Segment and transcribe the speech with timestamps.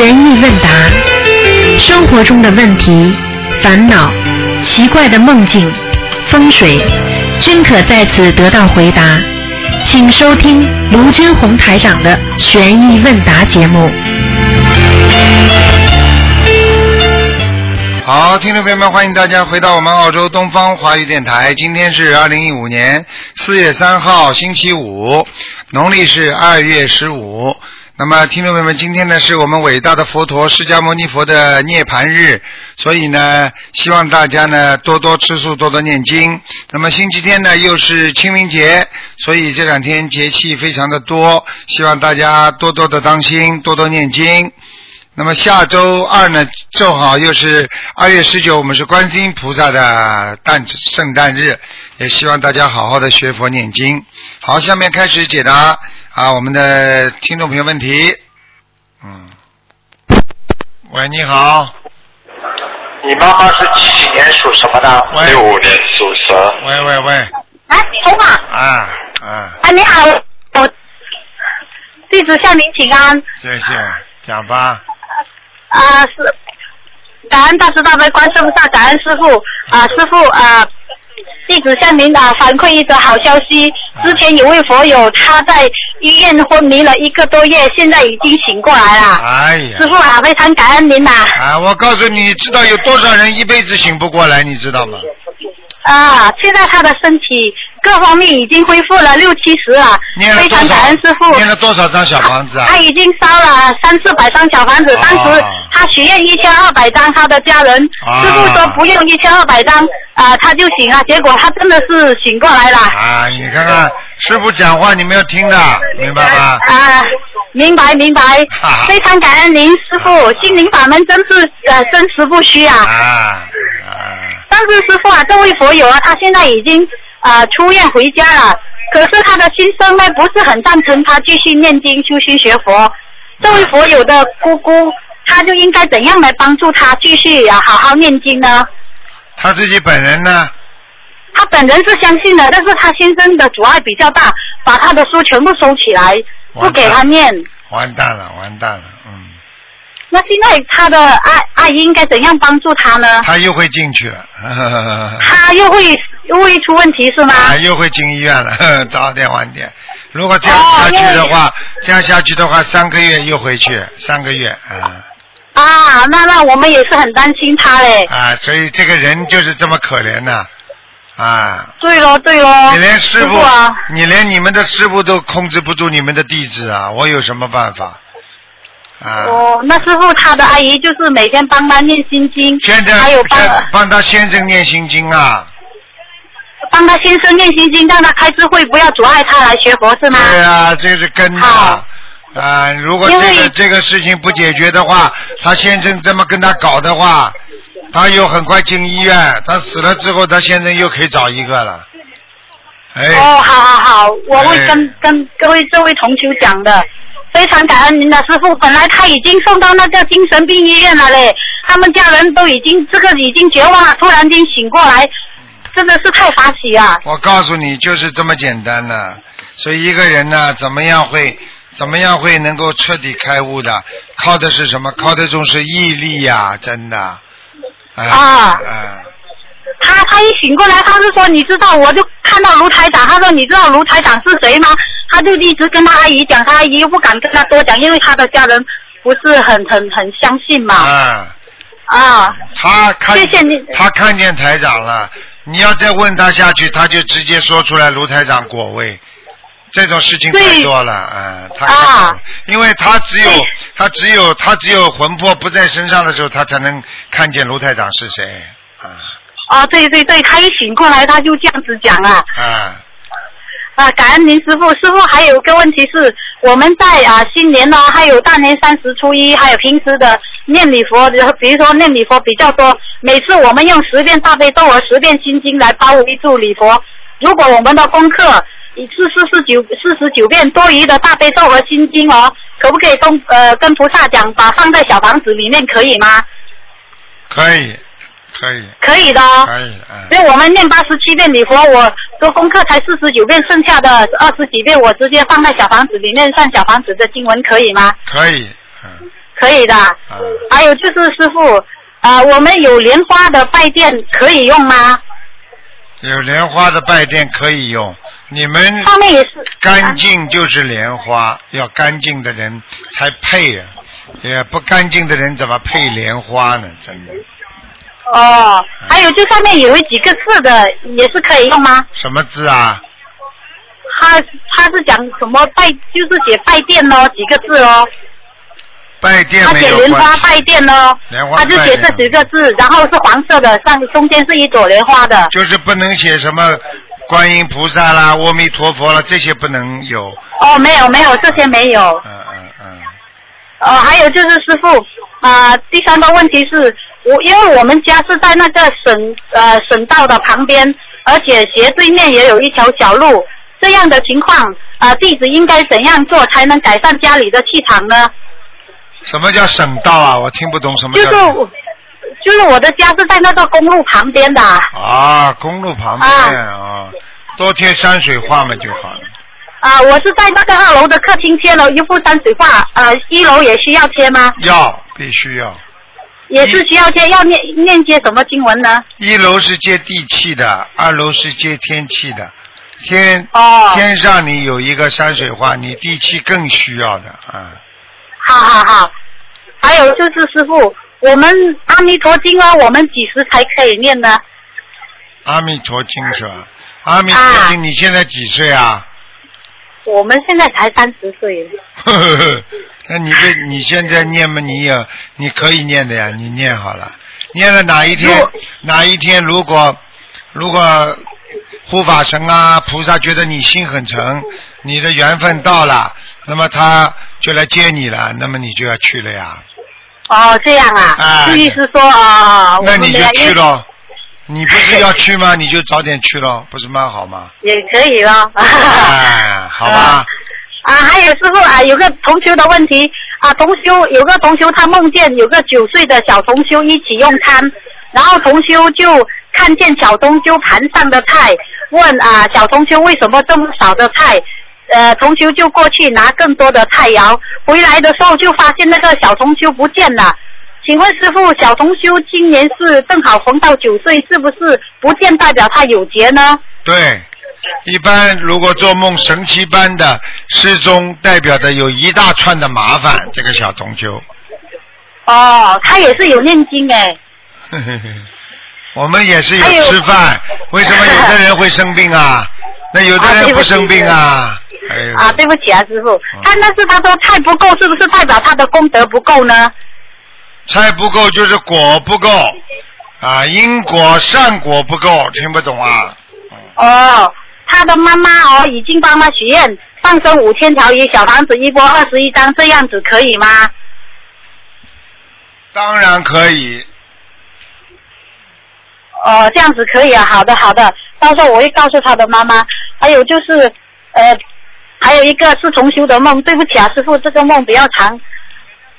[0.00, 0.68] 意问答，
[1.78, 3.12] 生活中的问题、
[3.62, 4.10] 烦恼、
[4.64, 5.70] 奇怪的梦境、
[6.28, 6.80] 风水，
[7.40, 9.20] 均可在此得到回答。
[9.84, 13.90] 请收听卢军红台长的悬疑问答节目。
[18.04, 21.54] 好，听众朋友们，欢迎大家回到我们澳洲东方华语电台。
[21.54, 23.04] 今天是二零一五年
[23.36, 25.26] 四月三号，星期五，
[25.70, 27.54] 农历是二月十五。
[28.02, 32.42] 那么，听众朋友们，今天呢是我们伟大的佛陀释迦牟尼佛的涅盘日，
[32.76, 36.40] 所以呢，希望大家呢多多吃素，多多念经。
[36.72, 38.88] 那么星期天呢又是清明节，
[39.18, 44.50] 所以这两天节气非常的多，希望大家多多的当心，多多念经。
[45.14, 51.56] 那么下周二呢，正好又是二月十九，我们是观世音菩萨的诞圣诞日，
[51.98, 54.04] 也希望大家好好的学佛念经。
[54.40, 55.78] 好，下面开始解答
[56.14, 58.14] 啊我们的听众朋友问题。
[59.02, 59.30] 嗯，
[60.90, 61.74] 喂，你好，
[63.08, 65.08] 你妈妈是几几年属什么的？
[65.16, 66.54] 喂六五年属蛇。
[66.66, 67.14] 喂喂喂，
[67.68, 68.26] 啊，通啊！
[68.52, 68.88] 啊
[69.22, 69.28] 啊，
[69.62, 70.04] 啊，你好，
[70.52, 70.68] 我
[72.10, 73.22] 弟子向您请安。
[73.40, 73.64] 谢谢，
[74.26, 74.84] 讲吧。
[75.68, 76.34] 啊，是
[77.30, 79.42] 感恩大慈大悲观世菩萨，感恩师傅
[79.74, 80.66] 啊，师傅啊，
[81.48, 83.72] 弟子向您啊反馈一则好消息。
[84.04, 85.70] 之前有位佛友他在
[86.02, 89.20] 医院昏迷了一个多月，现在已经醒过来了。
[89.24, 94.98] 哎呀师，傅啊，非常感恩您呐、啊，我告诉你，你知道有多少人一辈子醒不过来，你知道吗？
[95.82, 96.32] 啊！
[96.40, 97.52] 现在他的身体
[97.82, 101.30] 各方面已经恢复了六七十了，念了多非常感恩师傅。？
[101.34, 102.66] 念了多少张小房子啊？
[102.68, 112.78] 他已经烧了三四百张小房子，哦当时他许愿一千二百张，他的家人、啊师傅说不用一千二百张，啊、他就醒了，结果他真的是醒过来了。
[112.78, 115.56] 啊，你看看师傅讲话，你们要听的，
[115.98, 116.58] 明白吗？
[116.68, 117.02] 啊，
[117.52, 118.22] 明白明白
[118.62, 122.76] 啊，非常感恩您师傅，心灵法门真是呃真实不虚啊。
[122.76, 123.42] 啊
[123.84, 123.92] 啊，
[124.52, 126.86] 但是师傅啊，这位佛友啊，他现在已经
[127.20, 128.54] 啊、呃出院回家了，
[128.92, 132.92] 可是他的心声呢不是很赞成他继续念经修心学佛。
[133.40, 134.92] 这位佛友的姑姑，
[135.24, 138.62] 他就应该怎样来帮助他继续啊好好念经呢？
[139.36, 140.48] 他自己本人呢？
[141.34, 144.30] 他本人是相信的，但是他先生的阻碍比较大，
[144.64, 146.14] 把他的书全部收起来，
[146.52, 147.32] 不给他念。
[147.70, 149.21] 完蛋了，完蛋了，嗯，
[150.12, 153.22] 那现在他的阿阿姨应该怎样帮助他呢？
[153.22, 154.26] 他又会进去了，
[155.22, 157.32] 他又会又会出问题是吗？
[157.32, 159.72] 啊，又会进医院了， 早点晚点。
[160.12, 161.50] 如果这样下去的话，
[161.82, 165.00] 这样下去的话，三个月又回去，三个月，啊
[165.54, 168.04] 啊，那那我们也是很担心他嘞。
[168.04, 170.44] 啊，所以这个人就是这么可怜呐、
[171.16, 177.98] 啊，对喽对喽，你连师傅，啊，你连你们的师傅都控制不住你们的弟子啊，我有什么办法？
[179.04, 183.38] 啊，哦，那师傅他的阿姨就是每天帮他念心经，现在还有帮
[183.72, 185.46] 帮他先生念心经啊，
[186.70, 190.18] 帮他先生念心经，让他开智慧，不要阻碍他来学佛是吗？
[190.30, 191.84] 对啊，这是根的好
[192.34, 192.72] 啊。
[192.74, 197.32] 如果这个这个事情不解决的话，他先生这么跟他搞的话，
[197.92, 201.86] 他又很快进医院，他死了之后，他先生又可以找一个了。
[202.94, 206.84] 哎，哦，好好好，我会哎跟、跟各位这位同修讲的，
[207.32, 208.54] 非常感恩您的师傅。
[208.56, 211.34] 本来他已经送到那个精神病医院了嘞，
[211.64, 215.08] 他们家人都已经这个已经绝望了，突然间醒过来，
[215.74, 216.98] 真的是太法喜啊。
[217.04, 219.18] 我告诉你，就是这么简单的。
[219.56, 221.38] 所以一个人呢，怎么样会
[221.74, 223.82] 怎么样会能够彻底开悟的？
[224.16, 224.90] 靠的是什么？
[224.92, 227.18] 靠的就是毅力呀、真的。
[227.94, 229.04] 哎、啊哎
[229.80, 234.68] 他他一醒过来，他是说你知道，我就看到卢台长，他说你知道卢台长是谁吗？
[235.12, 238.64] 他就一直跟他阿姨讲，他阿姨又不敢跟他多讲，因为他的家人
[239.02, 240.74] 不是很很很相信嘛。
[240.74, 241.36] 啊，
[241.86, 245.08] 啊，他看谢谢你他看见台长了。
[245.44, 248.98] 你要再问他下去，他就直接说出来卢台长果位。
[249.72, 252.14] 这种事情太多了，啊，他啊
[252.46, 253.30] 因为他只有
[253.74, 258.44] 他只有他只有魂魄不在身上的时候，他才能看见卢台长是谁，
[258.82, 258.92] 啊
[259.48, 262.22] 哦，对对对，他一醒过来他就这样子讲啊。
[262.36, 262.76] 啊，
[263.74, 264.68] 啊，感恩您师傅。
[264.74, 271.10] 师傅还有个问题是，我们在啊新年呢，还有大年三十初一，还有平时的念礼佛，
[271.40, 276.82] 比如说念礼佛比较多，每次我们用十遍大悲咒和十遍心经来包围住礼佛。
[277.20, 286.22] 如果我们的功课一次四十九四十九遍多余的大悲咒和心经哦，可不可以跟呃跟菩萨讲，把放在小房子里面可以吗？
[287.28, 287.74] 可以，
[288.40, 289.46] 可以，可以的哦。
[289.46, 297.92] 可以，嗯所以我们念八十七遍礼佛，我做功课才四十九遍，剩下的二十几遍我直接放在小房子里面，上小房子的经文可以吗？
[298.06, 298.48] 可以，
[298.84, 299.74] 嗯，可以的。
[300.10, 300.18] 嗯，
[300.50, 301.64] 还有就是师傅，
[302.00, 305.00] 啊，我们有莲花的拜垫可以用吗？
[306.00, 307.94] 有莲花的拜垫可以用，
[308.28, 309.30] 你们上面也是
[309.60, 313.66] 干净就是莲花，要干净的人才配啊，
[314.22, 316.68] 也不干净的人怎么配莲花呢？
[316.80, 317.12] 真的，
[318.12, 321.86] 哦，还有这上面有几个字的也是可以用吗？
[321.92, 322.80] 什么字啊？
[324.00, 324.20] 他
[324.52, 327.86] 他是讲什么拜，就是写拜殿哦，几个字哦。
[329.00, 329.68] 拜殿他写。
[329.70, 335.28] 莲花拜殿哦莲，花他就写这几个字，然后是黄色的，上中间是一朵莲花的。
[335.30, 336.56] 就是不能写什么
[337.08, 340.16] 观音菩萨啦、阿弥陀佛啦，这些不能有。
[340.40, 341.80] 哦，没有没有，这些没有。
[342.04, 342.82] 嗯嗯嗯，
[343.60, 344.86] 哦，还有就是师傅
[345.22, 350.74] 啊、第三个问题是我因为我们家是在那个省呃省道的旁边，
[351.04, 353.24] 而且斜对面也有一条小路，
[353.60, 354.36] 这样的情况
[354.78, 358.10] 啊、弟子应该怎样做才能改善家里的气场呢？
[359.04, 360.18] 什么叫省道啊？
[360.18, 361.48] 我听不懂什么就是我
[362.24, 364.42] 就是我的家是在那个公路旁边的。
[364.42, 366.90] 啊，公路旁边啊，
[367.36, 369.00] 多贴山水画嘛就好了。
[369.62, 374.32] 啊、我是在那个二楼的客厅贴了一幅山水画，呃，一楼也需要贴吗？
[374.40, 375.56] 要必须要，
[376.28, 378.82] 也是需要贴，要念念些什么经文呢？
[378.96, 382.28] 一楼是接地气的，二楼是接天气的。
[382.84, 387.52] 天、哦天上你有一个山水画，你地气更需要的啊。
[388.18, 388.90] 好好好，
[389.60, 391.32] 还有就是师傅，我们
[391.66, 394.18] 阿弥陀经啊，我们几时才可以念呢？
[395.26, 396.48] 阿弥陀经是吧？
[396.82, 398.88] 阿弥陀经，啊你现在几岁啊？
[399.86, 401.48] 我们现在才三十岁，
[401.84, 402.44] 呵呵呵，
[402.88, 404.40] 那你这你现在念嘛？
[404.40, 404.86] 你也
[405.16, 406.92] 你可以念的呀，你念好了，
[407.34, 408.26] 念了哪一天
[408.62, 409.76] 哪一天如果
[410.32, 410.96] 如果
[411.66, 414.22] 护法神啊菩萨觉得你心很诚，
[414.62, 415.92] 你的缘分到了，
[416.26, 419.42] 那么他就来接你了，那么你就要去了呀，
[420.08, 423.66] 哦，这样啊，意思说啊，我那你就去咯。
[424.26, 425.34] 你不是要去吗？
[425.34, 427.30] 你就早点去咯， 不是蛮好吗？
[427.42, 428.30] 也可以咯。
[428.34, 430.04] 哎，好吧，
[430.64, 432.90] 啊，还有师傅啊，有个同修的问题
[433.20, 437.40] 啊，同修有个同修他梦见有个九岁的小同修一起用餐，
[437.92, 441.34] 然后同修就看见小同修盘上的菜，
[441.70, 444.22] 问啊小同修为什么这么少的菜？
[444.72, 450.16] 呃，同修就过去拿更多的菜肴，回来的时候就发现那个小同修不见了。
[450.64, 456.38] 请问师傅，小同修今年是正好逢到九岁，是不是不见代表他有劫呢？
[456.62, 457.02] 对，
[457.64, 463.08] 一般如果做梦神奇般的失踪，代表着有一大串的麻烦。
[463.12, 464.00] 这个小同修，
[465.06, 466.96] 哦，他也是有念经哎。
[468.74, 470.18] 我们也是有吃饭，
[470.52, 472.24] 为什么有的人会生病啊？
[472.72, 474.38] 那有的人不生病啊？
[474.96, 479.52] 啊，对不起啊，师傅，他那是他说菜不够，是不是代表他的功德不够呢？
[480.46, 482.08] 菜不够就是果不够
[483.00, 485.96] 啊，因果善果不够，听不懂啊？
[486.54, 487.14] 哦，
[487.46, 493.26] 他的妈妈哦已经帮他许愿，放生五千条鱼，小房子一波二十一张，这样子可以吗？
[495.52, 496.64] 当然可以，
[499.04, 502.44] 哦，这样子可以啊，好的好的，到时候我会告诉他的妈妈。
[502.78, 503.52] 还有就是，
[503.92, 504.18] 呃，
[504.80, 508.00] 还有一个是重修的梦，对不起啊，师傅，这个梦比较长。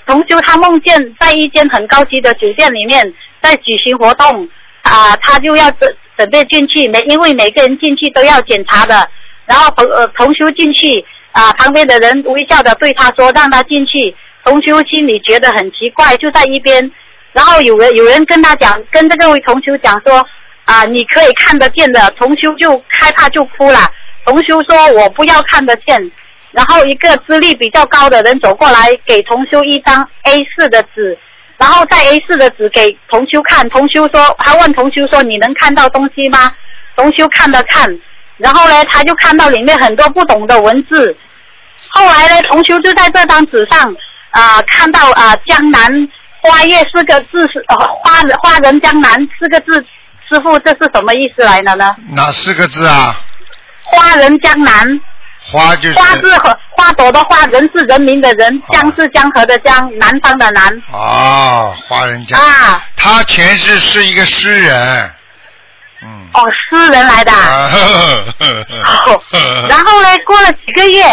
[0.05, 4.47] 同修他梦见在一间很高级的酒店里面在举行活动，
[4.81, 9.09] 啊，他就要准准备进去，每因为每个人进去都要检查的。
[9.45, 14.15] 然后同呃同修进去，啊，旁边的人微笑的对他说让他进去。
[14.43, 16.91] 同修心里觉得很奇怪，就在一边
[17.31, 20.25] 然后有人有人跟他讲，跟这个位同修讲说
[20.65, 23.79] 啊，你可以看得见的，同修就害怕就哭了。
[24.25, 26.11] 同修说我不要看得见。
[26.53, 31.17] 然后一个资历比较高的人走过来，给同修一张 A 4的纸，
[31.57, 33.67] 然后在 A 4的纸给同修看。
[33.69, 36.53] 同修说，他问同修说你能看到东西吗？
[36.95, 37.89] 同修看了看，
[38.37, 41.17] 然后呢，他就看到里面很多不懂的文字。
[41.89, 43.95] 后来呢，同修就在这张纸上
[44.29, 45.89] 啊、看到啊、江南
[46.39, 49.83] 花月四个字是呃花花人江南四个字，
[50.29, 51.95] 师傅这是什么意思来的呢？
[52.11, 53.15] 哪四个字啊？
[53.81, 55.01] 花人江南，
[55.45, 60.81] 花就是花是和花朵的花，人是人民的人，江是江河的江，南方的南。
[60.91, 62.37] 哦，花人家。
[62.37, 65.11] 啊，他前世是一个诗人，
[66.01, 66.27] 嗯。
[66.33, 67.31] 哦，诗人来的。
[67.31, 67.37] 啊。
[67.37, 67.93] 啊呵呵
[68.39, 68.63] 呵
[69.05, 71.03] 呵呵然后呢，过了几个月，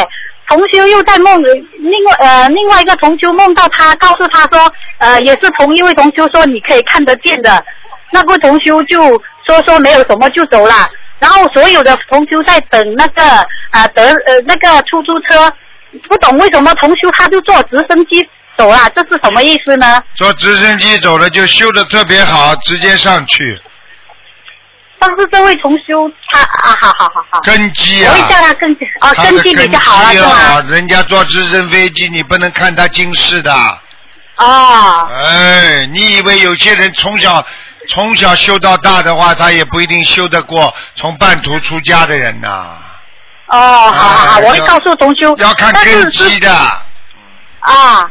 [0.48, 7.62] 同修又在梦里，另外呃另外一个同修梦到他，告诉他说，呃也是同一位同修说你可以看得见的，
[8.12, 9.02] 那个同修就
[9.46, 10.88] 说说没有什么就走了，
[11.20, 13.22] 然后所有的同修在等那个
[13.70, 15.52] 啊、德呃那个出租车，
[16.08, 20.02] 不懂为什么同修他就坐直升机走了，这是什么意思呢？
[20.14, 23.60] 坐直升机走了就修的特别好，直接上去，
[24.98, 28.28] 但是这位同修他啊，好好好好，根基啊我会。
[28.28, 30.66] 叫他更哦，他的根基比较好了是根基啊吗？
[30.68, 33.52] 人家坐直升飞机，你不能看他近视的。
[34.36, 37.46] 哦，哎，你以为有些人从小
[37.88, 42.76] 从小修到大的话，他也不一定修得过从半途出家的人呐、
[43.46, 45.34] 哦，好好好，我会告诉同修。
[45.38, 46.52] 要看根基的。
[47.60, 48.10] 啊，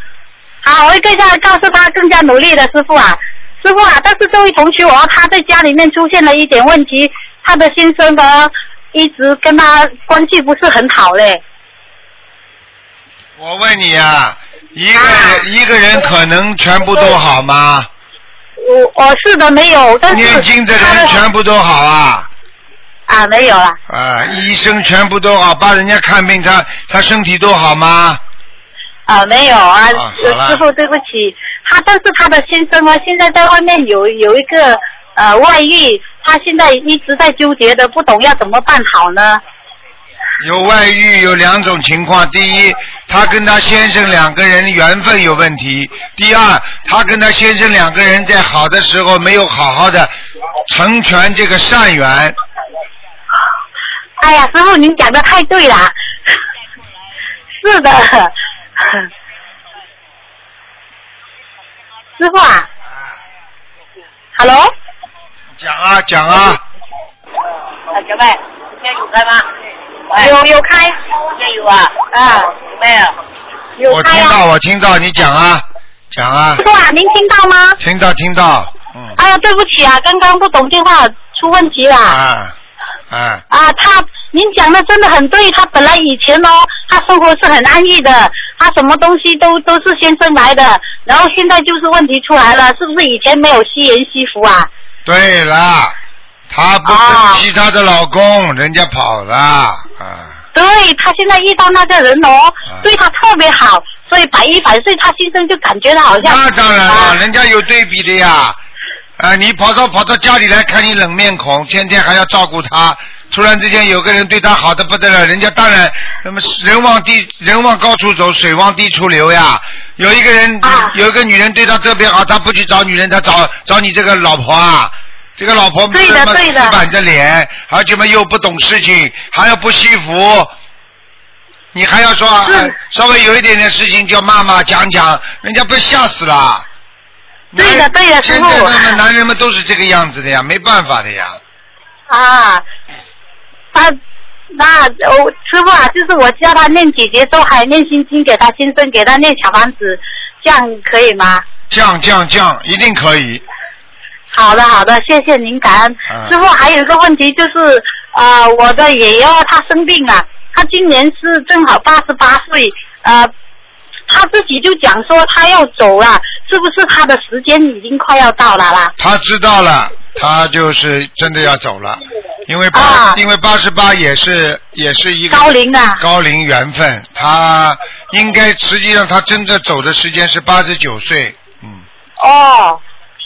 [0.63, 3.17] 好，我会更加告诉他更加努力的师傅啊，
[3.63, 7.11] 师傅啊，但是这位同学哦，他在家里面出现了一点问题，
[7.43, 8.49] 他的先生呢
[8.91, 11.41] 一直跟他关系不是很好嘞。
[13.37, 14.37] 我问你啊，
[14.73, 15.05] 一个啊
[15.43, 17.85] 人、一个人可能全部都好吗？
[18.67, 22.29] 我我是的没有，但是念经的人全部都好啊。
[23.05, 28.19] 啊没有了啊，医生全部都好，帮人家看病，他他身体都好吗？
[29.05, 31.35] 啊没有啊，啊师傅对不起，
[31.67, 34.79] 他但是他的先生啊现在在外面有有一个
[35.15, 39.41] 呃外遇，他现在一直在纠结的，不懂要怎么办好呢？
[40.47, 42.73] 有外遇有两种情况，第一，
[43.07, 50.09] 她跟她先生两个人缘分有问题；第二，她跟她先生两个人在好的时候没有好好的
[50.69, 52.35] 成全这个善缘。
[54.21, 55.75] 哎呀，师傅您讲的太对了，
[57.65, 57.91] 是的，
[62.17, 62.69] 师傅啊
[64.37, 64.73] ，Hello，
[65.57, 66.57] 讲啊讲啊，啊，
[68.07, 68.39] 小妹，
[68.71, 69.31] 今天有在吗？
[70.29, 70.87] 有有开。
[70.87, 71.85] 也有啊？
[72.13, 72.43] 啊，
[72.81, 73.93] 没有？
[73.93, 75.61] 我听到我听到你讲啊。
[76.09, 76.55] 讲啊。
[76.57, 77.73] 师，傅啊，您听到吗？
[77.79, 79.13] 听到听到，嗯。
[79.17, 81.07] 哎呀，对不起啊，刚刚不懂电话
[81.39, 81.95] 出问题了。
[81.95, 82.55] 啊
[83.09, 83.39] 啊。
[83.47, 86.49] 啊，他您讲的真的很对，他本来以前哦，
[86.89, 94.67] 他生活是很安逸的，他什么东西都都是先生来的，然后现在就是问题出来了，是不是以前没有惜人惜福啊？
[95.05, 95.55] 对了，
[96.49, 99.75] 她不啊珍惜她的老公，人家跑了啊。
[100.53, 108.53] 对她现在遇到那个人哦，啊对她特别好，所以百依百顺，她心生就感觉到好像那当然了，啊人家有对比的呀。
[109.17, 112.97] 啊，你跑到跑到家里来看你冷面孔，天天还要照顾她，
[113.31, 115.91] 突然之间有个人对他好的不得了，人家当然
[116.23, 119.59] 那么人往低人往高处走，水往低处流呀。
[119.97, 124.89] 有一个人、啊有一个女人对他特别好，他不去找女人，他找找你这个老婆啊。
[125.39, 130.45] 这个老婆对的对的死板着脸，而且嘛又不懂事情，还要不惜福，
[131.71, 132.27] 你还要说、
[132.89, 136.65] 稍微有一点点事情叫骂骂讲讲，人家被吓死了。
[137.55, 141.25] 对的对的师现在傅他们男人们都是这个样子的呀，没办法的呀。
[142.07, 142.61] 啊，
[143.73, 143.89] 他
[144.49, 149.97] 那我师傅啊，就是我叫他念姐姐咒，还念心经给他先生，给他念小房子，
[150.43, 151.41] 这样可以吗？
[151.69, 153.41] 降降降，一定可以。
[154.35, 155.91] 好的，好的，谢谢您，感恩。
[156.11, 157.83] 嗯师傅还有一个问题就是，
[158.15, 162.71] 呃，我的爷爷哦他生病了，他今年是正好八十八岁，
[163.01, 163.27] 呃，
[164.07, 166.19] 他自己就讲说他要走了，
[166.49, 168.93] 是不是他的时间已经快要到了啦？
[168.97, 171.97] 他知道了，他就是真的要走了，
[172.47, 177.77] 因为八、啊因为八十八也是也是一个高龄啊高龄缘分，他
[178.11, 181.81] 应该实际上他真正走的时间是八十九岁，嗯
[182.21, 182.79] 哦，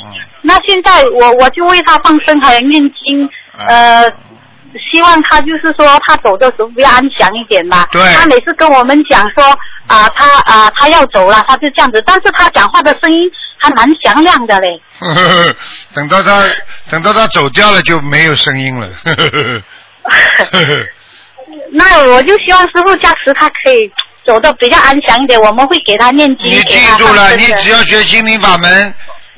[0.03, 0.13] 嗯。
[0.41, 4.12] 那现在我我就为他放生还有念经，呃，
[4.91, 7.88] 希望他就是说他走的时候不要安详一点吧。
[7.91, 9.43] 对他每次跟我们讲说
[9.86, 14.81] 啊、他啊、他要走了，他就这样子，但是他讲话的声音还蛮响亮的嘞。
[15.00, 15.55] 呵呵呵
[15.93, 16.43] 等到他
[16.89, 18.89] 等到他走掉了就没有声音了。
[21.72, 23.91] 那我就希望师傅加持他可以
[24.25, 28.93] 走的比较安详一点，我们会给他念经，你记住了，你只要学心灵法门，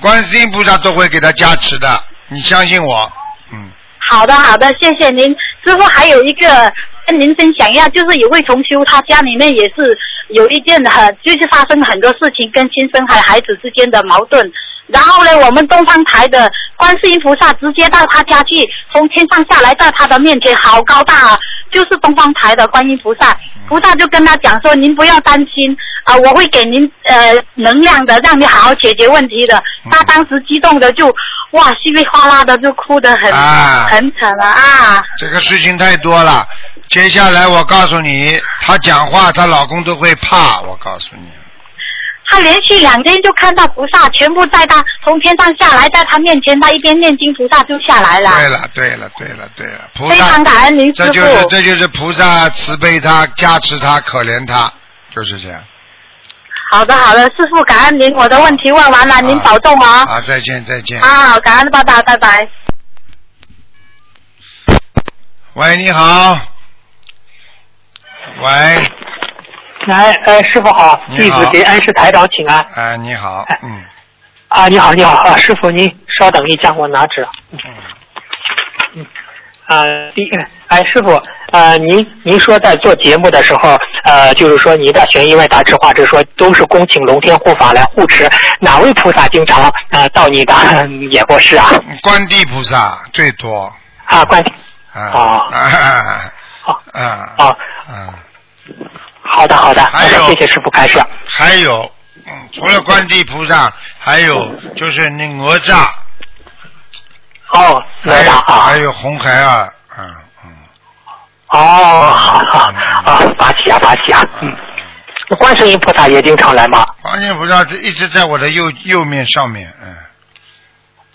[0.05, 1.87] 观世音菩萨都会给他加持的，
[2.27, 3.11] 你相信我。
[3.51, 5.35] 嗯，好的，好的，谢谢您。
[5.63, 6.71] 师傅还有一个
[7.07, 9.97] 跟您分享一下，就是有位同修，他家里面也是
[10.29, 14.45] 有一件很，就是发生很多事情，跟亲生孩孩子之间的矛盾。
[14.87, 21.37] 然后呢，我们东方台的观世音菩萨直接到他家去，从天上下来，在他的面前，好高大啊！
[21.71, 23.35] 就是东方台的观音菩萨，
[23.67, 31.07] 菩萨就跟他讲说：“您不要担心啊、我会给您呃能量的，让你好好解决问题的。”他当时激动的就
[31.51, 35.03] 哇稀里哗啦的就哭得很、啊很惨了啊！
[35.17, 36.45] 这个事情太多了。
[36.89, 41.27] 接下来我告诉你，她讲话她老公都会怕，我告诉你。
[42.27, 48.31] 他连续两天就看到菩萨全部在他从天上下来，在他面前，他一边念经，菩萨就下来了。
[48.35, 51.45] 对了，对了，对了，对了，菩非常，感恩您师这就是。
[51.49, 54.71] 这就是菩萨慈悲他、加持他、可怜他，
[55.15, 55.63] 就是这样。
[56.71, 60.05] 好的好的，师傅感恩您，我的问题问完了，您保重啊。
[60.05, 60.99] 好，再见再见。
[61.01, 62.49] 好，感恩爸爸拜拜。
[65.53, 66.37] 喂，你好。
[68.41, 68.91] 喂，
[69.87, 72.65] 来，哎，师傅好，弟子给恩师台长请安。
[72.75, 73.83] 哎，你好，嗯
[74.47, 77.27] 啊，你好，你好，啊，师傅您稍等一下，我拿纸。
[77.51, 79.05] 嗯，
[79.65, 79.83] 啊，
[80.15, 80.23] 第，
[80.67, 88.27] 哎，师傅，呃，您您说在做节目的时候，呃，就是说您的悬疑问答直话直说都是恭请龙天护法来护持，
[88.59, 90.53] 哪位菩萨经常呃到你的
[91.09, 91.69] 演播室啊？
[92.01, 93.71] 观地菩萨最多。
[94.05, 94.41] 啊，关
[94.93, 95.19] 啊哦
[95.51, 96.31] 啊啊
[96.65, 98.19] 哦啊哦，啊！
[99.27, 101.01] 好的好的，还有，谢谢师傅开示。
[101.27, 101.91] 还有，
[102.25, 105.87] 嗯，除了观地菩萨，还有就是那哪吒，
[107.51, 110.15] 哦，哪还有吒啊还，有红孩儿，嗯
[110.45, 110.51] 嗯
[111.47, 111.57] 哦，
[112.13, 112.71] 好好
[113.05, 114.55] 啊，八喜啊八喜啊，嗯，
[115.29, 116.85] 那观世音菩萨也经常来吗？
[117.01, 119.95] 观世音菩萨是一直在我的右右面上面，嗯。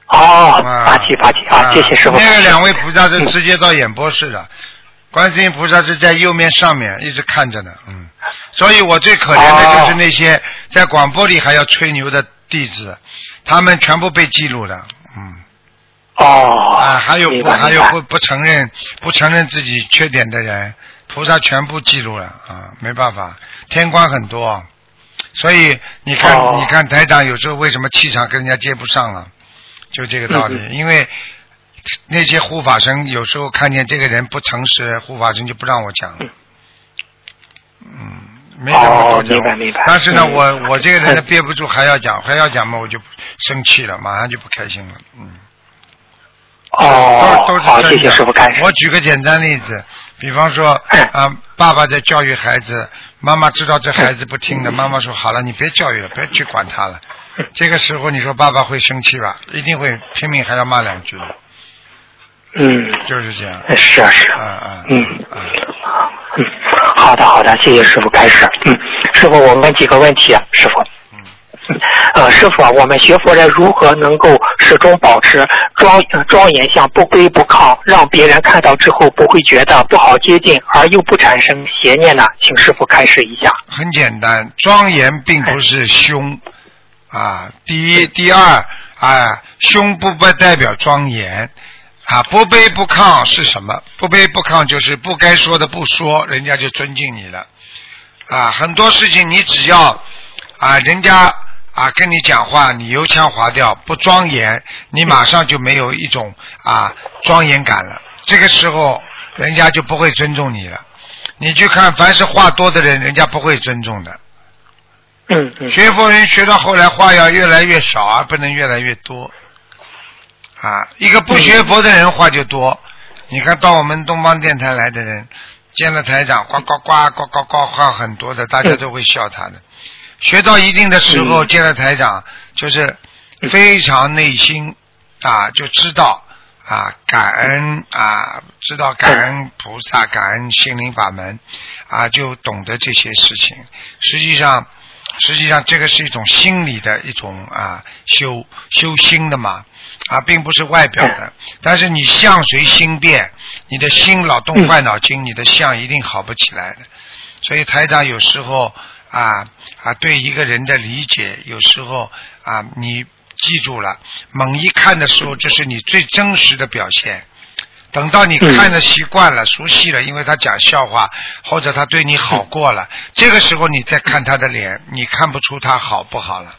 [0.09, 2.19] 哦，八起八起啊，谢谢师傅。
[2.19, 4.49] 那个两位菩萨是嗯直接到演播室的，
[5.11, 8.09] 观世音菩萨是在右面上面一直看着呢，嗯。
[8.53, 10.41] 所以我最可怜的就是那些
[10.71, 12.97] 在广播里还要吹牛的弟子，
[13.45, 14.87] 他们全部被记录了，
[15.17, 15.35] 嗯。
[16.17, 20.75] 哦，啊，还有不还有不不承认不承认自己缺点的人，
[21.07, 23.39] 菩萨全部记录了啊，没办法，
[23.69, 24.63] 天官很多，
[25.35, 26.57] 所以你看、哦。
[26.59, 29.29] 你看台长有时候为什么气场跟人家接不上了，
[29.93, 30.73] 就这个道理，嗯。
[30.75, 31.09] 因为
[32.07, 36.19] 那些护法神有时候看见这个人不诚实，护法神就不让我讲了。
[37.85, 38.21] 嗯，
[38.59, 39.37] 没什么多哦讲。
[39.37, 43.01] 明白明白但是呢，嗯我我这个人呢憋不住，还要讲，还要讲嘛，我就
[43.39, 44.95] 生气了，马上就不开心了。
[45.19, 45.31] 嗯。
[46.73, 47.91] 哦，好，都都是真的。
[47.91, 48.61] 谢谢师傅开示。
[48.63, 49.85] 我举个简单例子，
[50.19, 57.01] 比方说嗯啊，爸爸在教育孩子，妈妈知道这孩子不听的，妈妈说好了，你别教育了，别去管他了。
[57.55, 59.37] 这个时候你说爸爸会生气吧？
[59.53, 61.37] 一定会拼命还要骂两句的，
[62.55, 63.55] 嗯，就是这样。
[63.77, 65.39] 是啊是啊嗯啊！
[66.37, 66.45] 嗯，
[66.97, 68.45] 好的好的，谢谢师傅开始。
[68.65, 68.77] 嗯，
[69.13, 70.81] 师傅，我问几个问题啊，师傅。
[71.13, 71.19] 嗯
[72.15, 82.27] 呃，师傅啊，我们学佛人如何能够始终保持庄呃庄严相，不卑不亢，让别人看到之后不会觉得不好接近，而又不产生邪念呢？
[82.43, 83.53] 请师傅开示一下。
[83.69, 86.41] 很简单，庄严并不是凶
[87.11, 87.53] 啊。
[87.65, 88.65] 第一，第二
[88.99, 91.49] 啊，凶不不代表庄严
[92.13, 93.83] 啊，不卑不亢是什么？
[93.97, 97.47] 不卑不亢就是不该说的不说，人家就尊敬你了
[98.27, 98.51] 啊。
[98.51, 100.03] 很多事情你只要
[100.59, 101.33] 啊，人家
[101.73, 106.93] 啊跟你讲话，你油腔滑调，不庄严，你马上就没有一种啊
[107.23, 108.03] 庄严感了。
[108.23, 109.01] 这个时候，
[109.37, 110.85] 人家就不会尊重你了。
[111.39, 114.21] 你去看，凡是话多的人，人家不会尊重的。
[115.29, 119.31] 嗯嗯学佛人学到后来，话要越来越少，而不能越来越多。
[120.61, 122.79] 啊，一个不学佛的人话就多。
[123.29, 125.27] 你看到我们东方电台来的人，
[125.75, 129.63] 见了台长，呱呱呱呱呱呱话很多的，大家都会笑他的。
[130.19, 132.23] 学到一定的时候，嗯见了台长，
[132.57, 132.97] 就是
[133.49, 134.75] 非常内心
[135.23, 136.23] 啊，就知道
[136.67, 141.39] 啊感恩啊，知道感恩菩萨，感恩心灵法门
[141.89, 143.57] 啊，就懂得这些事情。
[144.01, 144.67] 实际上，
[145.21, 149.65] 实际上这个是一种心理的一种啊修修心的嘛
[150.11, 151.33] 啊，并不是外表的。
[151.63, 153.31] 但是你相随心变，
[153.69, 156.81] 你的心老动坏脑筋，你的相一定好不起来的。
[157.43, 158.75] 所以台长有时候
[159.09, 159.47] 啊
[159.83, 162.11] 啊对一个人的理解，有时候
[162.43, 163.05] 啊你
[163.37, 164.01] 记住了，
[164.33, 167.25] 猛一看的时候，这是你最真实的表现。
[167.93, 171.09] 等到你看的习惯了、熟悉了，因为他讲笑话
[171.45, 176.55] 或者他对你好过了，这个时候你再看他的脸，你看不出他好不好了。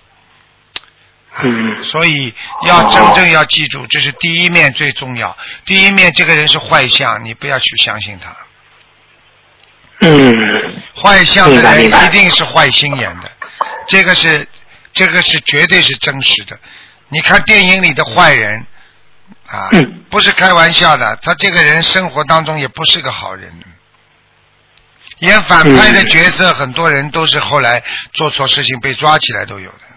[1.44, 2.34] 嗯所以
[2.68, 5.38] 要真正要记住，这是第一面最重要。
[5.66, 8.36] 第一面这个人是坏相，你不要去相信他。
[10.02, 10.36] 嗯
[10.96, 13.32] 坏相的人一定是坏心眼的，
[13.88, 14.48] 这个是
[14.94, 16.60] 这个是绝对是真实的。
[17.08, 18.66] 你看电影里的坏人
[19.48, 23.54] 啊，嗯不是开玩笑的，他这个人生活当中也不是个好人。
[25.20, 29.91] 演反派的角色，很多人都是后来做错事情被抓起来都有的。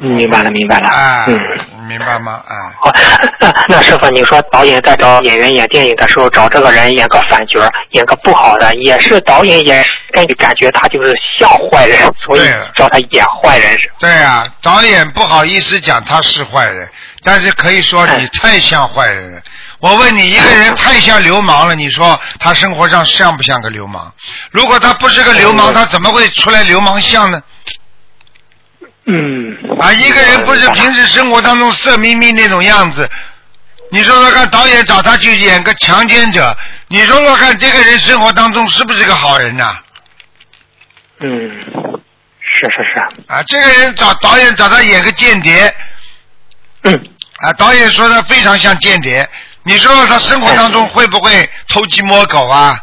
[0.00, 0.88] 明白了明白了。
[0.88, 1.40] 啊，嗯。
[1.86, 2.42] 明白吗？
[2.48, 2.92] 啊，好，
[3.38, 7.60] 那 那师傅，你说导演在找演员演电影的时候，找这个人演个反角，
[7.92, 13.88] 演个不好的，也是导演也根据感觉他就是像坏人，所以对了叫他演坏人是。
[14.00, 16.90] 对啊，导演不好意思讲他是坏人，
[17.22, 19.40] 但是可以说你太像坏人了。
[19.78, 24.12] 我问你，一个人太像流氓了，你说他生活上像不像个流氓？
[24.50, 27.40] 如果他不是个流氓，他怎么会出来流氓相呢？
[29.06, 29.78] 嗯。
[29.80, 33.08] 啊，一个人不是平时生活当中色眯眯那种样子，
[33.90, 36.56] 你说说看，导演找他去演个强奸者，
[36.88, 39.78] 你说说看，这个人生活当中是不是个好人呐、
[41.20, 41.50] 嗯，
[42.40, 43.42] 是是是，啊？
[43.46, 45.74] 这个人找导演找他演个间谍，
[46.82, 49.28] 嗯，啊，导演说他非常像间谍，
[49.62, 52.78] 你说说他生活当中会不会偷鸡摸狗啊？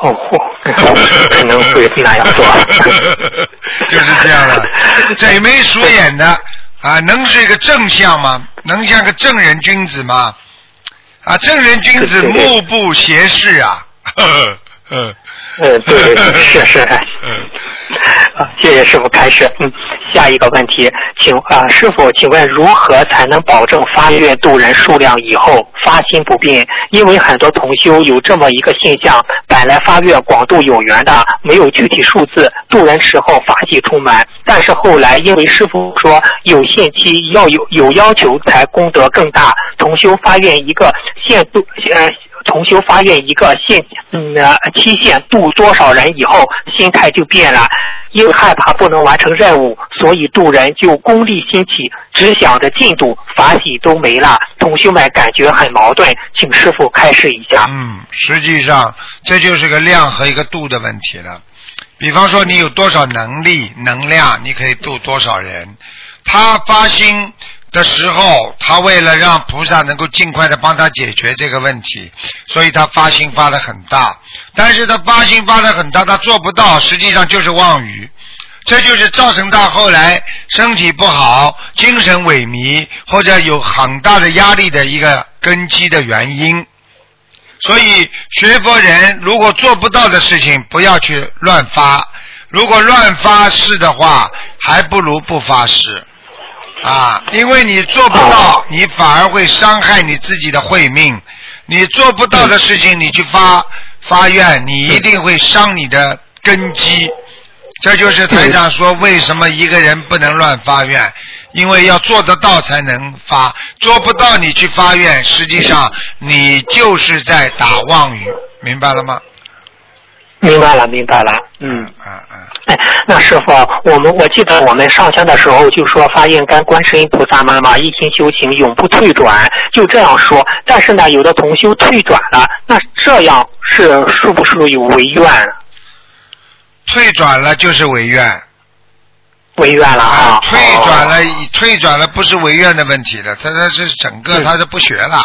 [0.00, 0.14] 哦，
[0.62, 2.44] 可能会那样做。
[3.86, 6.40] 就是这样的，贼眉鼠眼的
[6.80, 8.42] 啊，能是一个正相吗？
[8.64, 10.34] 能像个正人君子吗？
[11.24, 13.84] 啊，正人君子目不斜视啊。
[14.16, 14.56] 嗯
[15.60, 16.88] 嗯，对，是是。
[18.36, 19.50] 啊，谢谢师傅开始。
[19.58, 19.70] 嗯，
[20.12, 26.66] 下一个问题，请啊，师傅，请问如何才能保证发愿度人数量以后发心不变？
[26.90, 31.12] 因为很多同修有这么一个现象，本来发愿广度有缘的，
[31.42, 40.92] 没有具体数字，度人时候法喜充满，但是后来因为师傅说有限期要有有要求才功德更大，同修发愿一个
[41.24, 42.08] 限度呃。
[42.48, 44.34] 同修发愿一个限嗯
[44.74, 47.66] 期限度多少人以后，心态就变了，
[48.12, 54.38] 因为害怕不能完成任务，所以渡人就功利心起，只想着进度，法喜都没了。
[54.58, 57.66] 同修们感觉很矛盾，请师傅开示一下。
[57.70, 61.42] 嗯，实际上这就是个量和一个度的问题了。
[61.98, 65.76] 比方说，你有多少能力、能量，你可以度多少人。
[66.24, 67.32] 他发心
[67.70, 72.10] 的时候，他为了让菩萨能够尽快的帮他解决这个问题，
[72.46, 74.18] 所以他发心发的很大。
[74.54, 78.10] 但是他发心发的很大，他做不到，实际上就是妄语。
[78.64, 86.66] 这就是造成他后来身体不好、精神萎靡或者有很大的压力的一个根基的原因。
[87.60, 92.06] 所以学佛人如果做不到的事情，不要去乱发。
[92.50, 96.06] 如果乱发誓的话，还不如不发誓
[96.82, 101.20] 啊，因为你做不到，你反而会伤害你自己的慧命。
[101.66, 103.64] 你做不到的事情，你去发
[104.00, 107.10] 发愿，你一定会伤你的根基。
[107.82, 111.12] 这就是台长说，为什么一个人不能乱发愿？
[111.52, 118.26] 因为要做得到才能发，做不到你去发愿，实际上你就是在打妄语，
[118.62, 119.20] 明白了吗？
[120.40, 121.36] 明白了，明白了。
[121.60, 121.84] 嗯。
[121.84, 122.38] 嗯嗯。
[122.66, 123.52] 哎，那师傅，
[123.84, 130.46] 我们我记得我们上香的时候就说发愿跟观世音菩萨妈妈一心修行，永不退转，就这样说。
[130.64, 135.24] 但是呢，有的同修退转了，那这样是是不是有违愿？
[136.92, 138.42] 退转了就是违愿。
[139.56, 140.40] 违愿了啊！
[140.42, 141.16] 退转了，
[141.52, 145.20] 退转了不是违愿的问题了，他他是整个他是不学了。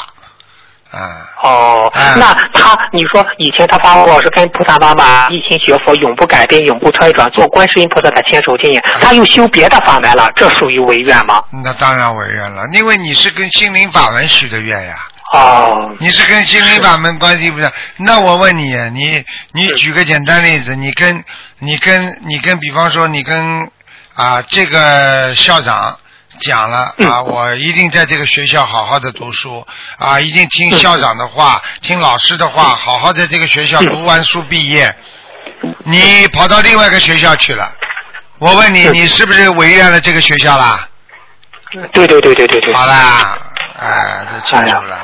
[0.94, 1.28] 啊。
[1.42, 11.42] 哦，啊那他，你说以前他发过是跟菩萨妈妈一心学佛，永不改变，永不退转，做观世音菩萨的千手千眼，他又修别的法门了，这属于违愿吗？
[11.64, 14.96] 那当然违愿了，因为你是跟心灵法门许的愿呀。
[15.34, 15.94] 哦。
[16.00, 17.70] 你是跟心灵法门关系不是？
[17.98, 21.24] 那我问你，你你举个简单例子，你跟
[21.60, 23.70] 你跟你跟，比方说你跟
[24.14, 25.98] 啊这个校长。
[26.40, 29.66] 讲了啊，我一定在这个学校好好的读书
[29.98, 34.96] 啊，一定听校长的话，听老师的话，好好在这个学校读完书毕业。
[35.86, 37.72] 你跑到另外一个学校去了，
[38.40, 40.88] 我问你，你是不是违愿了这个学校啦？
[41.92, 42.74] 对对对对对对。
[42.74, 43.38] 好啦，
[43.80, 44.98] 哎，这清楚了。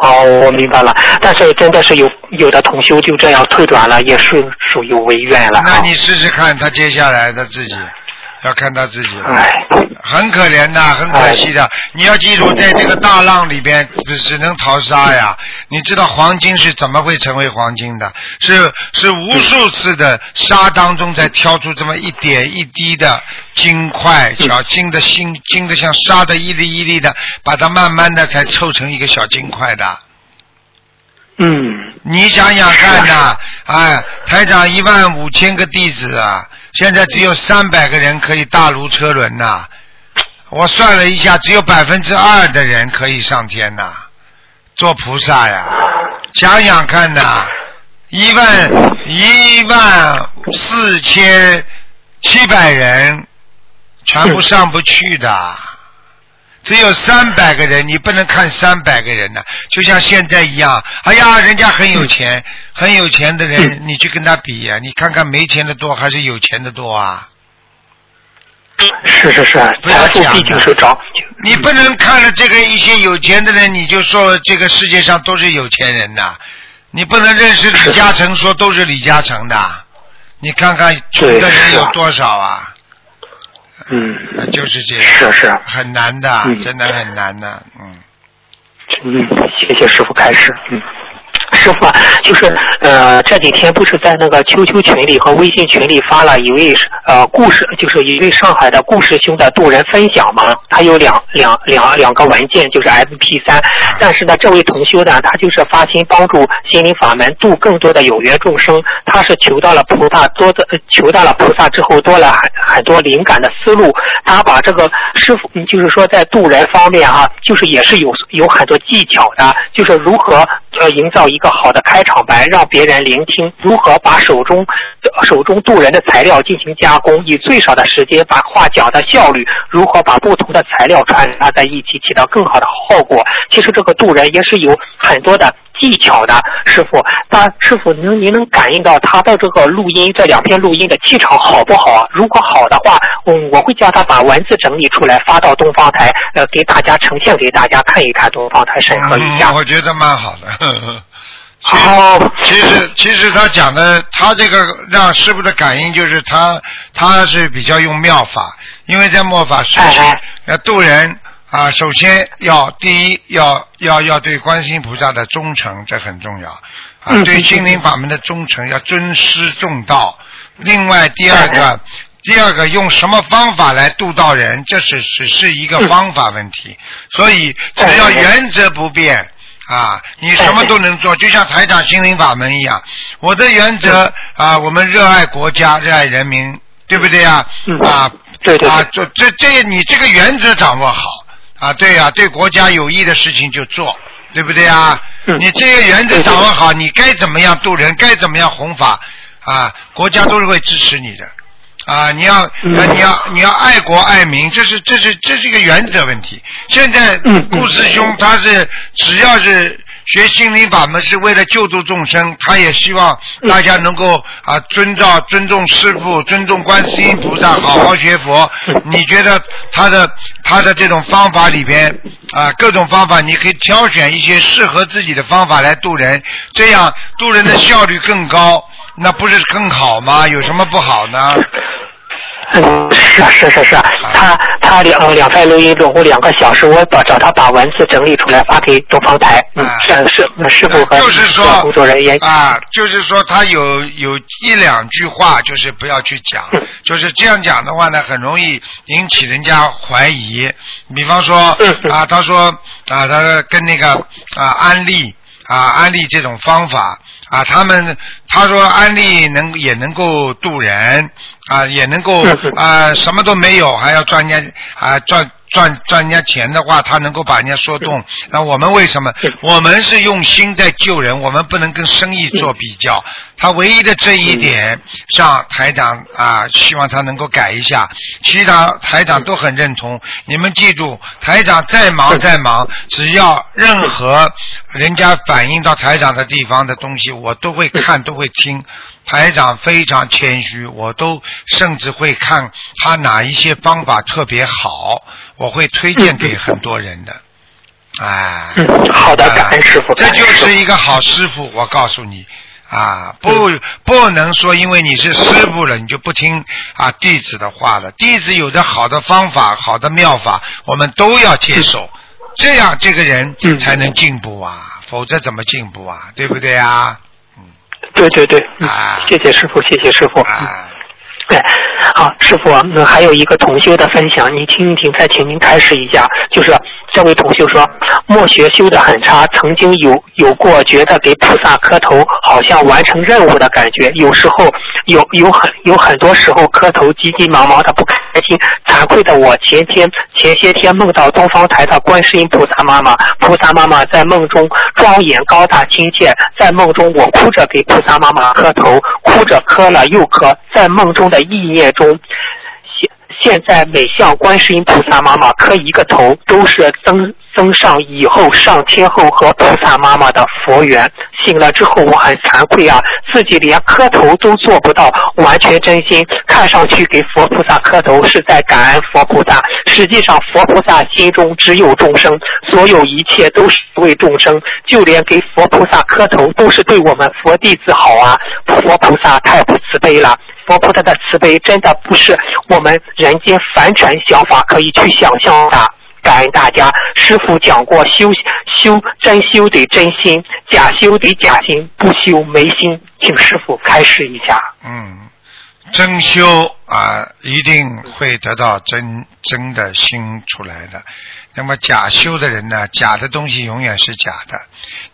[0.00, 0.94] 哦，我明白了。
[1.20, 5.62] 但是真的是有有的同修就这样退转了，也是属于违愿了。
[5.64, 7.76] 那你试试看，他接下来他自己。
[8.42, 9.52] 要看他自己，哎
[10.02, 11.68] 很可怜的，很可惜的。
[11.92, 13.88] 你要记住，在这个大浪里边，
[14.24, 15.36] 只能淘沙呀。
[15.68, 18.12] 你知道黄金是怎么会成为黄金的？
[18.40, 23.22] 是是无数次的沙当中，才挑出这么一点一滴的
[23.54, 29.98] 金块，小金的心，金的像沙的一粒一粒的，把它慢慢的才凑成一个小金块的。
[31.40, 31.50] 嗯，
[32.02, 39.66] 你想想看呐，哎，台长一万五千个弟子啊，现在只有三百个人可以大如车轮呐。
[40.50, 43.92] 我算了一下，只有百分之二的人可以上天呐，
[44.76, 45.66] 做菩萨呀。
[46.34, 47.46] 想想看呐，
[48.08, 48.70] 一万
[49.06, 51.64] 一万四千
[52.20, 53.26] 七百人，
[54.04, 55.54] 全部上不去的。
[56.68, 60.84] 只有三百个人，你不能看三百个人呢，就像现在一样。
[61.04, 67.30] 哎呀，人家很有钱，很有钱的人，你去跟他比呀、你看看没钱的多还是有钱的多啊？
[69.06, 71.00] 是是是，不要讲毕竟是找
[71.42, 76.36] 你不能看了这个一些有钱的人，你就说这个世界上都是有钱人呐。
[76.90, 79.84] 你不能认识李嘉诚说都是李嘉诚的，
[80.40, 82.74] 你看看穷的人有多少啊？
[83.90, 87.94] 嗯，就是这样，是是很难的，嗯真的很难的，嗯。
[89.04, 89.28] 嗯，
[89.60, 90.54] 谢谢师傅开始。
[90.70, 90.80] 嗯，
[91.58, 91.92] 师傅啊，
[92.22, 92.46] 就是
[92.80, 96.74] 呃这几天不是在那个 QQ 群里和微信群里发了一位
[97.06, 103.60] 呃故事，就是一位上海的故事兄的渡人分享嘛，他有两两两两个文件，就是 MP 三，
[103.98, 113.92] 但是呢，这位同修呢，他就是发心帮助心灵法门度更多的有缘众生，他是求到了菩萨多的，呃求到了菩萨之后多了很很多灵感的思路，
[114.24, 120.46] 他把这个师傅，嗯就是说在渡人方面啊，就是也是有有很多技巧的，就是如何
[120.78, 124.64] 呃营造一个好的开场白，让别人聆听，如何把手中
[125.22, 133.24] 手中渡人的材料进行加工，以最少的时间把话讲的效率，如何把不同的材料穿插在一起，起到更好的效果。
[133.50, 135.54] 其实这个渡人也是有很多的。
[135.80, 136.34] 技巧的
[136.66, 142.04] 师傅，那师傅您您能感应到他的这个录音这两篇录音的气场好不好啊？
[142.10, 149.52] 如果好的话，嗯，我会叫他把文字整理出来发到东方台，呃，给大家呈现给大家看一看，东方台审核一下。
[149.52, 150.48] 我觉得蛮好的。
[150.48, 151.02] 呵 呵
[151.70, 156.60] 其实哦，其实其实他讲的，他这个让师傅的感应就是他
[156.94, 159.98] 他是比较用妙法，因为在末法时期
[160.46, 161.18] 要渡人
[161.50, 166.60] 啊，首先要第一要要要对观世音菩萨的忠诚，这很重要啊，
[167.06, 170.18] 嗯对心灵法门的忠诚要尊师重道。
[170.56, 171.66] 另外第二个。
[171.66, 171.78] 哎
[172.20, 176.76] 第二个，用什么方法来度到人，这是只是一个方法问题，
[177.10, 179.30] 所以只要原则不变
[179.68, 182.82] 啊，你什么都能做，就像台长心灵法门一样。
[183.20, 187.44] 我的原则啊，我们热爱国家，热爱人民，对不对呀？
[187.66, 191.02] 嗯啊，对对啊，这这这，你这个原则掌握好
[191.58, 193.94] 啊，对呀、对国家有益的事情就做，
[194.32, 194.98] 对不对呀？
[195.26, 198.98] 嗯你这个原则掌握好，你该怎么样度人，该怎么样弘法
[199.44, 201.28] 啊，国家都是会支持你的。
[201.88, 206.40] 啊，你要，你要，你要爱国爱民，这是，这是，这是一个原则问题。
[206.68, 207.16] 现在
[207.50, 218.50] 顾师兄他是只要是学心灵法门，是为了救助众生，他也希望大家能够啊遵照、尊重师父、尊重观世音菩萨，好好学佛。
[218.84, 220.10] 你觉得他的
[220.44, 221.88] 他的这种方法里边
[222.32, 226.22] 啊，各种方法，你可以挑选一些适合自己的方法来渡人，
[226.52, 228.62] 这样渡人的效率更高，
[228.96, 230.28] 那不是更好吗？
[230.28, 231.34] 有什么不好呢？
[232.52, 233.76] 嗯，是啊，是是是，
[234.14, 242.16] 他他两呃两份录音总共两个小时，我把找他把文字整理出来发给东方台，嗯啊，是是师傅和就是说工作人员。
[242.22, 246.66] 啊，就是说他有有一两句话，就是不要去讲，嗯。
[246.84, 250.40] 就是这样讲的话呢，很容易引起人家怀疑。
[250.94, 251.56] 比方说
[251.90, 252.46] 啊，他说
[252.88, 253.92] 啊，他跟那个
[254.36, 255.14] 啊安利
[255.46, 256.98] 啊安利这种方法
[257.30, 257.96] 啊，他们
[258.28, 261.10] 他说安利能也能够渡人
[261.48, 262.24] 啊，也能够
[262.56, 265.30] 啊什么都没有还要赚人家啊赚。
[265.50, 268.04] 赚赚人家钱的话，他能够把人家说动。
[268.30, 269.12] 那我们为什么？
[269.42, 273.04] 我们是用心在救人，我们不能跟生意做比较。
[273.36, 277.88] 他唯一的这一点，上台长啊，希望他能够改一下。
[278.22, 280.00] 其他台长都很认同。
[280.26, 284.32] 你们记住，台长再忙再忙，只要任何
[284.72, 288.64] 人家反映到台长的地方的东西，我都会看，都会听。
[289.08, 295.02] 台长非常谦虚，我都甚至会看他哪一些方法特别好，
[295.36, 297.16] 我会推荐给很多人的。
[297.98, 302.26] 哎，嗯，好的，啊感恩师傅，这就是一个好师傅，我告诉你
[302.68, 303.50] 啊，不
[303.82, 306.44] 不能说因为你是师傅了，你就不听
[306.74, 307.90] 啊弟子的话了。
[307.92, 311.88] 弟子有的好的方法、好的妙法，我们都要接受，
[312.36, 316.12] 这样这个人嗯才能进步啊，否则怎么进步啊？
[316.14, 317.00] 对不对啊？
[317.94, 320.20] 对对对，嗯啊谢谢师傅，谢谢师傅。
[320.20, 320.68] 嗯啊，
[321.28, 321.44] 哎，
[321.94, 326.06] 好，师傅，那还有一个同修的分享，您听一听，再请您开始一下。
[326.30, 326.52] 就是
[326.92, 327.68] 这位同修说，
[328.06, 334.48] 墨学修的很差，曾经有有过觉得给菩萨磕头好像完成任务的感觉，有时候
[334.86, 338.38] 有有很有很多时候磕头急急忙忙的不开开心。
[338.66, 351.98] 惭愧的我前天前些天梦到东方台的观世音菩萨妈妈，菩萨妈妈在梦中庄严高大亲切，在梦中我哭着给菩萨妈妈磕头，哭着磕了又磕，在梦中的意念中。
[353.20, 360.90] 现在每向观世音菩萨妈妈磕一个头，都是增增上以后上天后和菩萨妈妈的佛缘。
[361.24, 362.80] 醒了之后，我很惭愧啊，
[363.12, 366.04] 自己连磕头都做不到，完全真心。
[366.26, 372.18] 看上去给佛菩萨磕头是在感恩佛菩萨，实际上佛菩萨心中只有众生，
[372.50, 378.18] 所有一切都是为众生，就连给佛菩萨磕头都是对我们佛弟子好啊！
[378.46, 380.18] 佛菩萨太不慈悲了。
[380.46, 385.58] 佛菩萨的慈悲真的不是我们人间凡尘想法可以去想象的。
[386.02, 388.10] 感恩大家，师傅讲过，修
[388.46, 392.80] 修真修得真心，假修得假心，不修没心。
[393.00, 394.42] 请师傅开示一下。
[394.64, 395.08] 嗯，
[395.72, 400.82] 真修啊，一定会得到真真的心出来的。
[401.34, 402.66] 那么假修的人呢？
[402.68, 404.36] 假的东西永远是假的。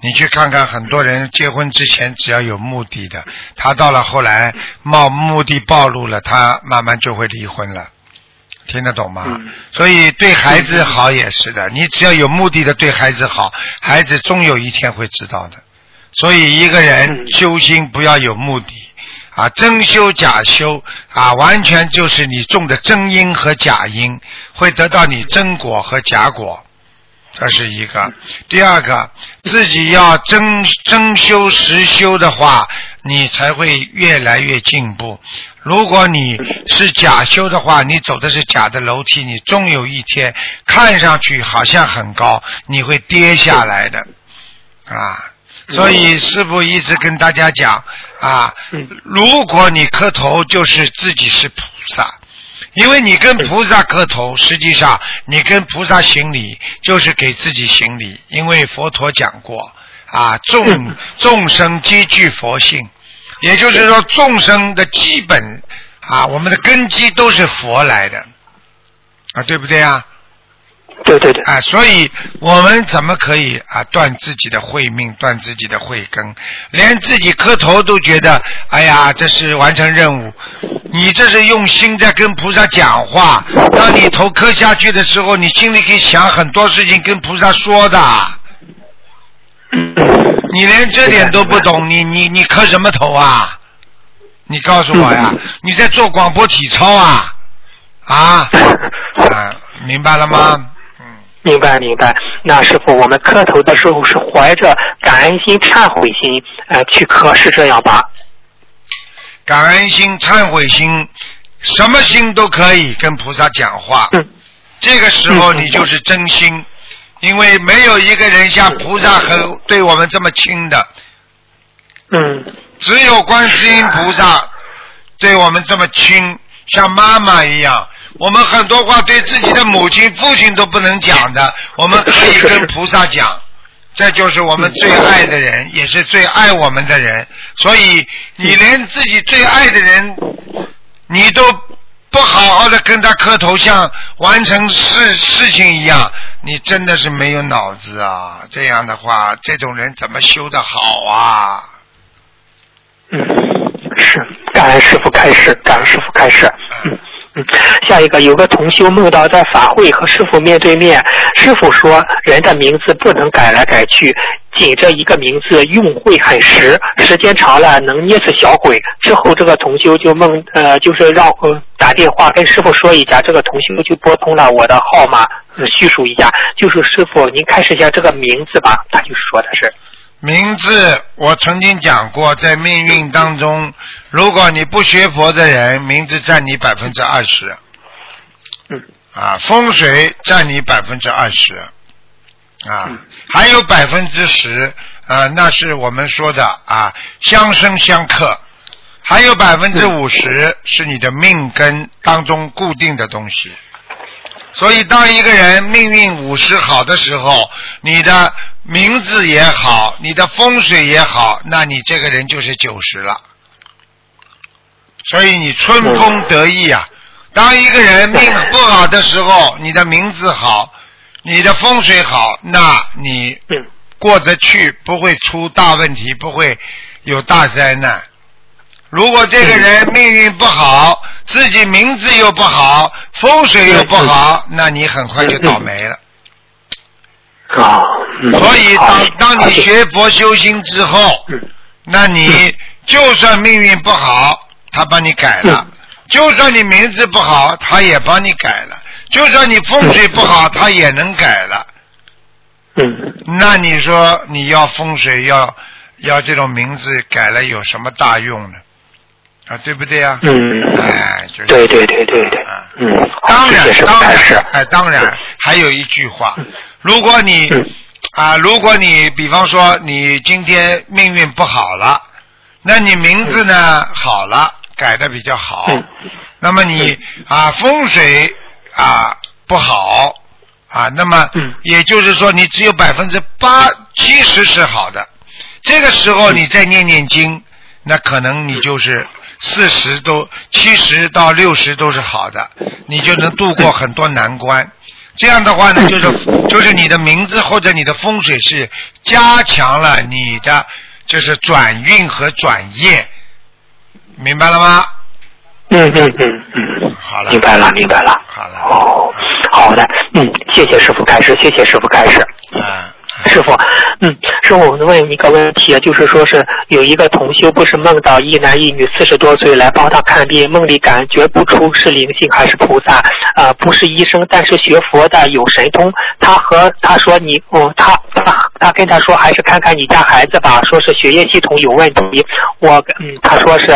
[0.01, 3.25] 你去看看，很多人结婚之前只要有目的的，
[3.57, 7.87] 他到了后来冒目的暴露了，他慢慢就会离婚了。
[8.67, 9.41] 听得懂吗？
[9.73, 15.57] 所以对孩子好也是的，你只要有目的的对孩子好，孩子终有一天会知道的。
[16.13, 18.67] 所以一个人修心不要有目的
[19.35, 24.21] 啊，真修假修啊，完全就是你种的真因和假因，
[24.53, 26.65] 会得到你真果和假果。
[27.33, 28.13] 这是一个。
[28.49, 29.11] 第二个，
[29.43, 32.65] 自己要真真修实修的话，
[33.05, 35.21] 你才会越来越进步。
[35.63, 36.39] 如果你
[36.69, 40.35] 是假修的话，你走的是假的楼梯，你终有一天
[40.67, 43.99] 看上去好像很高，你会跌下来的
[44.87, 45.31] 啊！
[45.69, 47.83] 所以师傅一直跟大家讲
[48.21, 48.55] 啊，
[49.05, 52.19] 如果你磕头，就是自己是菩萨。
[52.75, 58.19] 因为你跟菩萨磕头，实际上你跟菩萨行礼，就是给自己行礼。
[58.29, 59.73] 因为佛陀讲过
[60.07, 60.67] 啊，众
[61.17, 62.89] 众生皆具佛性，
[63.45, 65.63] 也就是说众生的基本
[66.01, 68.19] 啊，我们的根基都是佛来的
[69.35, 70.03] 啊，对不对啊？
[71.05, 76.35] 对对对，啊，所以我们怎么可以啊断自己的慧命，断自己的慧根？
[76.71, 80.33] 连自己磕头都觉得，哎呀，这是完成任务。
[80.93, 83.45] 你这是用心在跟菩萨讲话。
[83.73, 87.99] 当你头磕下去的时候，你心里可以想很多事情跟菩萨说的。
[90.55, 93.59] 你连这点都不懂，你你你磕什么头啊？
[94.47, 97.35] 你告诉我呀， 你在做广播体操啊？
[98.05, 98.51] 啊
[99.31, 99.51] 啊，
[99.87, 100.71] 明白了吗？
[101.43, 108.03] 明白明白，那师傅，我们磕头的时候是怀着感恩心、忏悔心，呃，去磕，是这样吧？
[109.45, 111.07] 感恩心、忏悔心，
[111.61, 114.09] 什么心都可以跟菩萨讲话。
[114.13, 114.27] 嗯。
[114.81, 116.65] 这个时候你就是真心，
[117.25, 120.89] 因为没有一个人像菩萨和对我们这么亲的。
[122.11, 122.55] 嗯。
[122.79, 124.47] 只有观世音菩萨
[125.19, 127.89] 对我们这么亲，像妈妈一样。
[128.19, 133.41] 我们很多话对自己的母亲、父亲都不能讲的，我们可以跟菩萨讲。
[133.95, 137.27] 这就是我们最爱的人，也是最爱我们的人。
[137.57, 138.07] 所以，
[138.37, 140.17] 你连自己最爱的人，
[141.07, 141.43] 你都
[142.15, 146.09] 不好好的跟他磕头，像完成事事情一样，
[146.43, 148.43] 你真的是没有脑子啊！
[148.51, 151.65] 这样的话，这种人怎么修得好啊？
[153.11, 153.19] 嗯，
[153.99, 154.21] 是，
[154.53, 156.47] 感恩师傅开始，感恩师傅开始。
[156.85, 156.97] 嗯。
[157.37, 157.45] 嗯，
[157.89, 164.15] 下一个有个同修梦到在法会和师傅面对面，师傅说人的名字不能改来改去，
[164.57, 168.81] 仅这一个名字用会很实，时间长了能捏死小鬼。
[169.01, 175.27] 之后这个同修就梦呃，就是让呃打电话跟师傅说一下，这个同修就拨通了我的号码，
[175.77, 179.73] 叙述一下，就是师傅您开始一下这个名字吧，他就说的是。
[180.21, 183.73] 名字，我曾经讲过，在命运当中，
[184.11, 187.55] 如果你不学佛的人，名字占你百分之二十。
[188.71, 188.83] 嗯。
[189.13, 191.55] 啊，风水占你百分之二十。
[192.71, 192.99] 啊，
[193.33, 194.73] 还有百分之十，
[195.07, 198.39] 啊，那是我们说的啊，相生相克。
[199.07, 203.53] 还有百分之五十是你的命根当中固定的东西。
[204.55, 207.51] 所以，当一个人命运五十好的时候，
[207.83, 213.21] 你的名字也好，你的风水也好，那你这个人就是九十了。
[215.11, 216.89] 所以你春风得意啊！
[217.35, 220.73] 当一个人命不好的时候，你的名字好，
[221.27, 223.39] 你的风水好，那你
[223.99, 226.59] 过得去，不会出大问题，不会
[227.05, 228.03] 有大灾难。
[228.91, 235.99] 如果这个人命运不好，自己名字又不好，风水又不好，那你很快就倒霉了。
[237.49, 237.83] 啊，
[238.39, 241.27] 所以当当你学佛修心之后，
[241.85, 245.67] 那你就算命运不好，他帮你改了，
[246.11, 248.77] 就算你名字不好，他也帮你改了；
[249.15, 251.67] 就算你风水不好，他也能改了。
[252.75, 253.15] 嗯。
[253.39, 255.55] 那你说你要风水要
[255.99, 258.59] 要这种名字改了有什么大用呢？
[259.47, 260.33] 啊，对不对呀、嗯，
[260.81, 261.47] 哎，就是。
[261.47, 262.43] 对对对对对。
[262.43, 266.35] 啊，嗯，当然当然，哎，当然，还有一句话，
[266.81, 267.65] 如果你嗯。
[268.17, 272.03] 啊，如果你比方说你今天命运不好了，
[272.63, 275.67] 那你名字呢好了，改的比较好。
[275.69, 275.85] 嗯，
[276.41, 276.99] 那么你
[277.29, 278.35] 啊风水
[278.77, 279.17] 啊
[279.47, 280.15] 不好。
[280.69, 281.55] 啊，那么嗯。
[281.63, 285.09] 也就是说你只有百分之八七十是好的，
[285.63, 287.43] 这个时候你再念念经，
[287.85, 289.07] 那可能你就是
[289.41, 292.51] 四十都七十到六十都是好的，
[292.87, 294.69] 你就能度过很多难关。
[295.15, 296.11] 这样的话呢，就是
[296.49, 298.69] 就是你的名字或者你的风水是
[299.05, 300.67] 加强了你的
[301.07, 303.09] 就是转运和转业，
[304.17, 304.85] 明白了吗？
[305.77, 306.43] 嗯嗯嗯
[306.83, 308.13] 嗯，好了，明白了明白了。
[308.27, 309.11] 好了，哦，
[309.51, 312.21] 好的，嗯，谢谢师傅开始，谢谢师傅开始。
[312.53, 312.94] 啊，
[313.27, 313.53] 师傅，
[314.01, 322.97] 嗯，师傅，我问一个问题，就是说是有一个同修，不是梦到一男一女四十多岁来帮他看病，梦里感觉不出是灵性还是菩萨，
[323.35, 325.93] 啊、不是医生，但是学佛的有神通。
[326.21, 332.01] 他和他说你，哦，他他他跟他说还是看看你家孩子吧，说是血液系统有问题。
[332.61, 333.67] 我嗯，他说是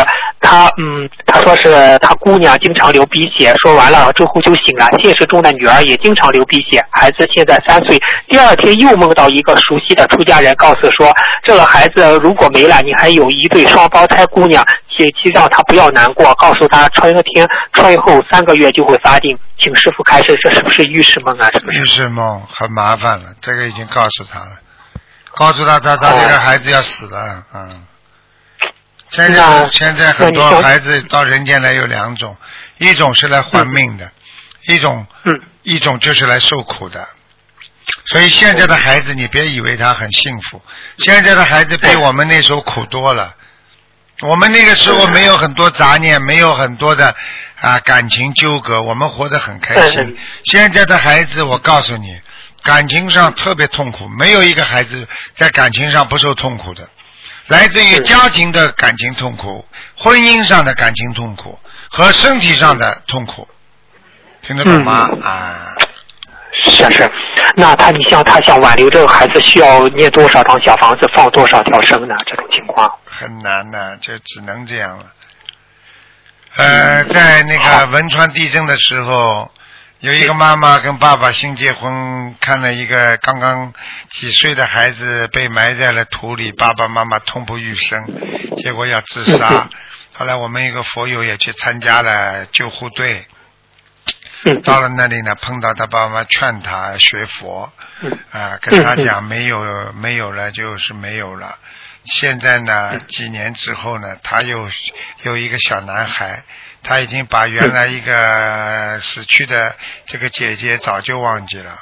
[0.41, 4.87] 他嗯，他说是他姑娘经常流鼻血，说完了之后就醒了。
[4.99, 7.99] 现实中的女儿也经常流鼻血，孩子现在三岁。
[8.29, 11.13] 第二天又梦到一个熟悉的出家人，告诉说
[11.43, 19.39] 这个孩子如果没了，你还有一对双胞胎姑娘，切记让他不要难过，告诉他穿天穿后三个月就会发病。
[19.59, 21.51] 请师傅开示，这是不是预示梦啊？
[21.53, 21.81] 是不是？
[21.81, 24.53] 预示梦很麻烦了，这个已经告诉他了，
[25.35, 27.85] 告诉他他他这个孩子要死了，嗯。
[29.11, 32.37] 现在现在很多孩子到人间来有两种，
[32.77, 34.13] 一种是来换命的，
[34.67, 37.09] 一种嗯一种就是来受苦的。
[38.07, 40.63] 所以现在的孩子，你别以为他很幸福，
[40.99, 43.35] 现在的孩子比我们那时候苦多了。
[44.23, 47.15] 我们那个时候没有很多杂念，没有很多的
[47.61, 50.17] 啊感情纠葛，我们活得很开心嗯。
[50.45, 52.21] 现在的孩子，我告诉你，
[52.63, 56.89] 感情上特别痛苦，没有一个孩子在感情上不受痛苦的，
[57.47, 59.65] 来自于家庭的感情痛苦、
[59.97, 61.57] 婚姻上的感情痛苦
[61.89, 63.47] 和身体上的痛苦，
[64.43, 65.09] 听得懂吗？
[65.13, 65.75] 嗯啊，
[66.65, 67.11] 是啊是啊。
[67.57, 72.15] 那他，你像他想挽留这个孩子，需要念多少张小房子，放多少条生呢？
[72.27, 72.93] 这种情况。
[73.05, 75.05] 很难的，就只能这样了。
[76.57, 79.51] 呃，在那个汶川地震的时候，
[80.01, 83.73] 有一个妈妈跟爸爸新结婚，看了一个刚刚
[84.11, 88.05] 几岁的孩子被埋在了土里，爸爸妈妈痛不欲生，
[88.63, 89.69] 结果要自杀。
[90.15, 93.38] 后来我们一个佛友也去参加了救护队，嗯
[94.63, 97.73] 到了那里呢，碰到他爸妈劝他学佛，
[98.03, 101.59] 嗯啊，跟他讲没有没有了就是没有了。
[102.05, 104.69] 现在呢，几年之后呢，他又
[105.23, 106.45] 有一个小男孩，
[106.83, 109.77] 他已经把原来一个死去的
[110.07, 111.79] 这个姐姐早就忘记了。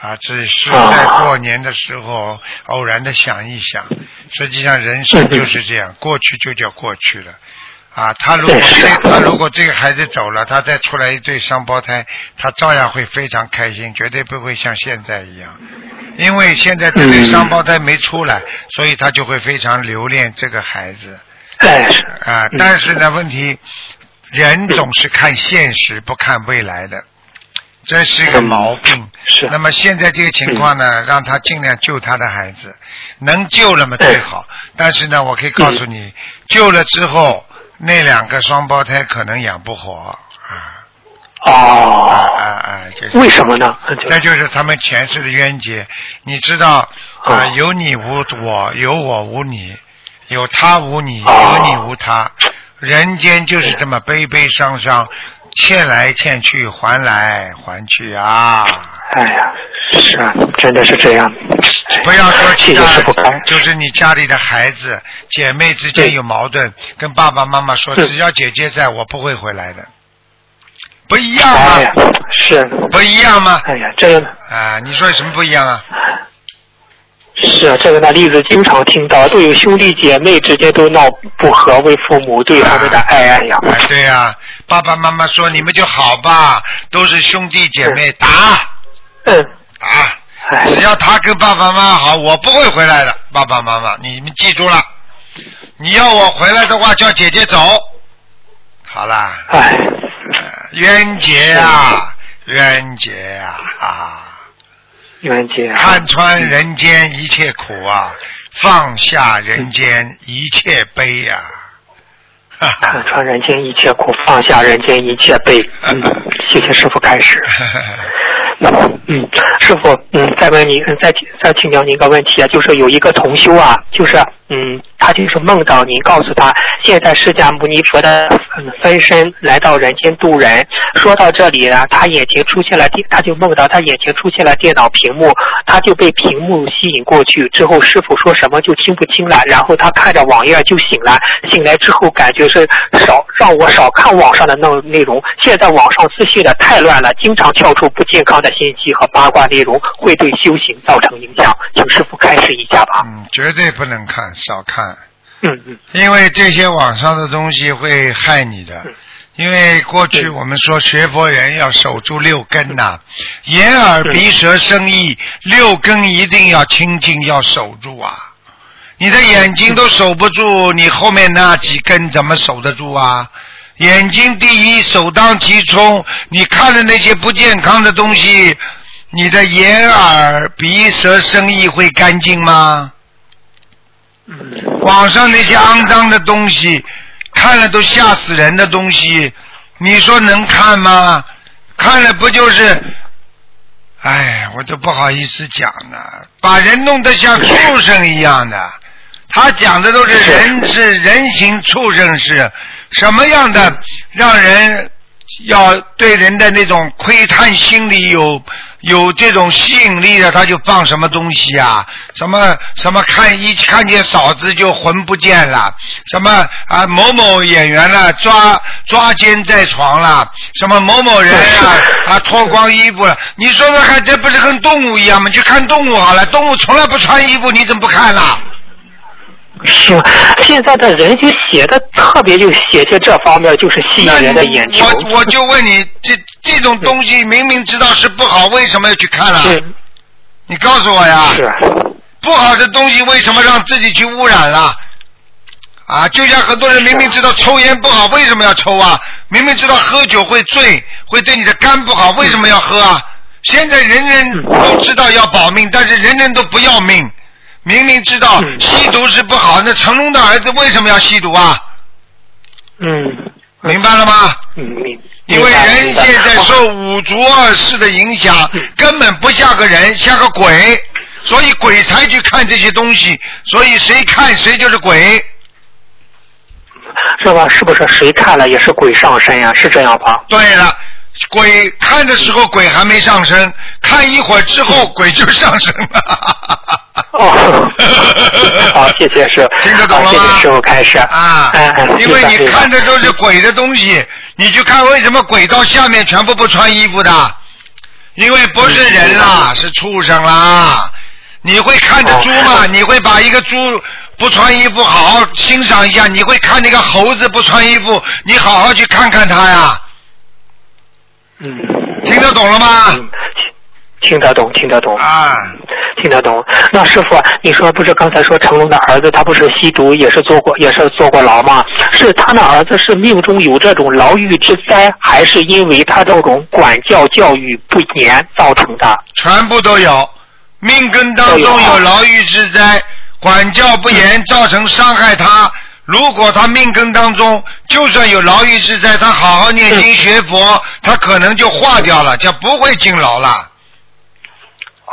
[0.00, 3.86] 啊，只是在过年的时候偶然的想一想，
[4.32, 7.38] 实际上人生就是这样，过去就叫过去了。
[7.94, 12.06] 啊，他如果这他如果这个孩子走了，他再出来一对双胞胎，
[12.38, 15.60] 他照样会非常开心，绝对不会像现在一样。
[16.16, 18.40] 因为现在这对双胞胎没出来，
[18.70, 21.18] 所以他就会非常留恋这个孩子。
[22.24, 23.58] 啊，但是呢，问题
[24.30, 27.04] 人总是看现实，不看未来的，
[27.84, 29.06] 这是一个毛病。
[29.28, 32.74] 是那么现在这个情况呢，让他尽量救他的孩子，
[33.18, 34.46] 能救了嘛最好。
[34.76, 36.12] 但是呢，我可以告诉你，
[36.48, 37.46] 救了之后，
[37.84, 40.18] 那两个双胞胎可能养不活啊
[40.48, 40.78] 啊
[41.44, 42.80] 哦，啊啊！
[42.94, 43.76] 就是为什么呢？
[44.06, 45.84] 这就是他们前世的冤结。
[46.22, 46.88] 你知道啊、
[47.24, 49.76] 哦有你无我，有我无你，
[50.28, 52.30] 有他无你，哦有你无他。
[52.78, 55.08] 人间就是这么悲悲伤伤，
[55.54, 58.64] 欠来欠去，还来还去啊！
[59.12, 59.52] 哎呀，
[59.90, 61.30] 是啊，真的是这样。
[62.04, 62.82] 不要说其他
[63.44, 69.86] 就是你家里的孩子、姐妹之间有矛盾，跟爸爸妈妈说，只要姐姐在，我不会回来的，
[71.08, 71.82] 不一样吗哎？
[71.82, 71.92] 呀，
[72.30, 73.60] 是，不一样吗？
[73.64, 75.84] 哎呀，这个啊，你说有什么不一样啊？
[77.52, 83.58] 是啊，这个那例子经常听到，都有兄弟姐妹之间都闹不和，为父母对他们的爱哎呀。
[83.62, 84.34] 哎，对呀、
[84.66, 88.26] 爸爸妈妈说你们就好吧，都是兄弟姐妹，打。
[89.24, 89.44] 嗯，
[89.78, 89.88] 打，
[90.50, 93.16] 哎，只要他跟爸爸妈妈好，我不会回来的。
[93.32, 94.82] 爸爸妈妈，你们记住了，
[95.76, 97.58] 你要我回来的话，叫姐姐走。
[98.88, 99.76] 好好啦，哎，
[100.34, 100.40] 呃
[100.72, 102.14] 冤结呀，
[102.46, 104.31] 冤结呀啊！
[105.74, 108.14] 看穿人间一切苦啊，
[108.54, 111.40] 放下人间一切悲呀、
[112.58, 115.58] 哈看穿人间一切苦，放下人间一切悲。
[115.82, 116.02] 嗯，
[116.50, 117.40] 谢谢师傅开始。
[119.08, 119.28] 嗯，
[119.60, 124.16] 师傅，嗯，再问您，再再请教您一个问题啊，就是有一个同修啊，就是
[124.48, 126.52] 嗯，他就是梦到您告诉他，
[126.84, 128.28] 现在释迦牟尼佛的
[128.80, 130.66] 分身来到人间度人。
[130.94, 135.32] 说到这里呢，他眼前出现了电，他就梦到他眼前出现了电脑屏幕，
[135.66, 137.48] 他就被屏幕吸引过去。
[137.48, 141.18] 之后师傅说什么就听不清了，然后他看着网页就醒了，
[141.50, 142.68] 醒来之后感觉是
[143.06, 145.20] 少让我少看网上的内内容。
[145.40, 151.56] 现在网上资讯的太乱了，经常跳出不健康的信息和八卦内容，会对修行造成影响。
[151.74, 153.02] 请师傅开示一下吧。
[153.04, 154.96] 嗯，绝对不能看，少看，
[155.42, 158.84] 嗯嗯因为这些网上的东西会害你的。
[159.36, 163.00] 因为过去我们说学佛人要守住六根呐、
[163.44, 168.12] 眼耳鼻舌身意六根一定要清净，要守住啊！
[168.98, 173.30] 你的眼睛都守不住，你后面那几根怎么守得住啊？
[173.82, 176.04] 眼睛第一，首当其冲。
[176.28, 178.56] 你看的那些不健康的东西，
[179.10, 182.92] 你的眼耳鼻舌身意会干净吗？
[184.82, 186.84] 网上那些肮脏的东西，
[187.34, 189.32] 看了都吓死人的东西，
[189.78, 191.24] 你说能看吗？
[191.76, 192.94] 看了不就是，
[194.02, 198.72] 哎，我都不好意思讲了，把人弄得像畜生一样的。
[199.34, 202.50] 他讲的都是人是人形畜生是
[202.92, 203.72] 什么样的，
[204.12, 204.90] 让人
[205.46, 208.42] 要对人的那种窥探心理有
[208.80, 211.86] 有这种吸引力的，他就放什么东西啊？
[212.14, 215.74] 什么什么看一看见嫂子就魂不见了，
[216.10, 221.80] 什么啊某某演员了抓抓奸在床了，什么某某人啊
[222.12, 225.30] 啊脱光衣服了，你说说看，这不是跟动物一样吗？
[225.30, 228.38] 去看动物好了，动物从来不穿衣服，你怎么不看啦？
[229.64, 230.02] 是，
[230.42, 234.84] 现在的人就写的特别，就写些这方面，就是吸引人的眼球。
[234.84, 239.44] 我我就问你，这这种东西明明知道是不好，为什么要去看啊？
[240.46, 241.32] 你告诉我呀。
[241.34, 241.52] 是，
[242.20, 244.74] 不好的东西为什么让自己去污染了？
[245.86, 248.98] 啊，就像很多人明明知道抽烟不好，为什么要抽啊？
[249.28, 253.02] 明明知道喝酒会醉，会对你的肝不好，为什么要喝啊？
[253.42, 257.10] 现在人人都知道要保命，但是人人都不要命。
[257.64, 261.56] 明明知道嗯吸毒是不好，那成龙的儿子为什么要吸毒啊？
[262.78, 264.34] 嗯明白了吗？
[264.56, 265.00] 嗯明。
[265.26, 270.78] 因为人现在受五浊二世的影响，根本不像个人，像个鬼，
[271.22, 275.24] 所以鬼才去看这些东西，所以谁看谁就是鬼。
[277.24, 277.48] 是吧？
[277.48, 280.20] 是不是谁看了也是鬼上身呀、是这样吧？
[280.28, 280.76] 对了，
[281.30, 286.81] 鬼看的时候鬼还没上身，看一会儿之后鬼就上身了。
[287.12, 287.70] 哦，
[288.74, 291.50] 好，谢谢师傅，听得懂了吗好谢谢师傅开始啊
[291.98, 294.04] 因为你看的都是鬼的东西，
[294.36, 297.34] 你去看为什么鬼到下面全部不穿衣服的？
[298.14, 300.90] 因为不是人啦，是畜生啦。
[301.40, 302.66] 你会看着猪吗？
[302.70, 303.56] 你会把一个猪
[304.18, 306.06] 不穿衣服好好欣赏一下？
[306.08, 308.02] 你会看那个猴子不穿衣服？
[308.24, 309.80] 你好好去看看它呀，
[311.38, 311.50] 嗯，
[312.04, 312.98] 听得懂了吗？
[314.02, 314.96] 嗯，听得懂，听得懂。
[314.96, 315.36] 啊，
[315.96, 316.44] 听得懂。
[316.72, 321.64] 那师傅，你说不是刚才说成龙的儿子他不是吸毒，也是坐过也是坐过牢吗？
[321.90, 328.98] 是他的儿子是命中有这种牢狱之灾，还是因为他这种管教教育不严造成的？
[329.14, 330.08] 全部都有。
[330.60, 332.80] 命根当中有牢狱之灾，
[333.20, 335.50] 管教不严造成伤害他。
[335.84, 343.48] 如果他命根当中就算有牢狱之灾，他好好念经学佛，他可能就化掉了，就不会进牢了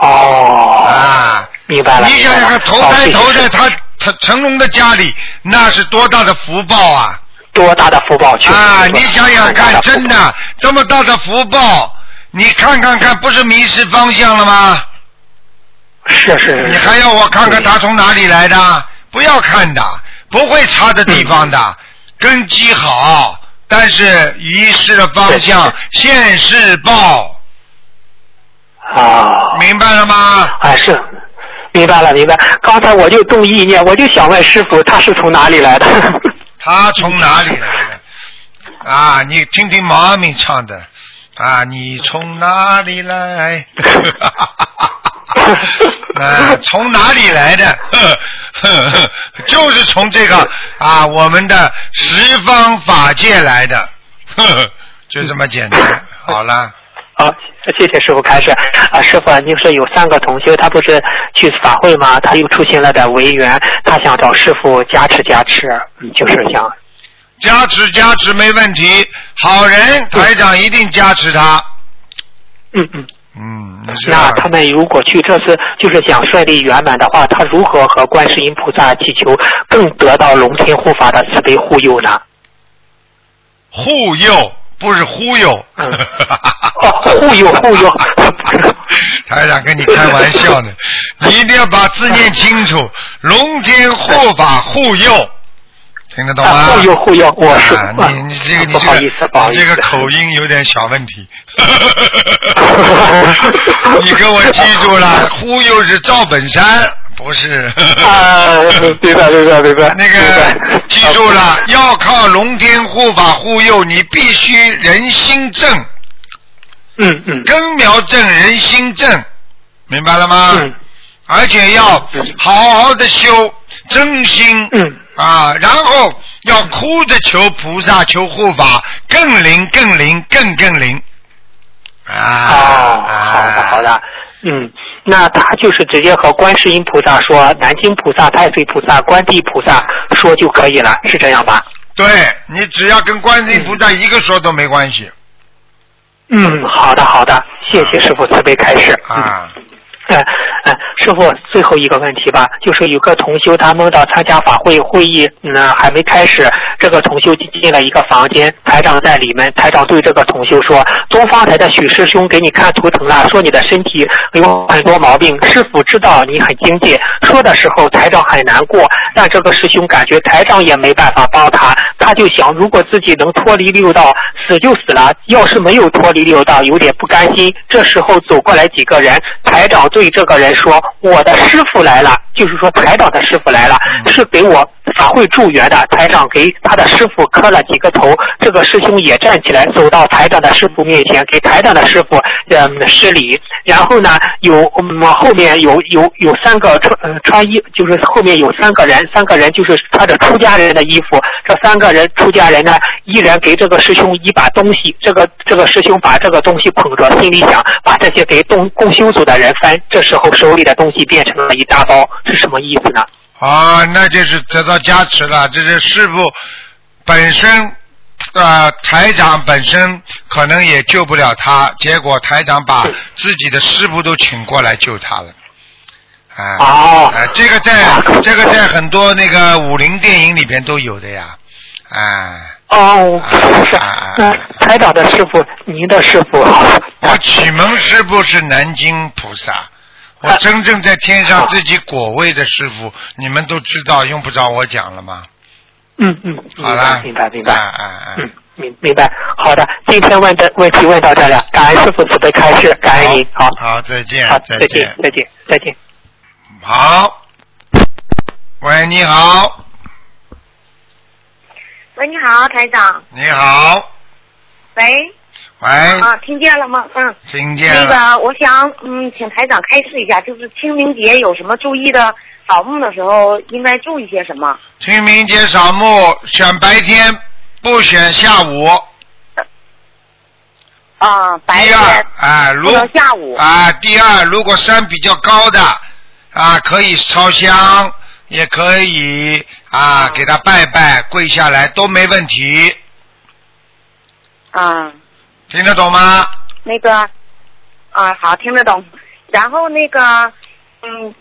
[0.02, 1.48] 哦，啊！
[1.68, 2.08] 明白了。
[2.08, 3.70] 你想想看，投胎投在他
[4.00, 7.20] 他成龙的家里，那是多大的福报啊！
[7.52, 10.36] 多大的福报啊，你想想看，真的。
[10.58, 11.96] 这么大的福报，
[12.32, 14.82] 你看看看，不是迷失方向了吗？
[16.08, 16.70] 是是是。
[16.70, 18.86] 你还要我看看他从哪里来的？
[19.12, 19.84] 不要看的，
[20.30, 21.78] 不会差的地方的，
[22.20, 27.39] 根基好，但是遗失了方向，现世报，
[28.96, 30.50] 啊，明白了吗？
[30.62, 31.00] 啊是。
[31.72, 32.36] 明白了，明白。
[32.62, 35.86] 刚才我就动意念，我就想问师傅，他是从哪里来的？
[36.60, 38.90] 他从哪里来的？
[38.90, 40.84] 啊，你听听毛阿敏唱的
[41.38, 43.66] 啊，你从哪里来？
[46.20, 47.66] 啊，从哪里来的？
[47.92, 48.20] 呵
[48.64, 49.12] 呵呵
[49.46, 50.36] 就是从这个
[50.80, 53.88] 啊，我们的十方法界来的。
[55.08, 56.04] 就这么简单。
[56.26, 56.72] 好了，
[57.20, 57.30] 好，
[57.78, 58.50] 谢谢师傅开始
[58.94, 61.04] 啊，师傅，您说有三个同修，他不是
[61.36, 62.18] 去法会吗？
[62.22, 65.68] 他又出现了点违缘，他想找师傅加持加持，
[66.00, 66.72] 嗯就是想，
[67.42, 69.06] 加持加持没问题，
[69.42, 71.62] 好人台长一定加持他。
[72.72, 73.06] 嗯嗯。
[73.36, 82.18] 嗯，那他们如果去这次就是想顺利圆满的话，他如何和观世音菩萨祈求，更得到龙天护法的慈悲护佑呢？
[83.70, 85.66] 护佑，不是忽悠。
[85.78, 85.88] 嗯。
[86.82, 87.92] 哦，护佑护佑，
[89.28, 90.72] 台长跟你开玩笑呢，
[91.28, 92.78] 你一定要把字念清楚，
[93.20, 95.30] 龙天护法护佑，
[96.16, 96.52] 听得懂吗？
[96.52, 98.80] 啊护佑护佑，我是、啊，你你这个你这
[99.28, 101.28] 个你这个口音有点小问题。
[104.02, 106.90] 你给我记住了，忽悠是赵本山，
[107.20, 107.70] 不是。
[108.02, 108.60] 啊，
[109.02, 115.86] 明白明白明白，那个记住了，要靠龙天护法护佑，你必须人心正，
[116.98, 117.44] 嗯嗯。
[117.44, 119.24] 根苗正，人心正，
[119.88, 120.58] 明白了吗？
[120.62, 120.74] 嗯。
[121.28, 121.84] 而且要
[122.38, 123.54] 好好的修，
[123.90, 124.70] 真心。
[124.72, 124.84] 嗯。
[125.18, 126.12] 啊，然后
[126.44, 131.02] 要哭着求菩萨、求护法，更灵、更灵、更更灵。
[132.06, 132.16] 啊！
[132.16, 134.02] 哦，好的好的，
[134.44, 134.72] 嗯，
[135.04, 139.86] 那他就是直接和观世音菩萨说，南京菩萨、太岁菩萨、观地菩萨
[140.16, 141.64] 说就可以了，是这样吧？
[141.96, 142.06] 对
[142.48, 145.12] 你只要跟观世音菩萨一个说都没关系
[146.30, 148.98] 嗯，好的好的，谢谢师傅慈悲开示。
[149.10, 149.50] 嗯啊。
[150.10, 150.24] 哎
[150.64, 168.86] 哎，师傅，最后一个问题吧，就是有个同修他梦到参加法会会议，嗯、还没开始，这个同修进进了一个房间，台长在里面，台长对这个同修说，东方台的许师兄给你看图腾了，说你的身体有很多毛病，师傅知道你很精进，说的时候台长很难过，
[169.16, 174.14] 但这个师兄感觉台长也没办法帮他，他就想，如果自己能脱离六道，
[174.48, 177.54] 死就死了；要是没有脱离六道，有点不甘心。
[177.68, 183.76] 这时候走过来几个人，台长对对这个人说：“我的师傅来了。”就是说台长的师傅来了，
[184.08, 184.66] 是给我
[184.96, 185.86] 法会助缘的。
[185.90, 192.18] 台长给他的师傅磕了几个头，这个师兄也站起来，走到台长的师傅面前，给台长的师傅
[192.48, 193.38] 嗯施礼。
[193.66, 201.20] 然后呢，有嗯后面有有有三个穿呃穿衣，就是后面有三个人，三个人就是穿着出家人的衣服。
[201.46, 202.74] 这三个人出家人呢，
[203.04, 209.80] 一人给这个师兄一把东西，这个这个师兄把这个东西捧着，心里想把这些给共共修组的人分。
[209.90, 213.04] 这时候手里的东西变成了一大包，是什么意思呢？
[213.40, 215.48] 啊，那就是得到加持了。
[215.50, 216.32] 这是师傅
[217.06, 217.76] 本身，
[218.34, 225.34] 呃，台长本身可能也救不了他，结果台长把自己的师傅都请过来救他了。
[226.36, 227.14] 啊，哦。
[227.16, 227.86] 啊，这个在
[228.22, 231.38] 这个在很多那个武林电影里边都有的呀，
[231.90, 233.22] 啊，哦，
[233.66, 233.76] 是。
[233.78, 236.40] 啊，那台长的师傅，您的师傅，
[237.00, 239.70] 我启蒙师傅是南京菩萨，
[240.22, 245.24] 我真正在天上自己果位的师傅，你们都知道，用不着我讲了吗？
[245.98, 247.54] 嗯嗯，好了，明白，明白。
[247.54, 249.12] 啊啊啊嗯，明明白。
[249.38, 253.28] 好的，今天问的问题问到这了，感恩师傅慈悲开示，感恩您。
[253.34, 255.76] 好，好，再见，好，再再见，再见，再见。
[256.62, 257.26] 好，
[258.60, 259.66] 喂，你好，
[261.96, 263.04] 喂，你好，台长。
[263.10, 263.92] 你好，
[264.76, 265.14] 喂，
[265.60, 266.86] 喂，啊，听见了吗？
[266.94, 267.16] 嗯。
[267.30, 268.16] 听见了那。
[268.16, 272.16] 个，我想嗯，请台长开示一下，就是清明节有什么注意的？
[272.48, 274.58] 扫墓的时候应该注意些什么？
[274.80, 277.16] 清明节扫墓选白天，
[277.62, 278.68] 不选下午。
[280.98, 283.36] 啊，白第二天，啊，如果下午。
[283.36, 285.60] 啊，第二，如果山比较高的
[286.34, 287.94] 啊，可以烧香，
[288.30, 292.76] 也可以啊，给他拜拜，跪下来都没问题，
[294.52, 294.92] 啊，
[295.50, 296.26] 听得懂吗？
[296.64, 296.94] 那个
[297.92, 298.84] 啊，好，听得懂。
[299.32, 300.00] 然后那个
[300.82, 301.14] 嗯，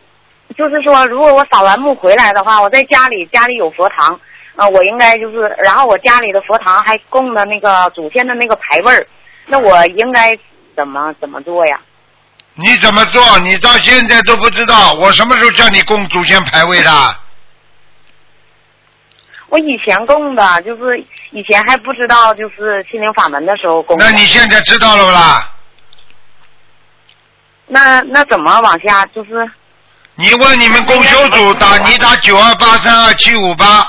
[0.56, 4.20] 就是说，如果我扫完墓回来的话，我在家里家里有佛堂，
[4.56, 9.06] 呃，我应该就是，然后我家里的佛堂还供的那个祖先的那个牌位儿，
[9.46, 10.38] 那我应该
[10.76, 11.80] 怎么怎么做呀？
[12.54, 13.38] 你怎么做？
[13.38, 16.90] 你到现在都不知道，我什么时候叫你供祖先牌位的？
[19.50, 20.98] 我以前供的，就是
[21.30, 24.04] 以前还不知道，就是心灵法门的时候供的。
[24.04, 25.50] 那你现在知道了不啦？
[27.66, 29.06] 那那怎么往下？
[29.06, 29.50] 就是
[30.16, 33.88] 你问你们公修组打，你打九二八三二七五八，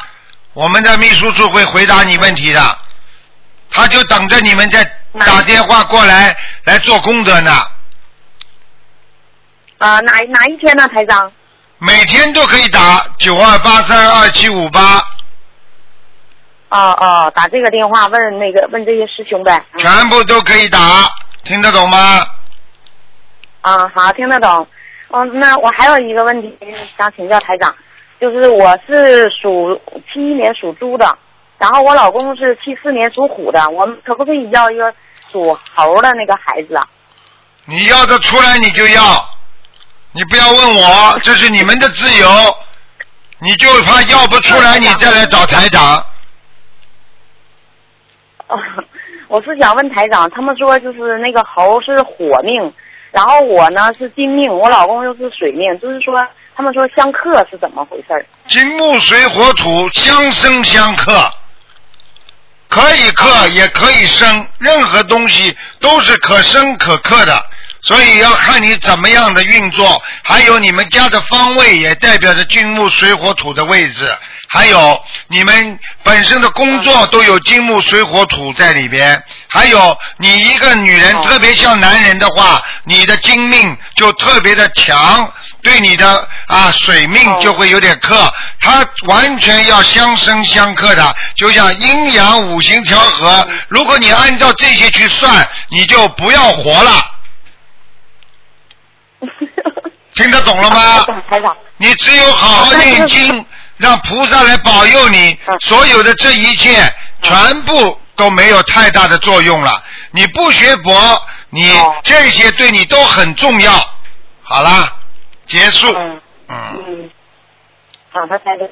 [0.53, 2.77] 我们的秘书处会回答你问题的。
[3.69, 4.83] 他就等着你们在
[5.19, 7.51] 打电话过来来做功德呢，
[9.77, 11.31] 啊、哪哪一天呢，台长？
[11.77, 15.03] 每天都可以打九二八三二七五八。
[16.69, 19.63] 哦哦，打这个电话问那个问这些师兄呗。
[19.73, 20.79] 嗯全部都可以打，
[21.43, 21.97] 听得懂吗？
[23.61, 24.67] 啊，好，听得懂。
[25.09, 26.55] 嗯，那我还有一个问题
[26.95, 27.75] 想请教台长，
[28.21, 29.81] 就是我是属
[30.13, 31.17] 七一年属猪的，
[31.57, 34.93] 然后我老公是七四年属虎的，我们可不可以要一个
[35.31, 36.87] 属猴的那个孩子啊？
[37.65, 39.01] 你要的出来你就要，
[40.11, 42.29] 你不要问我，这是你们的自由，
[43.39, 46.05] 你就怕要不出来， 你再来找台长。
[49.27, 52.73] 我是想问台长，他们说就是那个猴是火命，
[53.11, 56.25] 然后我呢是金命，我老公又是水命，就是说
[56.55, 58.25] 他们说相克是怎么回事？
[58.47, 61.31] 金木水火土相生相克，
[62.67, 67.39] 可以克也可以生，任何东西都是可生可克的，
[67.81, 74.05] 所以要看你怎么样的运作，还有你们家的方位也代表着金木水火土的位置，
[74.51, 85.31] 还有你们本身的工作都有金木水火土在里边，还有你一个女人哦特别像男人的话，你的金命就特别的强，
[85.61, 93.47] 对你的啊水命哦就会有点克，它完全要相生相克的，就像阴阳五行调和。
[93.67, 97.05] 如果你按照这些去算，你就不要活了。
[100.15, 101.05] 听得懂了吗？
[101.77, 103.45] 你只有好好念经，
[103.79, 106.77] 让菩萨来保佑你，嗯所有的这一切
[107.21, 109.81] 全部都没有太大的作用了。
[110.11, 113.71] 你不学佛，你哦这些对你都很重要。
[114.43, 114.93] 好啦，
[115.47, 115.87] 结束。
[116.49, 117.09] 嗯
[118.11, 118.67] 好的，台长。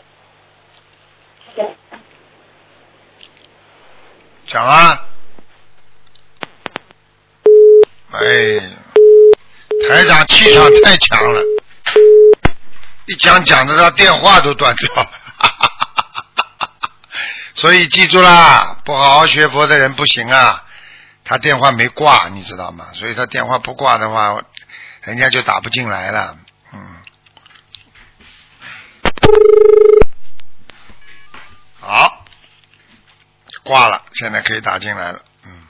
[4.48, 5.02] 讲啊。
[8.12, 8.20] 哎，
[9.88, 11.42] 台长气场太强了，
[13.08, 15.10] 一讲讲的他电话都断掉了。
[17.56, 20.64] 所以记住啦，不好好学佛的人不行啊。
[21.24, 22.88] 他电话没挂，你知道吗？
[22.94, 24.42] 所以他电话不挂的话，
[25.02, 26.38] 人家就打不进来了。
[26.74, 26.98] 嗯。
[31.80, 32.26] 好，
[33.64, 35.22] 挂了，现在可以打进来了。
[35.44, 35.68] 嗯，